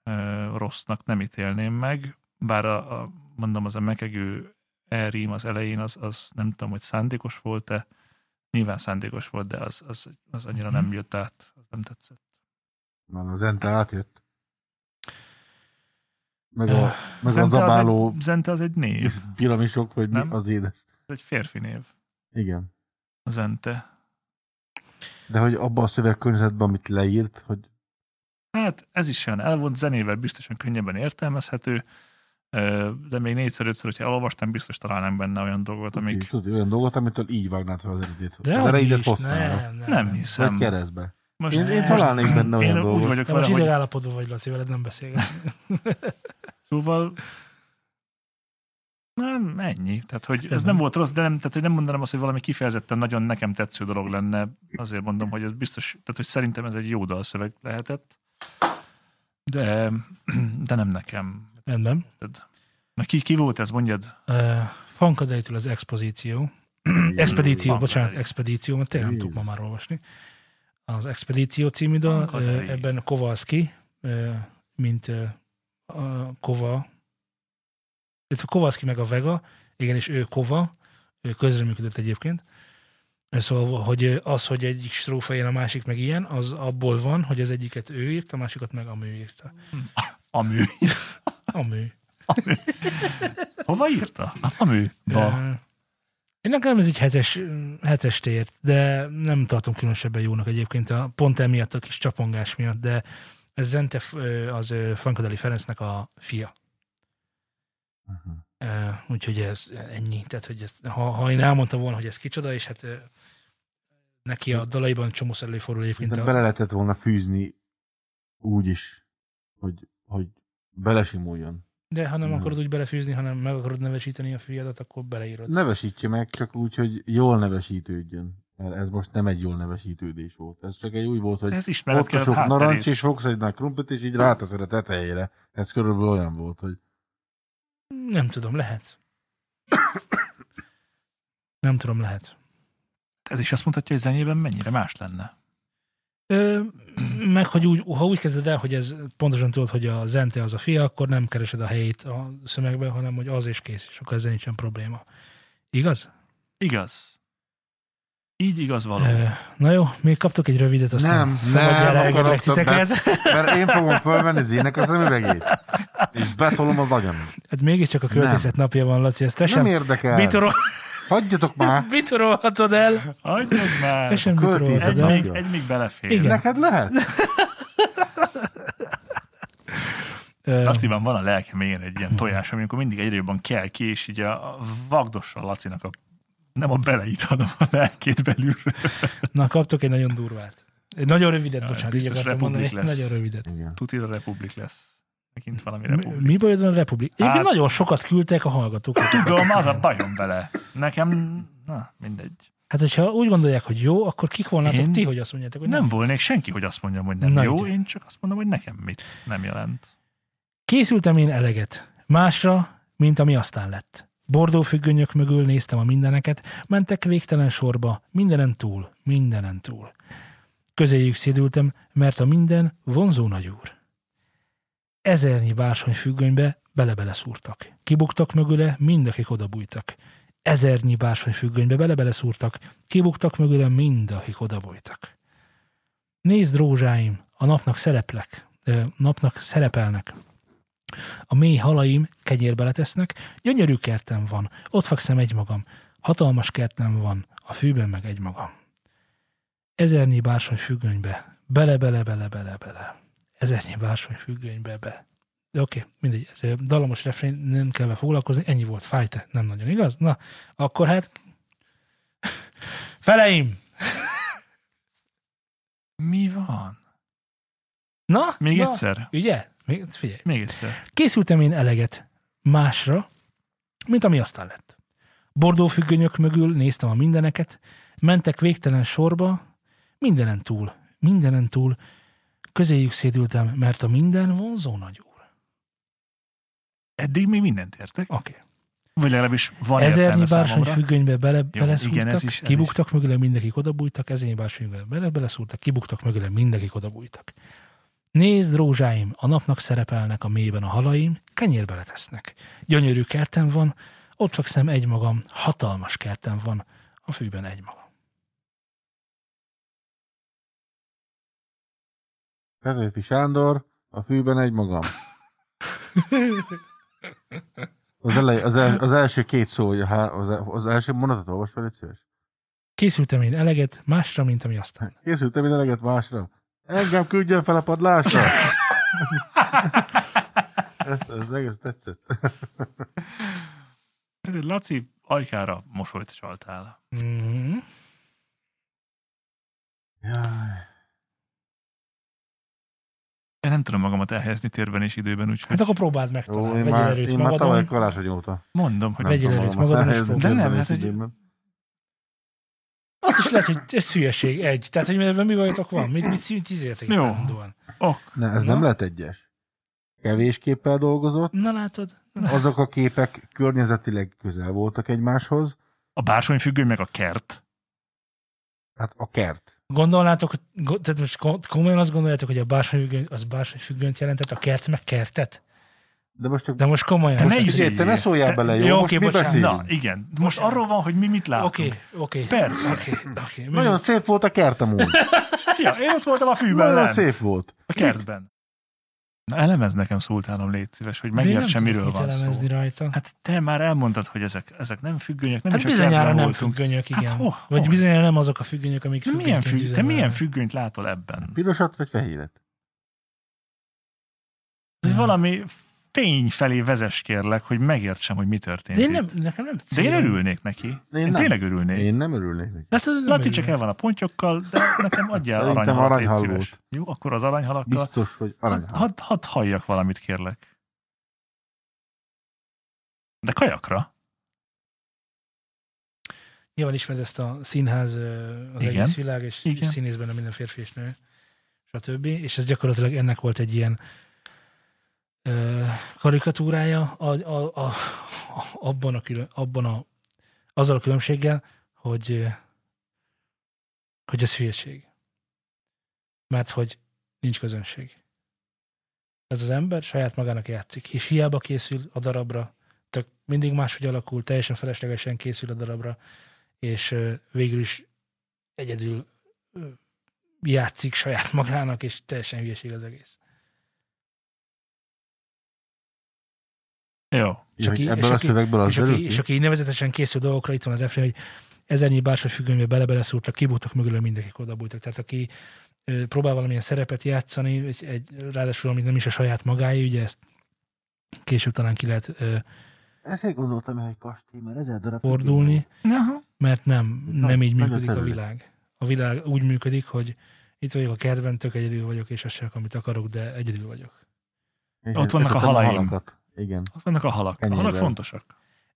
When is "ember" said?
449.49-449.84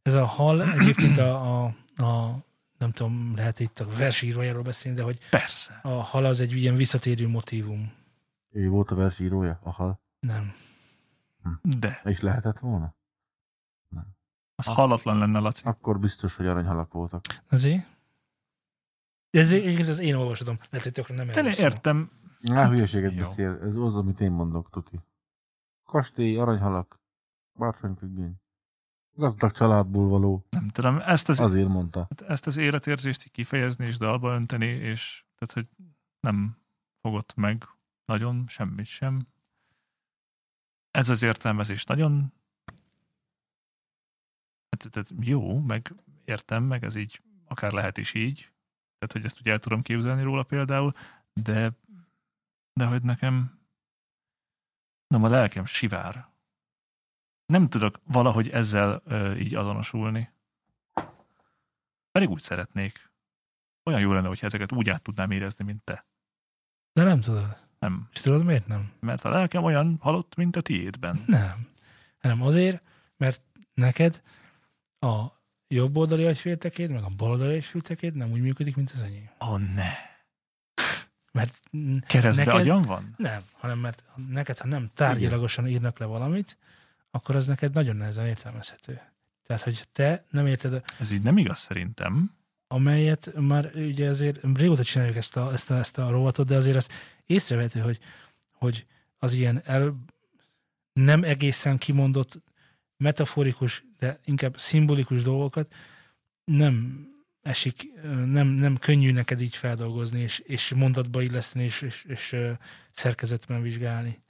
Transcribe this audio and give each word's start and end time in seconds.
Ez 0.01 0.13
a 0.13 0.25
hal 0.25 0.71
egyébként 0.71 1.17
a, 1.17 1.63
a, 1.63 1.75
a 1.95 2.37
nem 2.77 2.91
tudom, 2.91 3.33
lehet 3.35 3.59
itt 3.59 3.79
a 3.79 3.87
versírójáról 3.87 4.61
beszélni, 4.61 4.97
de 4.97 5.03
hogy 5.03 5.19
Persze. 5.29 5.79
a 5.83 5.89
hal 5.89 6.25
az 6.25 6.41
egy 6.41 6.51
ilyen 6.51 6.75
visszatérő 6.75 7.27
motívum. 7.27 7.91
Ő 8.51 8.69
volt 8.69 8.91
a 8.91 8.95
versírója, 8.95 9.59
a 9.63 9.71
hal. 9.71 9.99
Nem. 10.19 10.53
De. 11.61 12.01
És 12.03 12.19
lehetett 12.19 12.59
volna? 12.59 12.95
Az 14.55 14.65
halatlan 14.65 15.17
lenne, 15.17 15.39
Laci. 15.39 15.61
Akkor 15.65 15.99
biztos, 15.99 16.35
hogy 16.35 16.47
aranyhalak 16.47 16.91
voltak. 16.91 17.21
Azért? 17.49 17.85
Ez 19.29 19.51
egyébként 19.51 19.87
az 19.87 19.99
én 19.99 20.15
olvasatom. 20.15 20.57
Lehet, 20.69 20.83
hogy 20.83 20.91
tökre 20.91 21.15
nem 21.15 21.27
Te 21.27 21.55
értem. 21.57 22.11
Á, 22.49 22.55
Hát, 22.55 22.69
hülyeséget 22.69 23.13
jó. 23.13 23.23
beszél. 23.23 23.59
Ez 23.63 23.75
az, 23.75 23.95
amit 23.95 24.19
én 24.19 24.31
mondok, 24.31 24.69
tuti. 24.69 24.99
Kastély, 25.83 26.37
aranyhalak, 26.37 26.96
bársonyfüggöny. 27.57 28.33
Gazdag 29.13 29.51
családból 29.51 30.07
való. 30.07 30.45
Nem 30.49 30.67
tudom, 30.69 30.99
ezt 30.99 31.29
az, 31.29 31.39
Azért 31.41 31.67
mondta. 31.67 32.07
ezt 32.27 32.47
az 32.47 32.57
életérzést 32.57 33.29
kifejezni 33.29 33.85
és 33.85 33.97
dalba 33.97 34.33
önteni, 34.33 34.65
és 34.65 35.25
tehát, 35.35 35.53
hogy 35.53 35.85
nem 36.19 36.57
fogott 37.01 37.35
meg 37.35 37.67
nagyon 38.05 38.43
semmit 38.47 38.85
sem. 38.85 39.23
Ez 40.91 41.09
az 41.09 41.21
értelmezés 41.23 41.83
nagyon 41.83 42.33
hát, 44.69 44.91
tehát 44.91 45.11
jó, 45.19 45.59
meg 45.59 45.93
értem, 46.25 46.63
meg 46.63 46.83
ez 46.83 46.95
így 46.95 47.21
akár 47.45 47.71
lehet 47.71 47.97
is 47.97 48.13
így, 48.13 48.37
tehát 48.97 49.11
hogy 49.11 49.25
ezt 49.25 49.39
ugye 49.39 49.51
el 49.51 49.59
tudom 49.59 49.81
képzelni 49.81 50.23
róla 50.23 50.43
például, 50.43 50.93
de 51.33 51.73
de 52.77 52.85
hogy 52.85 53.03
nekem 53.03 53.59
nem 55.07 55.23
a 55.23 55.29
lelkem 55.29 55.65
sivár. 55.65 56.27
Nem 57.47 57.69
tudok 57.69 57.99
valahogy 58.03 58.49
ezzel 58.49 59.01
ö, 59.05 59.35
így 59.35 59.55
azonosulni. 59.55 60.29
Pedig 62.11 62.29
úgy 62.29 62.41
szeretnék. 62.41 63.11
Olyan 63.83 63.99
jó 63.99 64.11
lenne, 64.13 64.27
hogyha 64.27 64.45
ezeket 64.45 64.71
úgy 64.71 64.89
át 64.89 65.01
tudnám 65.01 65.31
érezni, 65.31 65.65
mint 65.65 65.83
te. 65.83 66.05
De 66.93 67.03
nem 67.03 67.19
tudod. 67.21 67.57
Nem. 67.79 68.07
És 68.13 68.21
tudod 68.21 68.43
miért 68.43 68.67
nem? 68.67 68.91
Mert 68.99 69.25
a 69.25 69.29
lelkem 69.29 69.63
olyan 69.63 69.97
halott, 70.01 70.35
mint 70.35 70.55
a 70.55 70.61
tiédben. 70.61 71.23
Nem. 71.25 71.67
Hanem 72.19 72.41
azért, 72.41 72.81
mert 73.17 73.41
neked 73.73 74.21
a 74.99 75.25
jobb 75.67 75.95
oldali 75.97 76.25
agyféltekéd, 76.25 76.91
meg 76.91 77.03
a 77.03 77.09
bal 77.17 77.29
oldali 77.29 77.55
agyféltekéd 77.55 78.15
nem 78.15 78.31
úgy 78.31 78.41
működik, 78.41 78.75
mint 78.75 78.91
az 78.91 79.01
enyém. 79.01 79.29
Ó, 79.45 79.47
oh, 79.47 79.59
ne. 79.59 79.91
Mert 81.31 81.59
Keresztbe 82.07 82.43
Neked- 82.43 82.59
agyam 82.61 82.81
van? 82.81 83.13
nem, 83.17 83.41
hanem 83.53 83.79
mert 83.79 84.03
neked, 84.27 84.57
ha 84.57 84.67
nem 84.67 84.89
tárgyilagosan 84.93 85.67
írnak 85.67 85.97
le 85.97 86.05
valamit, 86.05 86.57
akkor 87.17 87.35
az 87.35 87.47
neked 87.47 87.73
nagyon 87.73 87.95
nehezen 87.95 88.25
értelmezhető. 88.25 89.01
Tehát, 89.45 89.61
hogy 89.61 89.87
te 89.93 90.23
nem 90.29 90.45
érted, 90.47 90.83
Ez 90.99 91.11
így 91.11 91.21
nem 91.21 91.37
igaz 91.37 91.59
szerintem. 91.59 92.35
amelyet 92.67 93.31
már 93.39 93.71
ugye 93.75 94.09
azért 94.09 94.39
régóta 94.53 94.83
csináljuk 94.83 95.15
ezt 95.15 95.37
a, 95.37 95.51
ezt 95.53 95.71
a, 95.71 95.75
ezt 95.75 95.97
a 95.97 96.09
rovatot, 96.09 96.47
de 96.47 96.55
azért 96.55 96.75
azt 96.75 96.93
észrevehető, 97.25 97.79
hogy, 97.79 97.99
hogy 98.51 98.85
az 99.17 99.33
ilyen 99.33 99.61
el, 99.65 99.95
nem 100.93 101.23
egészen 101.23 101.77
kimondott 101.77 102.41
metaforikus, 102.97 103.83
de 103.99 104.19
inkább 104.25 104.59
szimbolikus 104.59 105.23
dolgokat 105.23 105.73
nem 106.45 107.05
esik, 107.41 107.91
nem, 108.25 108.47
nem 108.47 108.77
könnyű 108.77 109.11
neked 109.11 109.41
így 109.41 109.55
feldolgozni, 109.55 110.19
és, 110.19 110.39
és 110.39 110.73
mondatba 110.75 111.21
illeszteni, 111.21 111.65
és, 111.65 111.81
és, 111.81 112.05
és 112.07 112.35
szerkezetben 112.91 113.61
vizsgálni. 113.61 114.21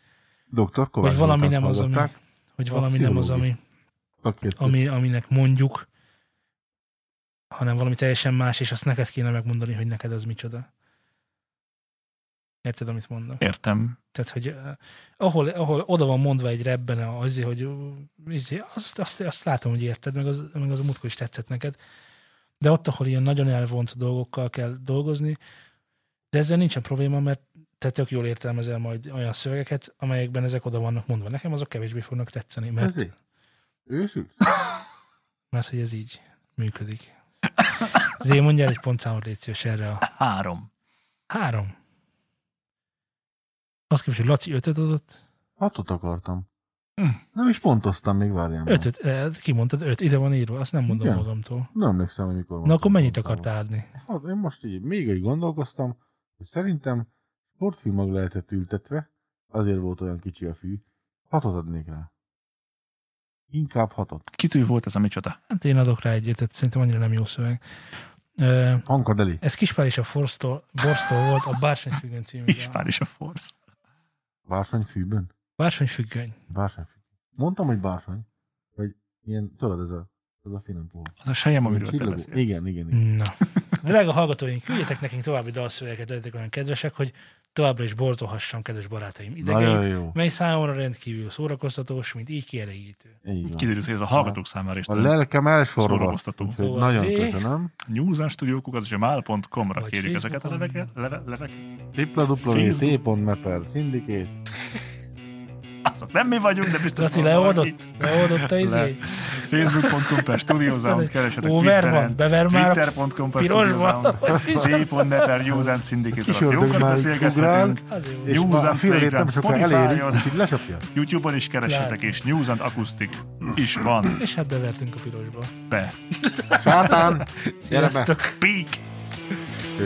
Dr. 0.49 0.89
Kovács 0.89 1.11
Vagy 1.11 1.17
valami 1.17 1.47
nem 1.47 1.63
az, 1.65 1.79
ami? 1.79 1.95
Hogy 2.57 2.69
valami 2.69 2.97
nem 2.97 3.17
az, 3.17 3.29
ami, 3.29 3.57
ami, 4.55 4.87
aminek 4.87 5.29
mondjuk, 5.29 5.87
hanem 7.47 7.77
valami 7.77 7.95
teljesen 7.95 8.33
más, 8.33 8.59
és 8.59 8.71
azt 8.71 8.85
neked 8.85 9.09
kéne 9.09 9.31
megmondani, 9.31 9.73
hogy 9.73 9.87
neked 9.87 10.11
az 10.11 10.23
micsoda. 10.23 10.73
Érted, 12.61 12.87
amit 12.87 13.09
mondok? 13.09 13.41
Értem. 13.41 13.97
Tehát, 14.11 14.31
hogy 14.31 14.47
uh, 14.47 14.71
ahol, 15.17 15.47
ahol 15.47 15.83
oda 15.85 16.05
van 16.05 16.19
mondva 16.19 16.47
egy 16.47 16.61
rebben 16.61 16.99
azért, 16.99 17.47
hogy 17.47 17.63
uh, 17.63 17.93
izé, 18.27 18.63
azt, 18.73 18.99
azt, 18.99 19.21
azt, 19.21 19.43
látom, 19.43 19.71
hogy 19.71 19.83
érted, 19.83 20.15
meg 20.15 20.25
az, 20.25 20.43
meg 20.53 20.71
az 20.71 20.79
a 20.79 20.83
múltkor 20.83 21.05
is 21.05 21.15
tetszett 21.15 21.47
neked. 21.47 21.75
De 22.57 22.71
ott, 22.71 22.87
ahol 22.87 23.07
ilyen 23.07 23.21
nagyon 23.21 23.47
elvont 23.47 23.97
dolgokkal 23.97 24.49
kell 24.49 24.77
dolgozni, 24.83 25.37
de 26.29 26.37
ezzel 26.37 26.57
nincsen 26.57 26.81
probléma, 26.81 27.19
mert 27.19 27.41
te 27.77 27.89
tök 27.89 28.09
jól 28.09 28.25
értelmezel 28.25 28.77
majd 28.77 29.09
olyan 29.13 29.33
szövegeket, 29.33 29.95
amelyekben 29.97 30.43
ezek 30.43 30.65
oda 30.65 30.79
vannak 30.79 31.07
mondva. 31.07 31.29
Nekem 31.29 31.53
azok 31.53 31.69
kevésbé 31.69 31.99
fognak 31.99 32.29
tetszeni, 32.29 32.69
mert, 32.69 32.87
Ezért? 32.87 33.17
Ősült? 33.83 34.33
mert 35.49 35.67
hogy 35.67 35.79
ez 35.79 35.91
így 35.91 36.21
működik. 36.55 37.15
Azért 38.17 38.43
mondjál 38.43 38.69
egy 38.69 38.79
pontszámot, 38.79 39.25
légy 39.25 39.39
szíves 39.39 39.65
erre 39.65 39.89
a 39.89 39.97
Három. 40.17 40.71
három. 41.27 41.75
Azt 43.87 44.03
képest, 44.03 44.21
hogy 44.21 44.29
Laci 44.29 44.51
ötöt 44.51 44.77
adott, 44.77 45.25
Hatot 45.53 45.89
akartam. 45.89 46.49
Hm. 46.95 47.07
Nem 47.33 47.47
is 47.49 47.59
pontoztam 47.59 48.17
még, 48.17 48.31
várjál. 48.31 48.67
ötöt, 48.67 48.97
eh, 48.97 49.29
kimondtad, 49.31 49.81
öt, 49.81 50.01
ide 50.01 50.17
van 50.17 50.33
írva, 50.33 50.59
azt 50.59 50.71
nem 50.71 50.83
mondom 50.83 51.05
Igen? 51.07 51.17
magamtól. 51.17 51.69
Nem 51.73 51.89
emlékszem, 51.89 52.25
hogy 52.25 52.35
mikor 52.35 52.61
Na 52.61 52.73
akkor 52.73 52.91
mennyit 52.91 53.17
akartál 53.17 53.57
adni? 53.57 53.85
Hát 54.07 54.23
én 54.23 54.35
most 54.35 54.63
így 54.63 54.81
még 54.81 55.09
egy 55.09 55.21
gondolkoztam, 55.21 55.97
hogy 56.37 56.45
szerintem 56.45 57.07
sportfilmag 57.57 58.11
lehetett 58.11 58.51
ültetve, 58.51 59.09
azért 59.47 59.79
volt 59.79 60.01
olyan 60.01 60.19
kicsi 60.19 60.45
a 60.45 60.53
fű, 60.53 60.75
hatot 61.29 61.55
adnék 61.55 61.87
rá. 61.87 62.11
Inkább 63.49 63.91
hatot. 63.91 64.29
Kitű 64.29 64.65
volt 64.65 64.85
ez 64.85 64.95
a 64.95 64.99
micsoda? 64.99 65.39
Hát 65.47 65.65
én 65.65 65.77
adok 65.77 66.01
rá 66.01 66.11
egy 66.11 66.29
ötöt, 66.29 66.51
szerintem 66.51 66.81
annyira 66.81 66.97
nem 66.97 67.13
jó 67.13 67.25
szöveg. 67.25 67.61
Ö, 68.35 68.73
Hankadeli. 68.85 69.37
Ez 69.41 69.53
Kispár 69.53 69.85
és 69.85 69.97
a 69.97 70.03
Forstól, 70.03 70.65
Borstól 70.83 71.27
volt 71.29 71.45
a 71.45 71.57
Bársonyfüggöny 71.59 72.23
című. 72.23 72.43
Ispár 72.45 72.87
is 72.87 72.99
a 72.99 73.05
force. 73.05 73.51
Bársonyfűben? 74.47 75.31
Bársonyfüggöny. 75.55 76.33
Bársonyfű. 76.47 76.99
Mondtam, 77.29 77.67
hogy 77.67 77.79
bársony. 77.79 78.27
Vagy 78.75 78.95
ilyen, 79.23 79.55
tudod, 79.55 79.81
ez 79.81 79.89
a, 79.89 80.09
ez 80.43 80.51
a 80.51 80.61
finom 80.65 80.87
puha. 80.87 81.03
Az 81.17 81.29
a 81.29 81.33
sejem, 81.33 81.65
amiről 81.65 81.89
te 81.89 82.05
beszélsz. 82.05 82.37
Igen, 82.37 82.67
igen, 82.67 82.87
igen. 82.87 83.15
Na. 83.15 83.33
Drága 83.83 84.11
hallgatóink, 84.11 84.63
küldjetek 84.63 85.01
nekünk 85.01 85.21
további 85.21 85.51
dalszövegeket, 85.51 86.09
legyetek 86.09 86.33
olyan 86.33 86.49
kedvesek, 86.49 86.93
hogy 86.93 87.13
továbbra 87.57 87.83
is 87.83 87.93
borzolhassam, 87.93 88.61
kedves 88.61 88.87
barátaim 88.87 89.31
idegeit, 89.35 90.13
mely 90.13 90.27
számomra 90.27 90.73
rendkívül 90.73 91.29
szórakoztatós, 91.29 92.13
mint 92.13 92.29
így 92.29 92.45
kielégítő. 92.45 93.09
Kiderült, 93.55 93.85
hogy 93.85 93.93
ez 93.93 94.01
a 94.01 94.05
hallgatók 94.05 94.47
számára 94.47 94.79
is 94.79 94.87
A 94.87 94.95
lelkem 94.95 95.47
elsorva. 95.47 95.97
szórakoztató. 95.97 96.53
Nagyon 96.77 97.13
köszönöm. 97.13 97.71
newsandstudiókukat.gmail.com-ra 97.87 99.81
Vagy 99.81 99.89
kérjük 99.89 100.15
ezeket 100.15 100.43
a 100.43 100.49
leveket, 100.49 100.87
leve, 100.95 101.21
levek. 101.25 101.49
www.t.me 102.15 103.59
Syndicate. 103.73 104.29
Azok 105.97 106.11
nem 106.11 106.27
mi 106.27 106.37
vagyunk, 106.37 106.67
de 106.69 106.77
biztos 106.77 107.03
Laci 107.03 107.21
leoldott? 107.21 107.75
Leoldott 107.99 108.51
a 108.51 108.57
izé? 108.57 108.97
Facebook.com 109.49 110.23
per 110.23 110.39
StudioZound, 110.39 111.09
keresetek 111.09 111.51
Over 111.51 111.61
Twitteren. 111.81 111.91
van, 111.93 112.15
bever 112.15 112.51
már 112.51 112.69
a 112.69 112.73
Twitter.com 112.73 113.31
per. 113.31 113.43
StudioZound. 113.43 114.07
D.net 114.63 115.25
per 115.25 115.41
News 115.41 115.65
and 115.65 115.83
Syndicate 115.83 116.45
jókat 116.51 116.79
beszélgethetünk. 116.79 117.79
News 118.25 118.63
and 118.63 118.79
Playground 118.79 119.29
Spotify-on. 119.29 120.13
YouTube-on 120.93 121.35
is 121.35 121.47
keressetek, 121.47 121.89
Látom. 121.89 122.07
és 122.07 122.21
News 122.21 122.47
and 122.47 122.59
Acoustic 122.59 123.09
is 123.55 123.75
van. 123.75 124.05
És 124.21 124.35
hát 124.35 124.47
bevertünk 124.47 124.95
a 124.95 124.99
pirosba. 125.03 125.39
Be. 125.69 125.93
Sátán! 126.63 127.27
Sziasztok! 127.59 128.33
Peak! 128.39 128.67
Ö, 129.79 129.85